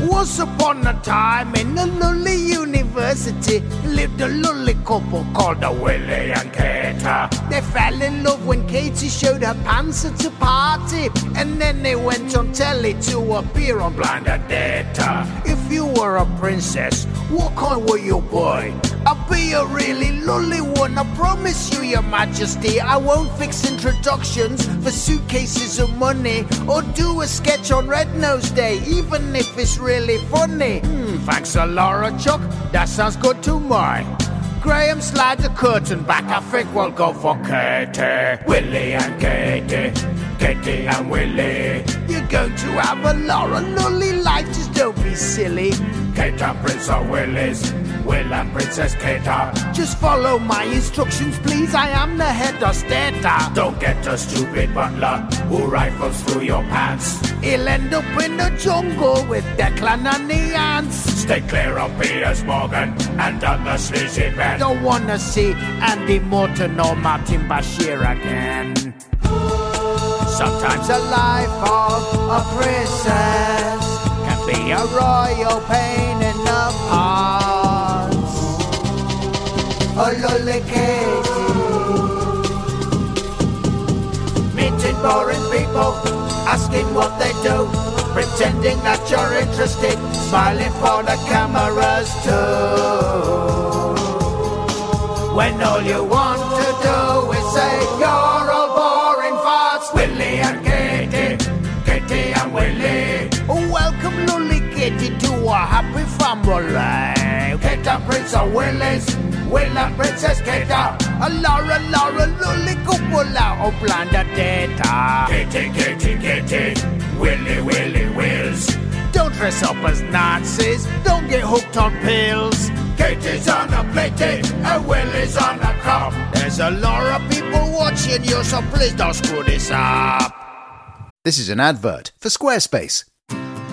[0.02, 6.32] Once upon a time in a lonely university lived a lonely couple called the Willie
[6.32, 7.28] and Kater.
[7.54, 11.94] They fell in love when Katie showed her pants at a party, and then they
[11.94, 15.24] went on telly to appear on Blind Data.
[15.46, 18.74] If you were a princess, what kind were you, boy?
[19.06, 22.80] I'll be a really lolly one, I promise you, your majesty.
[22.80, 28.50] I won't fix introductions for suitcases of money or do a sketch on Red Nose
[28.50, 30.80] Day, even if it's really funny.
[30.80, 32.40] Hmm, thanks a Laura Chuck,
[32.72, 34.23] that sounds good to me.
[34.64, 36.24] Graham, slide the curtain back.
[36.24, 38.42] I think we'll go for Katie.
[38.46, 40.23] Willie and Katie.
[40.38, 41.84] Katie and Willie.
[42.08, 45.72] You're going to have a Laura Lully life, just don't be silly.
[46.14, 47.72] Kate and Prince of Willis.
[48.04, 49.24] Will and Princess Kate.
[49.72, 51.74] Just follow my instructions, please.
[51.74, 53.22] I am the head of state.
[53.54, 57.18] Don't get a stupid butler who rifles through your pants.
[57.40, 60.96] He'll end up in the jungle with Declan and the ants.
[60.96, 64.60] Stay clear of Piers Morgan and other sleazy men.
[64.60, 68.94] Don't wanna see Andy Morton or Martin Bashir again.
[70.34, 73.84] Sometimes the life of a princess
[74.26, 78.34] can be a royal pain in the parts.
[79.94, 80.60] A lolly
[84.56, 85.94] Meeting boring people,
[86.50, 87.70] asking what they do,
[88.12, 93.54] pretending that you're interested, smiling for the cameras too.
[95.36, 97.33] When all you want to do
[105.74, 107.24] happy family.
[107.86, 109.16] And Prince of Willis,
[109.50, 115.26] Will and Princess Kate, a Laura, Laura, Lolly Cupola, oh blanda data.
[115.28, 116.74] Katie, Katie, Katie,
[117.18, 118.66] Willie, Willie, Wills.
[119.12, 122.70] Don't dress up as Nazis, don't get hooked on pills.
[122.96, 126.12] Katie's on a plate and Willie's on a cup.
[126.34, 130.32] There's a lot of people watching you, so please don't screw this up.
[131.24, 133.04] This is an advert for Squarespace.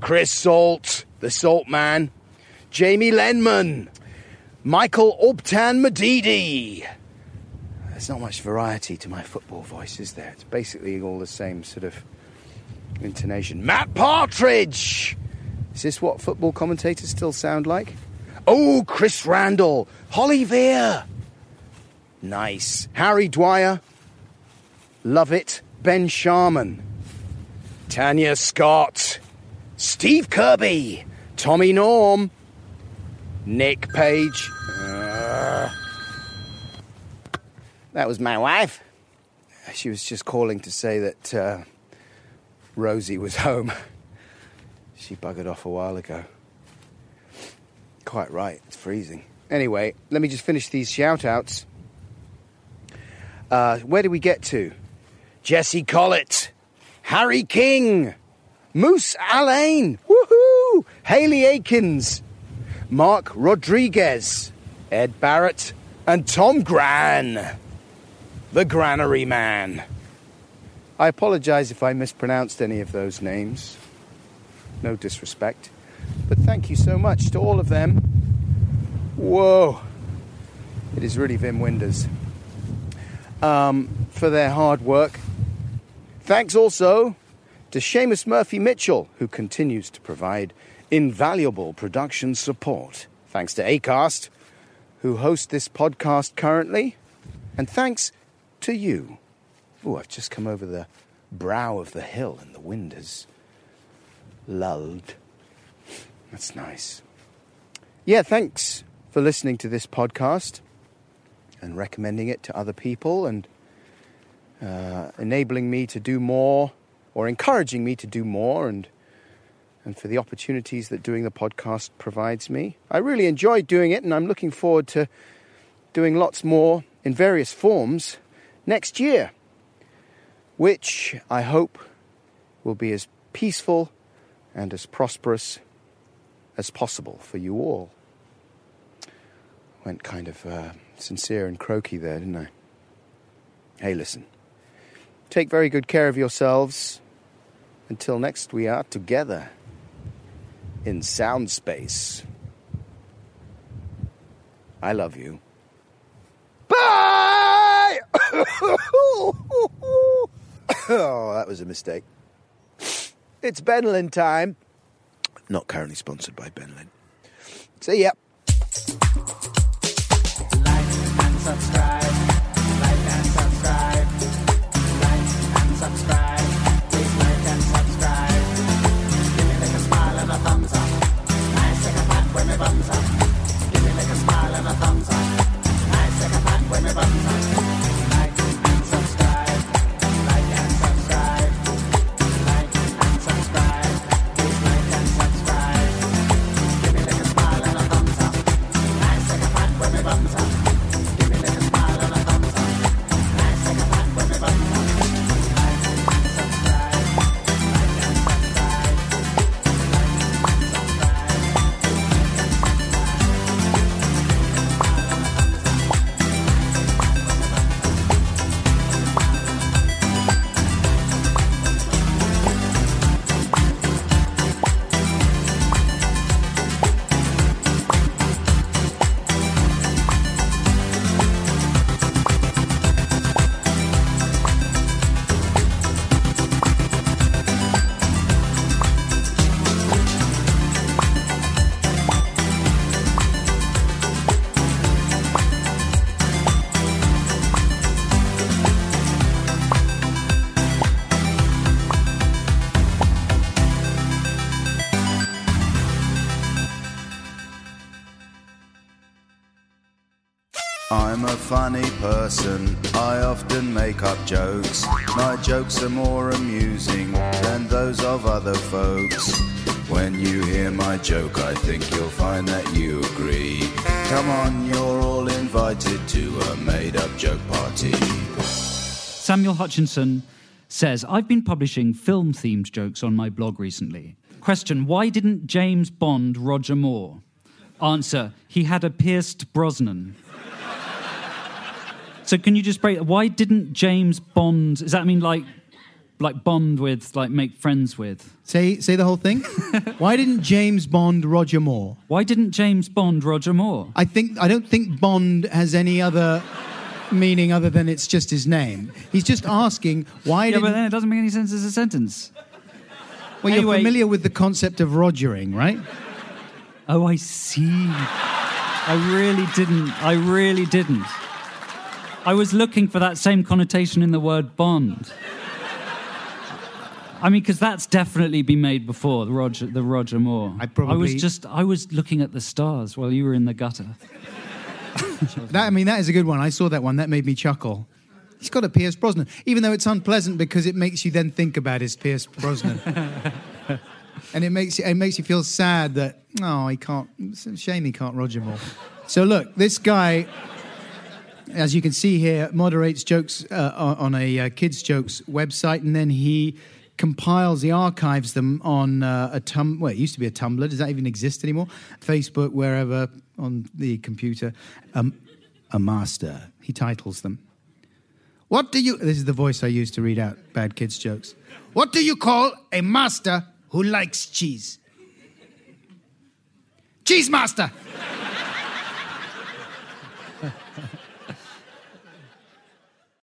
[0.00, 2.12] Chris Salt, the Salt Man,
[2.70, 3.88] Jamie Lenman,
[4.62, 6.86] Michael Obtan Medidi.
[7.88, 10.30] There's not much variety to my football voice, is there?
[10.30, 12.04] It's basically all the same sort of
[13.00, 13.66] intonation.
[13.66, 15.16] Matt Partridge!
[15.74, 17.94] Is this what football commentators still sound like?
[18.46, 21.04] Oh, Chris Randall, Holly Veer.
[22.22, 22.88] Nice.
[22.92, 23.80] Harry Dwyer.
[25.04, 25.62] Love it.
[25.82, 26.82] Ben Sharman.
[27.88, 29.18] Tanya Scott.
[29.76, 31.04] Steve Kirby.
[31.36, 32.30] Tommy Norm.
[33.46, 34.50] Nick Page.
[34.78, 35.70] Uh,
[37.94, 38.82] that was my wife.
[39.72, 41.58] She was just calling to say that uh,
[42.76, 43.72] Rosie was home.
[44.96, 46.24] She buggered off a while ago.
[48.04, 49.24] Quite right, it's freezing.
[49.50, 51.66] Anyway, let me just finish these shout outs.
[53.50, 54.72] Uh, where do we get to?
[55.42, 56.52] Jesse Collett,
[57.02, 58.14] Harry King,
[58.74, 60.84] Moose Alain, woohoo!
[61.04, 62.22] Haley Akins,
[62.88, 64.52] Mark Rodriguez,
[64.92, 65.72] Ed Barrett,
[66.06, 67.56] and Tom Gran,
[68.52, 69.82] the Granary Man.
[70.98, 73.76] I apologize if I mispronounced any of those names.
[74.82, 75.70] No disrespect.
[76.28, 77.96] But thank you so much to all of them.
[79.16, 79.80] Whoa.
[80.96, 82.06] It is really Vim Winders
[83.42, 85.18] um, for their hard work.
[86.20, 87.16] Thanks also
[87.70, 90.52] to Seamus Murphy Mitchell, who continues to provide
[90.90, 93.06] invaluable production support.
[93.28, 94.28] Thanks to ACAST,
[95.02, 96.96] who host this podcast currently.
[97.56, 98.12] And thanks
[98.62, 99.18] to you.
[99.84, 100.86] Oh, I've just come over the
[101.32, 103.26] brow of the hill and the wind has
[104.46, 105.14] lulled.
[106.30, 107.02] That's nice.
[108.04, 110.60] Yeah, thanks for listening to this podcast
[111.60, 113.46] and recommending it to other people and
[114.62, 116.72] uh, enabling me to do more
[117.14, 118.88] or encouraging me to do more and
[119.84, 122.76] and for the opportunities that doing the podcast provides me.
[122.90, 125.08] I really enjoy doing it and I'm looking forward to
[125.92, 128.18] doing lots more in various forms
[128.66, 129.30] next year,
[130.58, 131.78] which I hope
[132.62, 133.90] will be as peaceful
[134.54, 135.60] and as prosperous
[136.58, 137.90] as possible for you all.
[139.84, 142.48] Went kind of uh, sincere and croaky there, didn't I?
[143.78, 144.26] Hey, listen.
[145.30, 147.00] Take very good care of yourselves.
[147.88, 149.50] Until next, we are together
[150.84, 152.24] in sound space.
[154.82, 155.40] I love you.
[156.68, 157.98] Bye!
[160.88, 162.04] oh, that was a mistake.
[163.42, 164.56] It's Benylin time.
[165.48, 166.88] Not currently sponsored by Benylin.
[167.80, 168.12] See ya.
[265.82, 269.38] Are more amusing than those of other folks.
[269.88, 273.70] When you hear my joke, I think you'll find that you agree.
[274.08, 277.92] Come on, you're all invited to a made up joke party.
[278.42, 280.22] Samuel Hutchinson
[280.68, 284.16] says, I've been publishing film themed jokes on my blog recently.
[284.40, 287.22] Question Why didn't James Bond Roger Moore?
[287.80, 290.16] Answer He had a pierced Brosnan.
[292.22, 295.44] so can you just break why didn't James Bond does that mean like
[296.20, 298.36] like bond with like make friends with?
[298.44, 299.40] Say say the whole thing.
[299.98, 301.96] Why didn't James Bond Roger Moore?
[302.08, 303.88] Why didn't James Bond Roger Moore?
[303.96, 306.42] I think I don't think Bond has any other
[307.10, 308.92] meaning other than it's just his name.
[309.10, 311.72] He's just asking why Yeah, didn't but then it doesn't make any sense as a
[311.72, 312.30] sentence.
[313.42, 315.78] Well, you're familiar with the concept of rogering, right?
[316.88, 317.70] Oh, I see.
[317.72, 319.90] I really didn't.
[320.02, 321.06] I really didn't.
[322.26, 325.10] I was looking for that same connotation in the word Bond.
[327.22, 330.54] I mean, because that's definitely been made before the Roger, the Roger Moore.
[330.58, 331.46] I probably- I was just.
[331.46, 333.86] I was looking at the stars while you were in the gutter.
[335.50, 336.40] That I mean, that is a good one.
[336.40, 336.96] I saw that one.
[336.96, 337.86] That made me chuckle.
[338.38, 341.58] He's got a Pierce Brosnan, even though it's unpleasant because it makes you then think
[341.58, 342.80] about his Pierce Brosnan,
[344.34, 347.08] and it makes you, it makes you feel sad that oh, he can't.
[347.18, 348.56] It's a shame he can't Roger Moore.
[349.06, 350.26] So look, this guy,
[351.52, 355.82] as you can see here, moderates jokes uh, on on a uh, kids jokes website,
[355.82, 356.56] and then he
[357.00, 359.80] compiles, he archives them on uh, a tum.
[359.80, 360.68] Well, it used to be a Tumblr.
[360.68, 361.66] Does that even exist anymore?
[362.00, 363.08] Facebook, wherever
[363.38, 364.52] on the computer.
[364.94, 365.18] Um,
[365.70, 366.52] a master.
[366.60, 367.38] He titles them.
[368.48, 368.98] What do you?
[368.98, 371.34] This is the voice I use to read out bad kids jokes.
[371.72, 374.78] What do you call a master who likes cheese?
[377.04, 377.72] Cheese master.